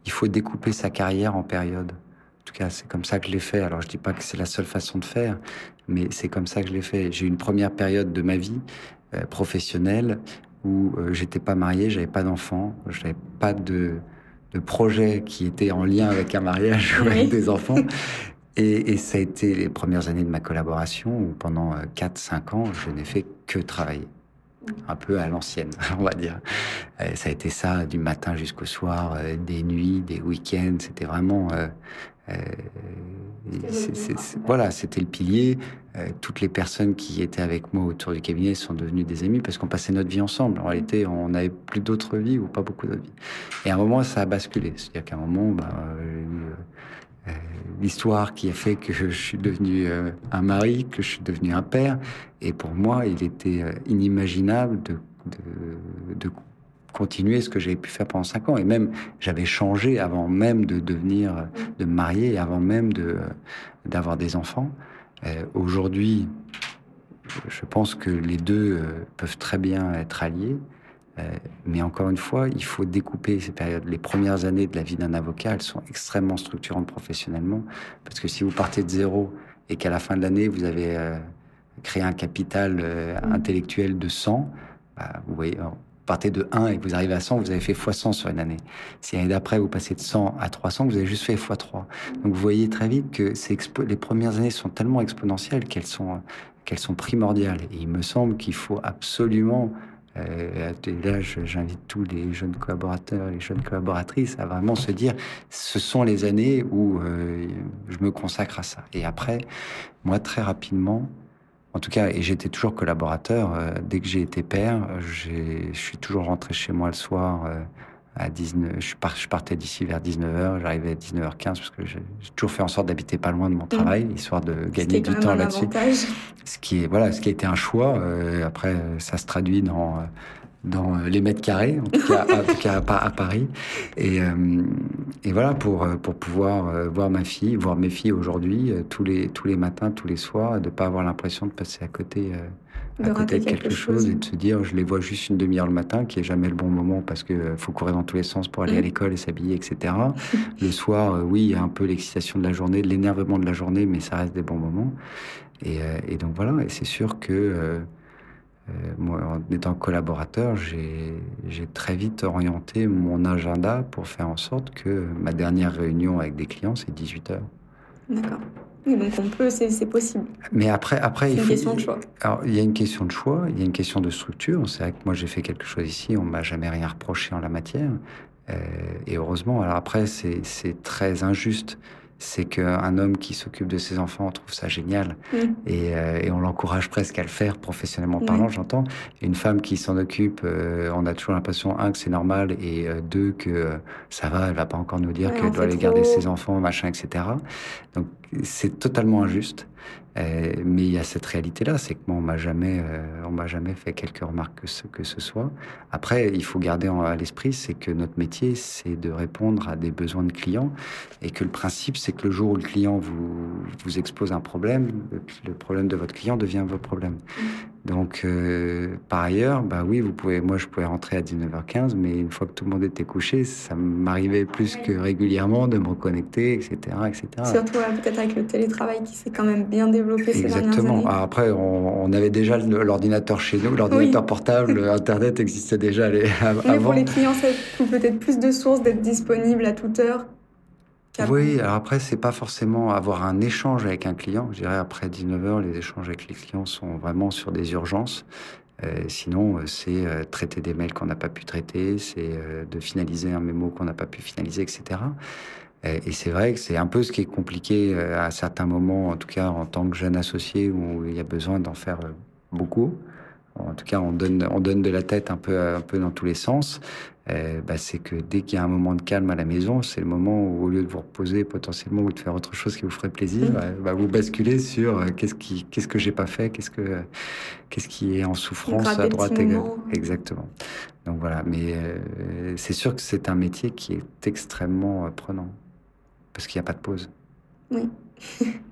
il 0.05 0.13
faut 0.13 0.29
découper 0.29 0.73
sa 0.73 0.91
carrière 0.91 1.37
en 1.37 1.43
périodes. 1.43 1.93
En 1.93 2.45
tout 2.45 2.53
cas, 2.53 2.71
c'est 2.71 2.87
comme 2.87 3.05
ça 3.05 3.19
que 3.19 3.27
je 3.27 3.33
l'ai 3.33 3.41
fait. 3.41 3.61
Alors, 3.61 3.81
je 3.81 3.89
dis 3.89 3.97
pas 3.97 4.13
que 4.13 4.23
c'est 4.23 4.37
la 4.37 4.45
seule 4.45 4.67
façon 4.67 4.99
de 4.99 5.05
faire, 5.05 5.39
mais 5.89 6.09
c'est 6.11 6.29
comme 6.29 6.47
ça 6.47 6.63
que 6.63 6.69
je 6.69 6.75
l'ai 6.75 6.83
fait. 6.83 7.11
J'ai 7.11 7.25
eu 7.25 7.29
une 7.29 7.39
première 7.39 7.71
période 7.71 8.13
de 8.13 8.23
ma 8.23 8.37
vie 8.37 8.61
professionnelle 9.31 10.19
où 10.65 10.93
j'étais 11.13 11.39
pas 11.39 11.55
marié, 11.55 11.91
j'avais 11.91 12.07
pas 12.07 12.23
d'enfants, 12.23 12.75
j'avais 12.89 13.15
pas 13.39 13.53
de, 13.53 14.01
de 14.53 14.59
projet 14.59 15.23
qui 15.25 15.47
était 15.47 15.71
en 15.71 15.85
lien 15.85 16.09
avec 16.09 16.35
un 16.35 16.41
mariage 16.41 17.01
ou 17.01 17.07
avec 17.07 17.29
des 17.29 17.49
enfants. 17.49 17.77
Et, 18.57 18.93
et, 18.93 18.97
ça 18.97 19.17
a 19.17 19.21
été 19.21 19.55
les 19.55 19.69
premières 19.69 20.09
années 20.09 20.25
de 20.25 20.29
ma 20.29 20.41
collaboration 20.41 21.17
où 21.17 21.35
pendant 21.39 21.73
4-5 21.95 22.35
euh, 22.53 22.57
ans, 22.57 22.73
je 22.73 22.91
n'ai 22.91 23.05
fait 23.05 23.25
que 23.47 23.61
travailler. 23.61 24.09
Un 24.89 24.97
peu 24.97 25.21
à 25.21 25.29
l'ancienne, 25.29 25.71
on 25.99 26.03
va 26.03 26.11
dire. 26.11 26.41
Et 26.99 27.15
ça 27.15 27.29
a 27.29 27.33
été 27.33 27.49
ça 27.49 27.87
du 27.87 27.97
matin 27.97 28.37
jusqu'au 28.37 28.67
soir, 28.67 29.15
euh, 29.17 29.37
des 29.37 29.63
nuits, 29.63 30.01
des 30.01 30.21
week-ends. 30.21 30.77
C'était 30.81 31.05
vraiment. 31.05 31.49
Euh, 31.53 31.69
euh 32.31 32.37
voilà, 34.45 34.71
c'était 34.71 35.01
le 35.01 35.07
pilier. 35.07 35.59
toutes 36.21 36.41
les 36.41 36.49
personnes 36.49 36.95
qui 36.95 37.21
étaient 37.23 37.43
avec 37.43 37.75
moi 37.75 37.85
autour 37.87 38.13
du 38.13 38.21
cabinet 38.21 38.55
sont 38.55 38.75
devenues 38.75 39.03
des 39.03 39.25
amis 39.25 39.41
parce 39.41 39.59
qu'on 39.59 39.67
passait 39.67 39.93
notre 39.93 40.09
vie 40.09 40.21
ensemble. 40.21 40.61
En 40.61 40.67
réalité, 40.67 41.07
on 41.07 41.31
n'avait 41.31 41.49
plus 41.49 41.81
d'autres 41.81 42.17
vies 42.19 42.39
ou 42.39 42.47
pas 42.47 42.63
beaucoup 42.63 42.87
d'autres 42.87 43.03
vies. 43.03 43.13
Et 43.65 43.71
à 43.71 43.75
un 43.75 43.79
moment, 43.79 44.03
ça 44.05 44.21
a 44.21 44.27
basculé. 44.27 44.73
C'est-à-dire 44.77 45.05
qu'à 45.05 45.17
un 45.17 45.27
moment, 45.27 45.51
bah, 45.53 45.69
euh, 47.29 47.33
l'histoire 47.81 48.35
qui 48.35 48.49
a 48.49 48.53
fait 48.53 48.77
que 48.77 48.93
je 48.93 49.09
suis 49.09 49.39
devenu 49.39 49.87
euh, 49.87 50.11
un 50.33 50.43
mari, 50.43 50.87
que 50.91 51.03
je 51.03 51.09
suis 51.09 51.23
devenu 51.23 51.53
un 51.53 51.63
père. 51.63 51.99
Et 52.41 52.53
pour 52.53 52.75
moi, 52.75 53.07
il 53.07 53.23
était 53.23 53.63
euh, 53.63 53.73
inimaginable 53.87 54.83
de, 54.83 54.93
de, 55.27 56.15
de 56.17 56.31
continuer 56.93 57.41
ce 57.41 57.49
que 57.49 57.59
j'avais 57.59 57.77
pu 57.77 57.91
faire 57.91 58.07
pendant 58.07 58.25
cinq 58.25 58.49
ans. 58.49 58.57
Et 58.57 58.65
même, 58.65 58.91
j'avais 59.19 59.45
changé 59.45 59.99
avant 59.99 60.29
même 60.29 60.67
de 60.67 60.81
devenir, 60.81 61.49
de 61.79 61.85
me 61.85 61.93
marier, 61.93 62.39
avant 62.39 62.61
même 62.61 62.93
de 62.93 63.19
d'avoir 63.87 64.17
des 64.17 64.37
enfants. 64.37 64.71
Aujourd'hui, 65.55 66.29
je 67.49 67.65
pense 67.65 67.95
que 67.95 68.11
les 68.11 68.37
deux 68.37 68.81
peuvent 69.17 69.39
très 69.39 69.59
bien 69.59 69.93
être 69.95 70.23
alliés. 70.23 70.57
Euh, 71.21 71.31
mais 71.67 71.83
encore 71.83 72.11
une 72.11 72.17
fois, 72.17 72.49
il 72.49 72.65
faut 72.65 72.85
découper 72.85 73.41
ces 73.41 73.53
périodes. 73.53 73.85
Les 73.87 73.99
premières 73.99 74.45
années 74.45 74.67
de 74.67 74.77
la 74.77 74.83
vie 74.83 74.97
d'un 74.97 75.15
avocat, 75.15 75.53
elles 75.53 75.63
sont 75.63 75.83
extrêmement 75.89 76.37
structurantes 76.37 76.87
professionnellement, 76.87 77.65
parce 78.05 78.21
que 78.21 78.29
si 78.29 78.45
vous 78.45 78.51
partez 78.51 78.83
de 78.83 78.89
zéro 78.89 79.33
et 79.69 79.77
qu'à 79.77 79.91
la 79.91 79.99
fin 79.99 80.17
de 80.17 80.23
l'année, 80.23 80.49
vous 80.49 80.65
avez 80.65 80.97
euh, 80.97 81.19
créé 81.83 82.03
un 82.03 82.13
capital 82.13 82.81
euh, 82.81 83.19
intellectuel 83.31 83.99
de 83.99 84.09
100, 84.09 84.51
bah, 84.97 85.23
vous 85.27 85.35
voyez, 85.35 85.59
partez 86.11 86.33
de 86.33 86.49
1 86.51 86.67
et 86.67 86.79
vous 86.79 86.97
arrivez 86.97 87.15
à 87.15 87.21
100, 87.21 87.39
vous 87.39 87.53
avez 87.53 87.61
fait 87.61 87.73
x100 87.73 88.15
sur 88.15 88.31
une 88.31 88.41
année. 88.41 88.57
Si 89.01 89.15
l'année 89.15 89.29
d'après, 89.29 89.61
vous 89.61 89.69
passez 89.69 89.95
de 89.95 90.01
100 90.01 90.35
à 90.41 90.49
300, 90.49 90.87
vous 90.87 90.97
avez 90.97 91.07
juste 91.07 91.23
fait 91.23 91.37
x3. 91.37 91.85
Donc 92.25 92.33
vous 92.33 92.41
voyez 92.41 92.69
très 92.69 92.89
vite 92.89 93.13
que 93.13 93.33
les 93.85 93.95
premières 93.95 94.37
années 94.39 94.51
sont 94.51 94.71
tellement 94.71 95.01
exponentielles 95.01 95.67
qu'elles 95.67 95.87
sont, 95.87 96.21
primordiales. 96.97 97.61
Et 97.73 97.77
il 97.83 97.87
me 97.87 98.03
semble 98.03 98.37
qu'il 98.39 98.55
faut 98.55 98.81
absolument 98.83 99.73
euh, 100.17 100.73
là, 101.05 101.21
j'invite 101.21 101.79
tous 101.87 102.03
les 102.03 102.33
jeunes 102.33 102.57
collaborateurs 102.57 103.31
les 103.31 103.39
jeunes 103.39 103.63
collaboratrices 103.63 104.37
à 104.41 104.47
vraiment 104.47 104.75
se 104.75 104.91
dire, 104.91 105.15
ce 105.49 105.79
sont 105.79 106.03
les 106.03 106.25
années 106.25 106.65
où 106.65 106.99
euh, 106.99 107.47
je 107.89 107.99
me 108.01 108.11
consacre 108.11 108.59
à 108.59 108.65
ça. 108.65 108.83
Et 108.93 109.05
après, 109.05 109.39
moi, 110.03 110.19
très 110.19 110.43
rapidement, 110.43 111.09
en 111.73 111.79
tout 111.79 111.91
cas, 111.91 112.09
et 112.09 112.23
j'étais 112.23 112.49
toujours 112.49 112.75
collaborateur, 112.75 113.53
euh, 113.55 113.75
dès 113.83 114.01
que 114.01 114.07
j'ai 114.07 114.23
été 114.23 114.43
père, 114.43 114.89
je 115.01 115.31
suis 115.73 115.99
toujours 115.99 116.25
rentré 116.25 116.53
chez 116.55 116.73
moi 116.73 116.89
le 116.89 116.95
soir 116.95 117.47
à 118.17 118.29
19, 118.29 118.77
je, 118.81 118.95
je 119.17 119.29
partais 119.29 119.57
d'ici 119.57 119.85
vers 119.85 120.01
19h, 120.01 120.61
j'arrivais 120.61 120.93
à 120.93 120.95
19h15 120.95 121.45
parce 121.45 121.71
que 121.71 121.87
j'ai 121.87 122.03
toujours 122.35 122.51
fait 122.51 122.63
en 122.63 122.69
sorte 122.69 122.89
d'habiter 122.89 123.19
pas 123.19 123.31
loin 123.31 123.49
de 123.49 123.55
mon 123.55 123.65
mmh. 123.65 123.69
travail, 123.69 124.09
histoire 124.15 124.41
de 124.41 124.69
gagner 124.73 125.01
du 125.01 125.15
temps 125.17 125.35
là-dessus. 125.35 125.69
Ce 126.45 126.59
qui 126.59 126.85
est 126.85 126.87
voilà, 126.87 127.13
ce 127.13 127.21
qui 127.21 127.29
a 127.29 127.33
été 127.33 127.47
un 127.47 127.55
choix. 127.55 127.99
Euh, 127.99 128.45
après, 128.45 128.75
ça 128.99 129.17
se 129.17 129.27
traduit 129.27 129.63
dans 129.63 129.99
euh, 129.99 130.03
dans 130.65 130.97
euh, 130.97 131.09
les 131.09 131.21
mètres 131.21 131.41
carrés, 131.41 131.79
en 131.81 131.89
tout 131.89 132.07
cas, 132.07 132.27
en 132.31 132.43
tout 132.45 132.59
cas 132.61 132.83
à, 132.87 133.11
Paris. 133.11 133.47
Et, 133.97 134.19
et 135.25 135.33
voilà 135.33 135.55
pour 135.55 135.87
pour 136.03 136.15
pouvoir 136.15 136.91
voir 136.91 137.11
ma 137.11 137.25
fille, 137.25 137.57
voir 137.57 137.77
mes 137.77 137.91
filles 137.91 138.13
aujourd'hui 138.13 138.73
tous 138.89 139.05
les 139.05 139.29
tous 139.29 139.49
les 139.49 139.57
matins, 139.57 139.91
tous 139.91 140.07
les 140.07 140.17
soirs, 140.17 140.61
de 140.61 140.71
pas 140.71 140.87
avoir 140.87 141.05
l'impression 141.05 141.47
de 141.47 141.53
passer 141.53 141.85
à 141.85 141.89
côté 141.89 142.33
à 143.03 143.11
côté 143.11 143.39
de 143.39 143.45
quelque, 143.45 143.71
chose, 143.71 144.09
et 144.09 144.15
de 144.15 144.25
se 144.25 144.37
dire 144.37 144.65
je 144.65 144.75
les 144.75 144.85
vois 144.85 145.01
juste 145.01 145.29
une 145.29 145.37
demi-heure 145.37 145.67
le 145.67 145.73
matin, 145.73 146.05
qui 146.05 146.21
est 146.21 146.23
jamais 146.23 146.49
le 146.49 146.55
bon 146.55 146.69
moment 146.69 147.03
parce 147.05 147.25
euh, 147.31 147.57
faut 147.57 147.73
courir 147.73 147.95
dans 147.95 148.03
tous 148.03 148.17
les 148.17 148.23
sens 148.23 148.49
pour 148.49 148.63
aller 148.63 148.77
à 148.77 148.81
mm. 148.81 148.85
l'école 148.85 149.13
et 149.13 149.17
s'habiller, 149.17 149.55
etc. 149.55 149.95
le 150.61 150.71
soir, 150.71 151.15
euh, 151.15 151.23
oui, 151.23 151.43
il 151.43 151.51
y 151.51 151.55
a 151.55 151.63
un 151.63 151.69
peu 151.69 151.85
l'excitation 151.85 152.39
de 152.39 152.45
la 152.45 152.53
journée, 152.53 152.83
de 152.83 152.89
l'énervement 152.89 153.39
de 153.39 153.47
la 153.47 153.53
journée, 153.53 153.87
mais 153.87 154.01
ça 154.01 154.17
reste 154.17 154.35
des 154.35 154.43
bons 154.43 154.59
moments. 154.59 154.93
Et, 155.63 155.81
euh, 155.81 155.99
et 156.09 156.17
donc 156.17 156.33
voilà, 156.35 156.63
et 156.63 156.69
c'est 156.69 156.85
sûr 156.87 157.19
que 157.21 157.81
moi, 158.99 159.21
en 159.23 159.55
étant 159.55 159.75
collaborateur, 159.75 160.57
j'ai 160.57 161.67
très 161.75 161.97
vite 161.97 162.25
orienté 162.25 162.87
mon 162.87 163.25
agenda 163.25 163.85
pour 163.91 164.07
faire 164.07 164.29
en 164.29 164.37
sorte 164.37 164.71
que 164.71 165.07
ma 165.21 165.33
dernière 165.33 165.73
réunion 165.73 166.21
avec 166.21 166.37
des 166.37 166.47
clients, 166.47 166.77
c'est 166.77 166.93
18 166.93 167.31
heures. 167.31 167.49
D'accord 168.09 168.41
donc 168.87 169.13
on 169.19 169.29
peut, 169.29 169.51
c'est 169.51 169.87
possible. 169.87 170.25
Mais 170.53 170.71
après, 170.71 170.99
après, 170.99 171.33
il 171.33 171.39
une 171.39 171.47
question 171.47 171.75
de 171.75 171.81
choix. 171.81 171.99
Alors, 172.21 172.41
il 172.45 172.55
y 172.55 172.61
a 172.61 172.63
une 172.63 172.73
question 172.73 173.05
de 173.05 173.13
choix, 173.13 173.47
il 173.49 173.59
y 173.59 173.63
a 173.63 173.65
une 173.65 173.73
question 173.73 174.01
de 174.01 174.11
structure. 174.11 174.69
C'est 174.69 174.83
vrai 174.83 174.93
que 174.93 174.99
moi, 175.05 175.15
j'ai 175.15 175.27
fait 175.27 175.43
quelque 175.43 175.65
chose 175.65 175.87
ici, 175.87 176.17
on 176.17 176.23
m'a 176.23 176.43
jamais 176.43 176.69
rien 176.69 176.89
reproché 176.89 177.35
en 177.35 177.41
la 177.41 177.49
matière. 177.49 177.91
Euh, 178.49 178.55
et 179.07 179.17
heureusement, 179.17 179.63
alors 179.63 179.77
après, 179.77 180.07
c'est 180.07 180.83
très 180.83 181.23
injuste 181.23 181.79
c'est 182.21 182.45
qu'un 182.45 182.99
homme 182.99 183.17
qui 183.17 183.33
s'occupe 183.35 183.67
de 183.67 183.79
ses 183.79 183.99
enfants 183.99 184.31
trouve 184.31 184.53
ça 184.53 184.69
génial 184.69 185.17
Mm. 185.33 185.37
et, 185.67 185.97
euh, 185.97 186.21
et 186.23 186.31
on 186.31 186.39
l'encourage 186.39 186.91
presque 186.91 187.19
à 187.19 187.23
le 187.23 187.29
faire 187.29 187.57
professionnellement 187.57 188.21
parlant, 188.21 188.49
j'entends. 188.49 188.85
Une 189.23 189.35
femme 189.35 189.61
qui 189.63 189.77
s'en 189.77 189.97
occupe, 189.97 190.43
euh, 190.45 190.93
on 190.95 191.07
a 191.07 191.15
toujours 191.15 191.35
l'impression 191.35 191.79
un 191.79 191.91
que 191.93 191.99
c'est 191.99 192.11
normal 192.11 192.53
et 192.61 192.87
euh, 192.89 193.01
deux 193.01 193.33
que 193.33 193.51
euh, 193.51 193.77
ça 194.11 194.29
va, 194.29 194.49
elle 194.49 194.55
va 194.55 194.67
pas 194.67 194.77
encore 194.77 195.01
nous 195.01 195.13
dire 195.13 195.31
Ouais, 195.31 195.37
qu'elle 195.37 195.47
on 195.47 195.51
doit 195.51 195.65
aller 195.65 195.77
garder 195.77 196.05
ses 196.05 196.27
enfants, 196.27 196.61
machin, 196.61 196.89
etc. 196.89 197.25
Donc 197.95 198.07
c'est 198.43 198.79
totalement 198.79 199.23
injuste. 199.23 199.67
Euh, 200.19 200.55
mais 200.65 200.83
il 200.83 200.93
y 200.93 200.99
a 200.99 201.05
cette 201.05 201.25
réalité-là, 201.25 201.79
c'est 201.79 201.95
que 201.95 202.01
moi, 202.09 202.17
on 202.17 202.21
m'a 202.21 202.37
jamais, 202.37 202.81
euh, 202.81 203.23
on 203.25 203.31
m'a 203.31 203.47
jamais 203.47 203.75
fait 203.75 203.93
quelque 203.93 204.25
remarque 204.25 204.63
que 204.63 204.67
ce, 204.67 204.87
que 204.89 205.05
ce 205.05 205.21
soit. 205.21 205.53
Après, 205.93 206.31
il 206.35 206.45
faut 206.45 206.59
garder 206.59 206.89
à 206.89 207.15
l'esprit, 207.15 207.53
c'est 207.53 207.75
que 207.75 207.93
notre 207.93 208.19
métier, 208.19 208.57
c'est 208.57 208.97
de 209.01 209.11
répondre 209.11 209.69
à 209.69 209.77
des 209.77 209.93
besoins 209.93 210.25
de 210.25 210.33
clients, 210.33 210.73
et 211.23 211.31
que 211.31 211.45
le 211.45 211.51
principe, 211.51 211.97
c'est 211.97 212.13
que 212.13 212.27
le 212.27 212.33
jour 212.33 212.51
où 212.51 212.57
le 212.57 212.63
client 212.63 212.99
vous 212.99 213.99
expose 213.99 214.33
un 214.33 214.41
problème, 214.41 214.89
le, 215.13 215.23
le 215.47 215.55
problème 215.55 215.87
de 215.87 215.97
votre 215.97 216.15
client 216.15 216.37
devient 216.37 216.65
votre 216.67 216.83
problème. 216.83 217.17
Donc, 217.87 218.23
euh, 218.27 218.89
par 219.09 219.21
ailleurs, 219.21 219.63
bah 219.63 219.85
oui, 219.87 220.01
vous 220.01 220.13
pouvez, 220.13 220.41
moi, 220.43 220.59
je 220.59 220.67
pouvais 220.67 220.85
rentrer 220.85 221.17
à 221.17 221.23
19h15, 221.23 221.95
mais 221.97 222.11
une 222.19 222.31
fois 222.31 222.47
que 222.47 222.53
tout 222.53 222.65
le 222.67 222.71
monde 222.71 222.85
était 222.85 223.05
couché, 223.05 223.45
ça 223.45 223.75
m'arrivait 223.75 224.45
plus 224.45 224.77
que 224.77 224.93
régulièrement 224.93 225.67
de 225.67 225.79
me 225.79 225.89
reconnecter, 225.89 226.53
etc., 226.55 226.77
etc. 227.09 227.27
Surtout 227.51 227.79
peut-être 228.03 228.19
avec 228.19 228.37
le 228.37 228.45
télétravail 228.45 229.03
qui 229.05 229.17
s'est 229.17 229.31
quand 229.31 229.45
même 229.45 229.65
bien 229.65 229.89
développé 229.89 230.33
ces 230.35 230.43
dernières 230.43 230.59
Exactement. 230.69 230.95
années. 230.97 231.05
Ah, 231.09 231.23
Après, 231.23 231.51
on, 231.51 232.05
on 232.05 232.13
avait 232.13 232.29
déjà 232.31 232.59
l'ordinateur 232.59 233.41
chez 233.41 233.57
nous, 233.57 233.75
l'ordinateur 233.75 234.27
portable, 234.27 234.85
Internet 234.91 235.41
existait 235.41 235.79
déjà 235.79 236.11
les- 236.11 236.27
av- 236.43 236.63
Mais 236.67 236.73
avant. 236.73 236.85
pour 236.85 236.93
les 236.93 237.05
clients, 237.05 237.33
ça 237.35 237.49
peut-être 237.91 238.19
plus 238.19 238.39
de 238.39 238.51
sources 238.51 238.83
d'être 238.83 239.01
disponible 239.01 239.65
à 239.65 239.73
toute 239.73 239.99
heure. 240.01 240.27
Oui, 241.29 241.61
alors 241.61 241.75
après, 241.75 241.99
c'est 241.99 242.17
pas 242.17 242.33
forcément 242.33 242.93
avoir 242.93 243.25
un 243.25 243.41
échange 243.41 243.85
avec 243.85 244.07
un 244.07 244.15
client. 244.15 244.49
Je 244.53 244.61
dirais 244.61 244.77
après 244.77 245.09
19h, 245.09 245.61
les 245.61 245.79
échanges 245.79 246.09
avec 246.09 246.29
les 246.29 246.35
clients 246.35 246.67
sont 246.67 246.97
vraiment 246.97 247.31
sur 247.31 247.53
des 247.53 247.73
urgences. 247.73 248.25
Euh, 248.83 249.05
sinon, 249.09 249.59
euh, 249.59 249.67
c'est 249.67 250.07
euh, 250.07 250.25
traiter 250.25 250.61
des 250.61 250.75
mails 250.75 250.93
qu'on 250.93 251.07
n'a 251.07 251.17
pas 251.17 251.29
pu 251.29 251.45
traiter, 251.45 251.99
c'est 251.99 252.31
de 252.71 252.81
finaliser 252.81 253.33
un 253.33 253.41
mémo 253.41 253.69
qu'on 253.69 253.85
n'a 253.85 253.95
pas 253.95 254.07
pu 254.07 254.23
finaliser, 254.23 254.63
etc. 254.63 255.01
Et 255.83 256.13
c'est 256.13 256.31
vrai 256.31 256.53
que 256.53 256.61
c'est 256.61 256.77
un 256.77 256.87
peu 256.87 257.03
ce 257.03 257.11
qui 257.11 257.23
est 257.23 257.27
compliqué 257.27 257.99
à 257.99 258.31
certains 258.31 258.67
moments, 258.67 259.09
en 259.09 259.17
tout 259.17 259.27
cas 259.27 259.49
en 259.49 259.65
tant 259.65 259.89
que 259.89 259.97
jeune 259.97 260.15
associé, 260.15 260.71
où 260.71 261.07
il 261.07 261.15
y 261.15 261.21
a 261.21 261.25
besoin 261.25 261.59
d'en 261.59 261.73
faire 261.73 262.01
beaucoup. 262.53 262.95
En 263.69 263.75
tout 263.75 263.85
cas, 263.85 264.01
on 264.01 264.13
donne, 264.13 264.47
on 264.51 264.61
donne 264.61 264.83
de 264.83 264.91
la 264.91 265.03
tête 265.03 265.31
un 265.31 265.37
peu, 265.37 265.59
un 265.59 265.81
peu 265.81 265.99
dans 265.99 266.11
tous 266.11 266.25
les 266.25 266.35
sens. 266.35 266.81
Euh, 267.29 267.61
bah, 267.61 267.77
c'est 267.77 267.99
que 267.99 268.17
dès 268.17 268.41
qu'il 268.41 268.57
y 268.57 268.59
a 268.59 268.65
un 268.65 268.69
moment 268.69 268.95
de 268.95 269.03
calme 269.03 269.31
à 269.31 269.35
la 269.35 269.45
maison, 269.45 269.83
c'est 269.83 270.01
le 270.01 270.07
moment 270.07 270.43
où, 270.43 270.65
au 270.65 270.69
lieu 270.69 270.83
de 270.83 270.89
vous 270.89 270.99
reposer 270.99 271.45
potentiellement 271.45 272.03
ou 272.03 272.13
de 272.13 272.19
faire 272.19 272.35
autre 272.35 272.55
chose 272.55 272.77
qui 272.77 272.83
vous 272.83 272.91
ferait 272.91 273.11
plaisir, 273.11 273.51
Mm. 273.51 273.55
bah, 273.55 273.71
bah, 273.85 273.93
vous 273.93 274.09
basculez 274.09 274.59
sur 274.59 274.99
euh, 274.99 275.07
qu'est-ce 275.17 275.35
qui, 275.35 275.65
qu'est-ce 275.71 275.87
que 275.87 275.99
j'ai 275.99 276.13
pas 276.13 276.27
fait, 276.27 276.51
qu'est-ce 276.51 276.71
que, 276.71 277.03
qu'est-ce 277.69 277.89
qui 277.89 278.19
est 278.19 278.25
en 278.25 278.35
souffrance 278.35 278.99
à 278.99 279.09
droite 279.09 279.39
et 279.39 279.45
gauche. 279.45 279.79
Exactement. 279.93 280.49
Donc 281.07 281.19
voilà. 281.21 281.43
Mais 281.47 281.75
euh, 281.75 282.55
c'est 282.57 282.73
sûr 282.73 282.97
que 282.97 283.03
c'est 283.03 283.29
un 283.29 283.35
métier 283.35 283.71
qui 283.71 283.93
est 283.95 284.27
extrêmement 284.27 285.09
prenant 285.15 285.53
parce 286.33 286.47
qu'il 286.47 286.59
n'y 286.59 286.65
a 286.65 286.67
pas 286.67 286.73
de 286.73 286.79
pause. 286.79 287.11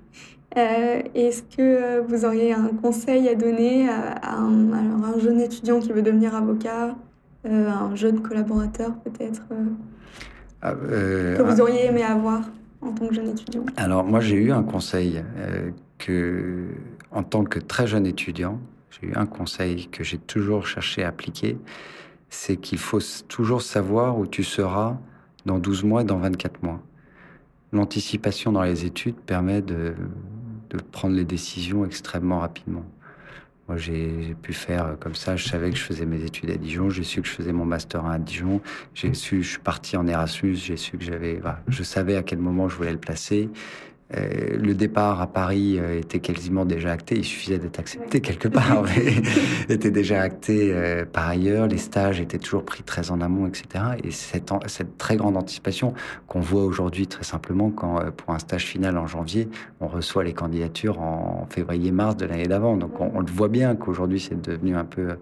Euh, 0.57 1.01
Est-ce 1.13 1.43
que 1.43 1.59
euh, 1.59 2.01
vous 2.01 2.25
auriez 2.25 2.53
un 2.53 2.69
conseil 2.81 3.27
à 3.29 3.35
donner 3.35 3.87
à, 3.87 4.13
à 4.13 4.35
un, 4.37 4.71
alors 4.71 5.15
un 5.15 5.19
jeune 5.19 5.39
étudiant 5.39 5.79
qui 5.79 5.91
veut 5.91 6.01
devenir 6.01 6.35
avocat, 6.35 6.95
euh, 7.45 7.69
un 7.69 7.95
jeune 7.95 8.21
collaborateur 8.21 8.95
peut-être, 9.03 9.43
euh, 9.51 9.65
Ah, 10.61 10.73
que 10.73 11.41
vous 11.43 11.61
auriez 11.61 11.85
aimé 11.85 12.03
avoir 12.03 12.41
en 12.81 12.91
tant 12.91 13.07
que 13.07 13.13
jeune 13.13 13.29
étudiant? 13.29 13.63
Alors 13.77 14.03
moi 14.03 14.21
j'ai 14.21 14.37
eu 14.37 14.51
un 14.51 14.63
conseil 14.63 15.23
que, 15.99 16.65
en 17.11 17.23
tant 17.23 17.43
que 17.43 17.59
très 17.59 17.85
jeune 17.85 18.07
étudiant, 18.07 18.59
j'ai 18.89 19.09
eu 19.09 19.13
un 19.15 19.27
conseil 19.27 19.87
que 19.87 20.03
j'ai 20.03 20.17
toujours 20.17 20.65
cherché 20.65 21.03
à 21.03 21.09
appliquer, 21.09 21.57
c'est 22.29 22.57
qu'il 22.57 22.79
faut 22.79 22.99
toujours 23.27 23.61
savoir 23.61 24.17
où 24.17 24.25
tu 24.25 24.43
seras 24.43 24.97
dans 25.45 25.59
12 25.59 25.83
mois 25.83 26.01
et 26.01 26.05
dans 26.05 26.17
24 26.17 26.63
mois. 26.63 26.81
L'anticipation 27.71 28.51
dans 28.51 28.63
les 28.63 28.85
études 28.85 29.15
permet 29.15 29.61
de, 29.61 29.93
de 30.69 30.77
prendre 30.77 31.15
les 31.15 31.25
décisions 31.25 31.85
extrêmement 31.85 32.39
rapidement. 32.39 32.85
Moi, 33.67 33.77
j'ai 33.77 34.35
pu 34.41 34.53
faire 34.53 34.97
comme 34.99 35.13
ça. 35.13 35.35
Je 35.35 35.47
savais 35.47 35.69
que 35.69 35.77
je 35.77 35.83
faisais 35.83 36.05
mes 36.05 36.23
études 36.23 36.49
à 36.49 36.57
Dijon. 36.57 36.89
J'ai 36.89 37.03
su 37.03 37.21
que 37.21 37.27
je 37.27 37.33
faisais 37.33 37.53
mon 37.53 37.65
master 37.65 38.03
1 38.03 38.11
à 38.11 38.17
Dijon. 38.17 38.61
J'ai 38.95 39.13
su, 39.13 39.43
je 39.43 39.49
suis 39.49 39.59
parti 39.59 39.95
en 39.95 40.07
Erasmus. 40.07 40.55
J'ai 40.55 40.75
su 40.75 40.97
que 40.97 41.03
j'avais, 41.03 41.39
je 41.67 41.83
savais 41.83 42.15
à 42.15 42.23
quel 42.23 42.39
moment 42.39 42.67
je 42.67 42.75
voulais 42.75 42.91
le 42.91 42.97
placer. 42.97 43.47
Euh, 44.17 44.57
le 44.57 44.73
départ 44.73 45.21
à 45.21 45.27
Paris 45.27 45.77
euh, 45.77 45.99
était 45.99 46.19
quasiment 46.19 46.65
déjà 46.65 46.91
acté. 46.91 47.15
Il 47.17 47.23
suffisait 47.23 47.59
d'être 47.59 47.79
accepté 47.79 48.21
quelque 48.21 48.47
part, 48.47 48.83
était 49.69 49.91
déjà 49.91 50.21
acté 50.21 50.71
euh, 50.73 51.05
par 51.05 51.27
ailleurs. 51.29 51.67
Les 51.67 51.77
stages 51.77 52.19
étaient 52.19 52.39
toujours 52.39 52.65
pris 52.65 52.81
très 52.81 53.11
en 53.11 53.21
amont, 53.21 53.45
etc. 53.45 53.85
Et 54.03 54.09
cette, 54.09 54.51
an- 54.51 54.61
cette 54.65 54.97
très 54.97 55.15
grande 55.15 55.37
anticipation 55.37 55.93
qu'on 56.27 56.39
voit 56.39 56.63
aujourd'hui 56.63 57.05
très 57.05 57.23
simplement 57.23 57.69
quand, 57.69 57.99
pour 58.17 58.33
un 58.33 58.39
stage 58.39 58.65
final 58.65 58.97
en 58.97 59.05
janvier, 59.05 59.47
on 59.79 59.87
reçoit 59.87 60.23
les 60.23 60.33
candidatures 60.33 60.99
en 60.99 61.45
février-mars 61.49 62.17
de 62.17 62.25
l'année 62.25 62.47
d'avant. 62.47 62.77
Donc 62.77 62.99
on, 62.99 63.11
on 63.13 63.19
le 63.19 63.31
voit 63.31 63.47
bien 63.49 63.75
qu'aujourd'hui 63.75 64.19
c'est 64.19 64.41
devenu 64.41 64.75
un 64.75 64.85
peu 64.85 65.17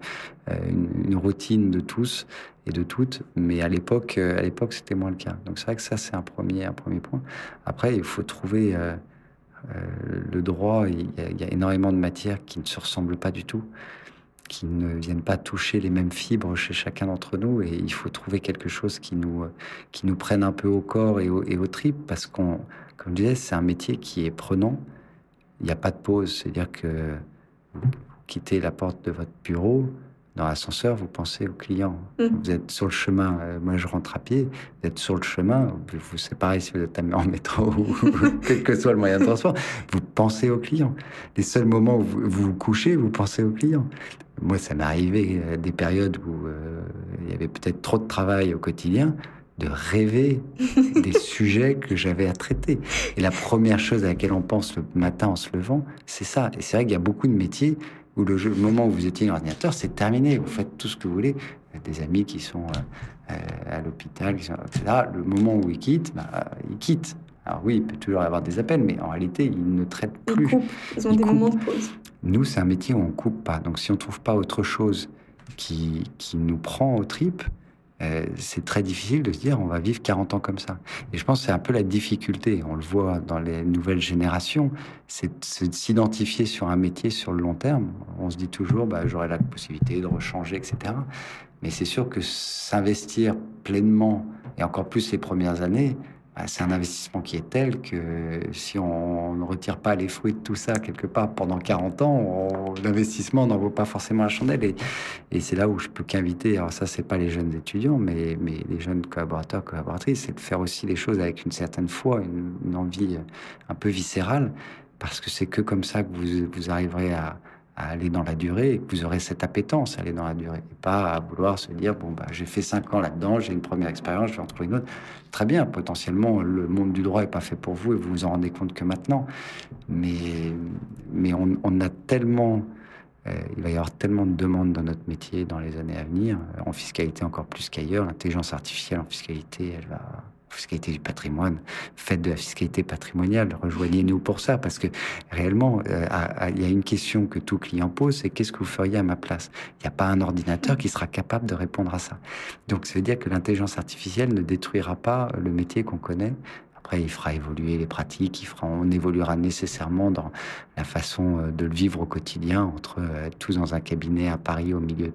une, 0.68 0.88
une 1.04 1.16
routine 1.16 1.70
de 1.70 1.80
tous 1.80 2.26
et 2.66 2.70
de 2.70 2.82
toutes, 2.82 3.22
mais 3.36 3.62
à 3.62 3.68
l'époque, 3.68 4.18
euh, 4.18 4.38
à 4.38 4.42
l'époque 4.42 4.72
c'était 4.72 4.94
moins 4.94 5.10
le 5.10 5.16
cas. 5.16 5.36
Donc 5.44 5.58
c'est 5.58 5.66
vrai 5.66 5.76
que 5.76 5.82
ça 5.82 5.96
c'est 5.96 6.14
un 6.14 6.22
premier, 6.22 6.64
un 6.64 6.72
premier 6.72 7.00
point. 7.00 7.22
Après 7.66 7.94
il 7.96 8.04
faut 8.04 8.22
trouver 8.22 8.74
euh, 8.74 8.94
euh, 9.74 9.80
le 10.32 10.42
droit. 10.42 10.86
Il 10.88 11.40
y, 11.40 11.44
a, 11.44 11.52
énormément 11.52 11.92
de 11.92 11.98
matières 11.98 12.44
qui 12.44 12.58
ne 12.58 12.64
se 12.64 12.78
ressemblent 12.78 13.16
pas 13.16 13.30
du 13.30 13.44
tout, 13.44 13.64
qui 14.48 14.66
ne 14.66 14.94
viennent 14.94 15.22
pas 15.22 15.36
toucher 15.36 15.80
les 15.80 15.90
mêmes 15.90 16.12
fibres 16.12 16.54
chez 16.54 16.72
chacun 16.72 17.06
d'entre 17.06 17.36
nous, 17.36 17.62
et 17.62 17.74
il 17.74 17.92
faut 17.92 18.08
trouver 18.08 18.40
quelque 18.40 18.68
chose 18.68 18.98
qui 18.98 19.16
nous, 19.16 19.44
euh, 19.44 19.52
qui 19.92 20.06
nous 20.06 20.16
prenne 20.16 20.42
un 20.42 20.52
peu 20.52 20.68
au 20.68 20.80
corps 20.80 21.20
et 21.20 21.28
au, 21.28 21.42
et 21.44 21.58
aux 21.58 21.66
tripes, 21.66 22.06
parce 22.06 22.26
qu'on, 22.26 22.60
comme 22.96 23.16
je 23.16 23.22
disais, 23.22 23.34
c'est 23.34 23.54
un 23.54 23.62
métier 23.62 23.96
qui 23.96 24.24
est 24.26 24.30
prenant. 24.30 24.80
Il 25.60 25.66
n'y 25.66 25.72
a 25.72 25.76
pas 25.76 25.90
de 25.90 25.98
pause, 25.98 26.36
c'est-à-dire 26.36 26.70
que 26.70 27.16
vous 27.74 27.90
quittez 28.26 28.60
la 28.60 28.70
porte 28.70 29.04
de 29.04 29.10
votre 29.10 29.30
bureau, 29.42 29.90
dans 30.38 30.46
l'ascenseur, 30.46 30.94
vous 30.94 31.08
pensez 31.08 31.48
au 31.48 31.52
client. 31.52 31.96
Mhm. 32.18 32.40
Vous 32.44 32.50
êtes 32.52 32.70
sur 32.70 32.86
le 32.86 32.92
chemin. 32.92 33.38
euh, 33.42 33.58
moi, 33.60 33.76
je 33.76 33.86
rentre 33.88 34.14
à 34.16 34.20
pied. 34.20 34.44
Vous 34.82 34.88
êtes 34.88 34.98
sur 34.98 35.16
le 35.16 35.22
chemin. 35.22 35.66
Vous, 35.66 35.98
vous- 35.98 36.16
c'est 36.16 36.38
pareil 36.38 36.60
si 36.60 36.72
vous 36.72 36.80
êtes 36.80 36.98
en 37.12 37.24
métro 37.24 37.64
ou 37.76 37.86
quel 38.46 38.62
que 38.62 38.74
soit 38.76 38.92
le 38.92 38.98
moyen 38.98 39.18
de 39.18 39.24
transport. 39.24 39.54
Vous 39.92 40.00
pensez 40.00 40.48
au 40.48 40.58
client. 40.58 40.94
Les 41.36 41.42
seuls 41.42 41.64
moments 41.66 41.98
où 41.98 42.02
vous 42.02 42.20
vous, 42.20 42.42
vous 42.44 42.54
couchez, 42.54 42.94
vous 42.94 43.10
pensez 43.10 43.42
au 43.42 43.50
client. 43.50 43.84
Moi, 44.40 44.58
ça 44.58 44.74
m'est 44.74 44.84
arrivé 44.84 45.42
euh, 45.44 45.56
des 45.56 45.72
périodes 45.72 46.18
où 46.24 46.46
euh, 46.46 46.80
il 47.26 47.32
y 47.32 47.34
avait 47.34 47.48
peut-être 47.48 47.82
trop 47.82 47.98
de 47.98 48.06
travail 48.06 48.54
au 48.54 48.58
quotidien 48.58 49.16
de 49.58 49.66
rêver 49.68 50.40
des 51.02 51.12
sujets 51.12 51.74
que 51.74 51.96
j'avais 51.96 52.28
à 52.28 52.32
traiter. 52.32 52.78
Et 53.16 53.20
la 53.20 53.32
première 53.32 53.80
chose 53.80 54.04
à 54.04 54.08
laquelle 54.08 54.32
on 54.32 54.40
pense 54.40 54.76
le 54.76 54.84
matin 54.94 55.26
en 55.26 55.34
se 55.34 55.48
levant, 55.52 55.84
c'est 56.06 56.22
ça. 56.22 56.52
Et 56.56 56.62
c'est 56.62 56.76
vrai 56.76 56.84
qu'il 56.84 56.92
y 56.92 56.96
a 56.96 57.00
beaucoup 57.00 57.26
de 57.26 57.32
métiers 57.32 57.76
où 58.18 58.24
le, 58.24 58.36
jeu- 58.36 58.50
le 58.50 58.56
moment 58.56 58.86
où 58.86 58.90
vous 58.90 59.06
étiez 59.06 59.30
ordinateur, 59.30 59.72
c'est 59.72 59.94
terminé. 59.94 60.36
Vous 60.38 60.46
faites 60.46 60.76
tout 60.76 60.88
ce 60.88 60.96
que 60.96 61.08
vous 61.08 61.14
voulez. 61.14 61.36
Des 61.84 62.02
amis 62.02 62.24
qui 62.24 62.40
sont 62.40 62.64
euh, 62.66 63.32
euh, 63.32 63.76
à 63.78 63.80
l'hôpital, 63.80 64.34
etc. 64.34 64.50
Le 65.14 65.22
moment 65.22 65.54
où 65.56 65.70
ils 65.70 65.78
quittent, 65.78 66.12
bah, 66.14 66.28
ils 66.68 66.76
quittent. 66.78 67.16
Alors 67.46 67.60
oui, 67.64 67.76
il 67.76 67.82
peut 67.82 67.96
toujours 67.96 68.22
y 68.22 68.24
avoir 68.24 68.42
des 68.42 68.58
appels, 68.58 68.82
mais 68.82 68.98
en 69.00 69.10
réalité, 69.10 69.44
ils 69.46 69.74
ne 69.74 69.84
traitent 69.84 70.16
Ils 70.28 70.34
plus. 70.34 70.48
coupent, 70.48 70.64
ils 70.96 71.06
ont 71.06 71.10
Ils 71.12 71.16
des 71.18 71.22
coupent. 71.22 71.32
moments 71.32 71.48
de 71.50 71.58
pause. 71.64 71.90
Nous, 72.24 72.44
c'est 72.44 72.58
un 72.60 72.64
métier 72.64 72.94
où 72.94 72.98
on 72.98 73.10
coupe 73.12 73.44
pas. 73.44 73.58
Donc, 73.60 73.78
si 73.78 73.92
on 73.92 73.96
trouve 73.96 74.20
pas 74.20 74.34
autre 74.34 74.62
chose 74.64 75.08
qui, 75.56 76.02
qui 76.18 76.36
nous 76.36 76.56
prend 76.58 76.96
aux 76.96 77.04
tripes, 77.04 77.44
euh, 78.00 78.26
c'est 78.36 78.64
très 78.64 78.82
difficile 78.82 79.22
de 79.22 79.32
se 79.32 79.40
dire 79.40 79.60
on 79.60 79.66
va 79.66 79.80
vivre 79.80 80.00
40 80.00 80.34
ans 80.34 80.40
comme 80.40 80.58
ça. 80.58 80.78
Et 81.12 81.18
je 81.18 81.24
pense 81.24 81.40
que 81.40 81.46
c'est 81.46 81.52
un 81.52 81.58
peu 81.58 81.72
la 81.72 81.82
difficulté. 81.82 82.62
On 82.68 82.76
le 82.76 82.82
voit 82.82 83.18
dans 83.18 83.38
les 83.38 83.64
nouvelles 83.64 84.00
générations, 84.00 84.70
c'est 85.08 85.28
de 85.68 85.74
s'identifier 85.74 86.46
sur 86.46 86.68
un 86.68 86.76
métier 86.76 87.10
sur 87.10 87.32
le 87.32 87.42
long 87.42 87.54
terme. 87.54 87.92
On 88.20 88.30
se 88.30 88.36
dit 88.36 88.48
toujours 88.48 88.86
bah, 88.86 89.06
j'aurai 89.06 89.28
la 89.28 89.38
possibilité 89.38 90.00
de 90.00 90.06
rechanger, 90.06 90.56
etc. 90.56 90.94
Mais 91.62 91.70
c'est 91.70 91.84
sûr 91.84 92.08
que 92.08 92.20
s'investir 92.20 93.34
pleinement, 93.64 94.24
et 94.56 94.62
encore 94.62 94.88
plus 94.88 95.10
les 95.10 95.18
premières 95.18 95.62
années, 95.62 95.96
c'est 96.46 96.62
un 96.62 96.70
investissement 96.70 97.20
qui 97.20 97.36
est 97.36 97.48
tel 97.48 97.80
que 97.80 98.40
si 98.52 98.78
on 98.78 99.34
ne 99.34 99.44
retire 99.44 99.78
pas 99.78 99.94
les 99.94 100.08
fruits 100.08 100.34
de 100.34 100.38
tout 100.38 100.54
ça 100.54 100.74
quelque 100.74 101.06
part 101.06 101.34
pendant 101.34 101.58
40 101.58 102.02
ans, 102.02 102.74
l'investissement 102.82 103.46
n'en 103.46 103.56
vaut 103.56 103.70
pas 103.70 103.84
forcément 103.84 104.22
la 104.22 104.28
chandelle. 104.28 104.74
Et, 105.30 105.40
c'est 105.40 105.56
là 105.56 105.68
où 105.68 105.78
je 105.78 105.88
peux 105.88 106.04
qu'inviter, 106.04 106.58
alors 106.58 106.72
ça, 106.72 106.86
c'est 106.86 107.02
pas 107.02 107.16
les 107.16 107.30
jeunes 107.30 107.54
étudiants, 107.54 107.98
mais, 107.98 108.36
mais 108.40 108.56
les 108.68 108.80
jeunes 108.80 109.04
collaborateurs, 109.06 109.64
collaboratrices, 109.64 110.24
c'est 110.26 110.34
de 110.34 110.40
faire 110.40 110.60
aussi 110.60 110.86
les 110.86 110.96
choses 110.96 111.18
avec 111.18 111.44
une 111.44 111.52
certaine 111.52 111.88
foi, 111.88 112.20
une, 112.22 112.52
une 112.64 112.76
envie 112.76 113.18
un 113.68 113.74
peu 113.74 113.88
viscérale, 113.88 114.52
parce 114.98 115.20
que 115.20 115.30
c'est 115.30 115.46
que 115.46 115.60
comme 115.60 115.84
ça 115.84 116.02
que 116.02 116.14
vous, 116.14 116.48
vous 116.52 116.70
arriverez 116.70 117.12
à, 117.14 117.38
à 117.78 117.90
aller 117.90 118.10
dans 118.10 118.24
la 118.24 118.34
durée 118.34 118.80
que 118.86 118.96
vous 118.96 119.04
aurez 119.04 119.20
cette 119.20 119.44
appétence 119.44 119.98
à 119.98 120.00
aller 120.00 120.12
dans 120.12 120.24
la 120.24 120.34
durée. 120.34 120.58
Et 120.58 120.74
pas 120.82 121.12
à 121.12 121.20
vouloir 121.20 121.60
se 121.60 121.70
dire, 121.70 121.94
bon, 121.94 122.10
bah, 122.10 122.26
j'ai 122.32 122.44
fait 122.44 122.60
cinq 122.60 122.92
ans 122.92 122.98
là-dedans, 122.98 123.38
j'ai 123.38 123.52
une 123.52 123.60
première 123.60 123.88
expérience, 123.88 124.30
je 124.30 124.36
vais 124.36 124.42
en 124.42 124.46
trouver 124.46 124.66
une 124.66 124.74
autre. 124.74 124.86
Très 125.30 125.44
bien, 125.44 125.64
potentiellement, 125.64 126.42
le 126.42 126.66
monde 126.66 126.92
du 126.92 127.02
droit 127.02 127.20
n'est 127.20 127.28
pas 127.28 127.40
fait 127.40 127.54
pour 127.54 127.74
vous 127.74 127.92
et 127.92 127.96
vous 127.96 128.10
vous 128.10 128.24
en 128.24 128.30
rendez 128.30 128.50
compte 128.50 128.74
que 128.74 128.82
maintenant. 128.84 129.26
Mais, 129.88 130.52
mais 131.12 131.32
on, 131.32 131.56
on 131.62 131.80
a 131.80 131.88
tellement 131.88 132.64
euh, 133.28 133.32
il 133.56 133.62
va 133.62 133.68
y 133.68 133.72
avoir 133.72 133.90
tellement 133.90 134.26
de 134.26 134.34
demandes 134.34 134.72
dans 134.72 134.82
notre 134.82 135.08
métier 135.08 135.44
dans 135.44 135.58
les 135.58 135.76
années 135.76 135.96
à 135.96 136.04
venir, 136.04 136.38
en 136.64 136.72
fiscalité 136.72 137.24
encore 137.24 137.46
plus 137.46 137.68
qu'ailleurs. 137.68 138.06
L'intelligence 138.06 138.52
artificielle 138.52 139.00
en 139.00 139.04
fiscalité, 139.04 139.74
elle 139.76 139.88
va 139.88 140.00
fiscalité 140.56 140.92
du 140.92 141.00
patrimoine, 141.00 141.58
faites 141.96 142.22
de 142.22 142.30
la 142.30 142.36
fiscalité 142.36 142.82
patrimoniale, 142.82 143.56
rejoignez-nous 143.62 144.18
pour 144.18 144.40
ça, 144.40 144.58
parce 144.58 144.78
que 144.78 144.88
réellement, 145.30 145.80
euh, 145.88 146.06
il 146.54 146.62
y 146.62 146.64
a 146.64 146.68
une 146.68 146.82
question 146.82 147.26
que 147.26 147.38
tout 147.38 147.58
client 147.58 147.88
pose, 147.88 148.18
c'est 148.18 148.30
qu'est-ce 148.30 148.52
que 148.52 148.58
vous 148.58 148.64
feriez 148.64 148.96
à 148.96 149.02
ma 149.02 149.16
place? 149.16 149.50
Il 149.80 149.84
n'y 149.84 149.88
a 149.88 149.92
pas 149.92 150.06
un 150.06 150.20
ordinateur 150.20 150.76
qui 150.76 150.88
sera 150.88 151.06
capable 151.06 151.46
de 151.46 151.54
répondre 151.54 151.94
à 151.94 151.98
ça. 151.98 152.18
Donc 152.68 152.86
ça 152.86 152.94
veut 152.94 153.02
dire 153.02 153.18
que 153.18 153.28
l'intelligence 153.28 153.78
artificielle 153.78 154.34
ne 154.34 154.42
détruira 154.42 154.96
pas 154.96 155.30
le 155.38 155.50
métier 155.50 155.84
qu'on 155.84 155.98
connaît, 155.98 156.34
après, 156.88 157.02
il 157.02 157.10
fera 157.10 157.34
évoluer 157.34 157.76
les 157.76 157.84
pratiques, 157.84 158.48
on 158.62 158.90
évoluera 158.90 159.36
nécessairement 159.36 160.10
dans 160.10 160.32
la 160.74 160.84
façon 160.84 161.38
euh, 161.38 161.50
de 161.50 161.66
le 161.66 161.74
vivre 161.74 162.00
au 162.00 162.06
quotidien, 162.06 162.64
entre 162.64 163.00
euh, 163.00 163.28
tous 163.38 163.56
dans 163.56 163.74
un 163.74 163.80
cabinet 163.80 164.30
à 164.30 164.38
Paris 164.38 164.72
au 164.72 164.80
milieu, 164.80 165.12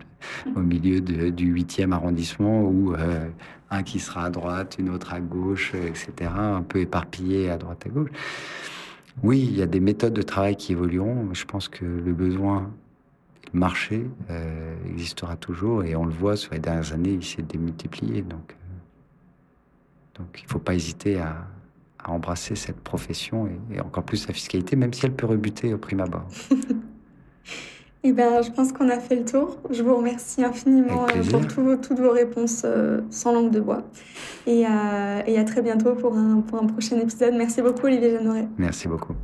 du 1.02 1.52
8e 1.52 1.92
arrondissement, 1.92 2.62
ou 2.62 2.94
euh, 2.94 3.28
un 3.72 3.82
qui 3.82 4.00
sera 4.00 4.26
à 4.26 4.30
droite, 4.30 4.76
une 4.78 4.92
autre 4.92 5.16
à 5.16 5.20
gauche, 5.20 5.74
etc., 5.74 6.30
un 6.36 6.62
peu 6.62 6.80
éparpillé 6.80 7.50
à 7.50 7.58
droite 7.58 7.88
à 7.88 7.90
gauche. 7.90 8.12
Oui, 9.24 9.40
il 9.40 9.58
y 9.58 9.64
a 9.64 9.68
des 9.68 9.80
méthodes 9.80 10.14
de 10.14 10.22
travail 10.22 10.56
qui 10.56 10.74
évolueront, 10.74 11.34
je 11.34 11.46
pense 11.46 11.70
que 11.70 11.86
le 11.86 12.14
besoin 12.14 12.72
le 13.52 13.60
marché 13.60 14.06
existera 14.92 15.36
toujours 15.38 15.84
et 15.84 15.96
on 15.96 16.06
le 16.06 16.12
voit 16.12 16.36
sur 16.36 16.54
les 16.54 16.60
dernières 16.60 16.94
années, 16.94 17.14
il 17.14 17.26
s'est 17.26 17.42
démultiplié. 17.42 18.22
Donc 18.22 18.54
il 20.40 20.44
ne 20.44 20.50
faut 20.50 20.60
pas 20.60 20.76
hésiter 20.76 21.20
à, 21.20 21.48
à 22.04 22.12
embrasser 22.12 22.56
cette 22.56 22.82
profession 22.82 23.48
et, 23.72 23.80
encore 23.80 24.04
plus 24.04 24.28
la 24.28 24.34
fiscalité, 24.34 24.76
même 24.76 24.94
si 24.94 25.06
elle 25.06 25.14
peut 25.14 25.26
rebuter 25.26 25.74
au 25.74 25.78
prime 25.78 26.02
abord. 26.02 26.28
Eh 28.06 28.12
ben, 28.12 28.42
je 28.42 28.52
pense 28.52 28.74
qu'on 28.74 28.90
a 28.90 29.00
fait 29.00 29.16
le 29.16 29.24
tour. 29.24 29.58
Je 29.70 29.82
vous 29.82 29.96
remercie 29.96 30.44
infiniment 30.44 31.06
euh, 31.06 31.40
pour 31.56 31.80
toutes 31.80 32.00
vos 32.02 32.12
réponses 32.12 32.64
euh, 32.66 33.00
sans 33.10 33.32
langue 33.32 33.52
de 33.52 33.62
bois. 33.62 33.84
Et, 34.46 34.66
euh, 34.68 35.22
et, 35.26 35.40
à 35.40 35.44
très 35.46 35.62
bientôt 35.62 35.96
pour 35.96 36.18
un, 36.18 36.42
pour 36.42 36.62
un 36.62 36.68
prochain 36.68 37.00
épisode. 37.00 37.34
Merci 37.34 37.62
beaucoup, 37.62 37.86
Olivier 37.86 38.12
Jeanneret. 38.12 38.50
Merci 38.58 38.90
beaucoup. 38.90 39.16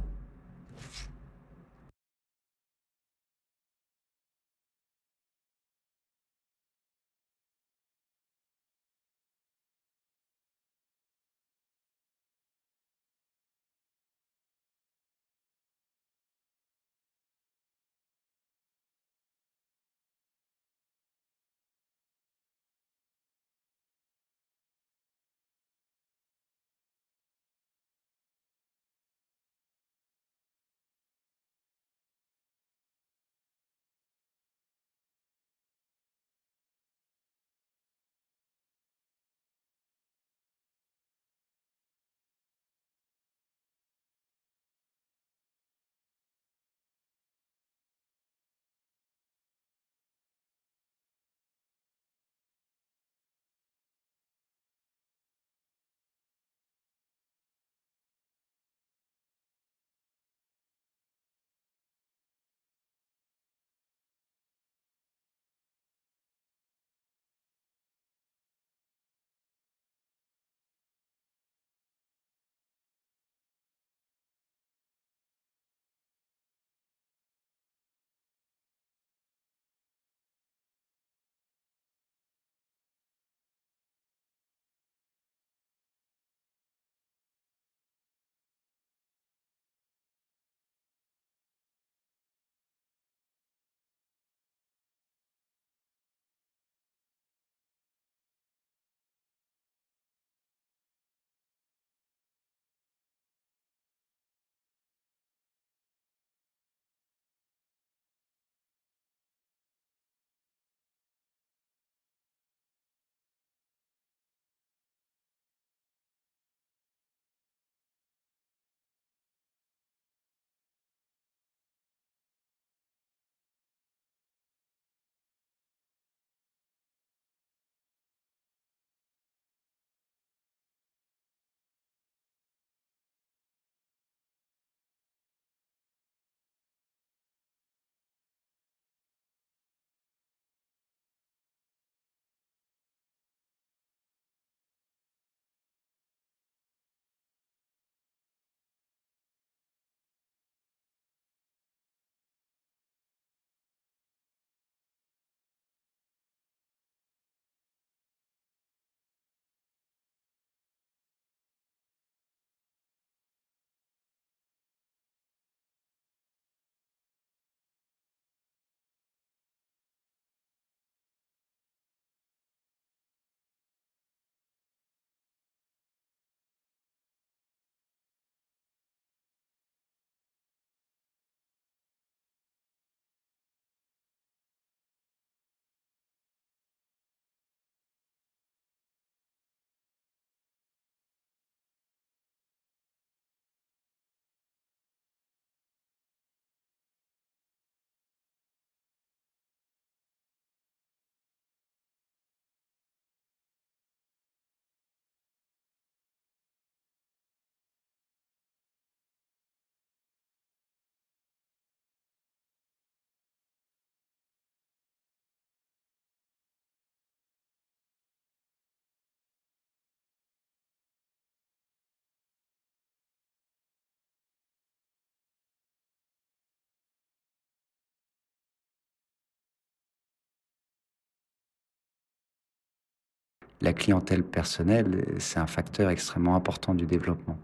La 233.61 233.73
clientèle 233.73 234.23
personnelle, 234.23 235.05
c'est 235.19 235.39
un 235.39 235.47
facteur 235.47 235.89
extrêmement 235.89 236.35
important 236.35 236.73
du 236.73 236.85
développement. 236.85 237.37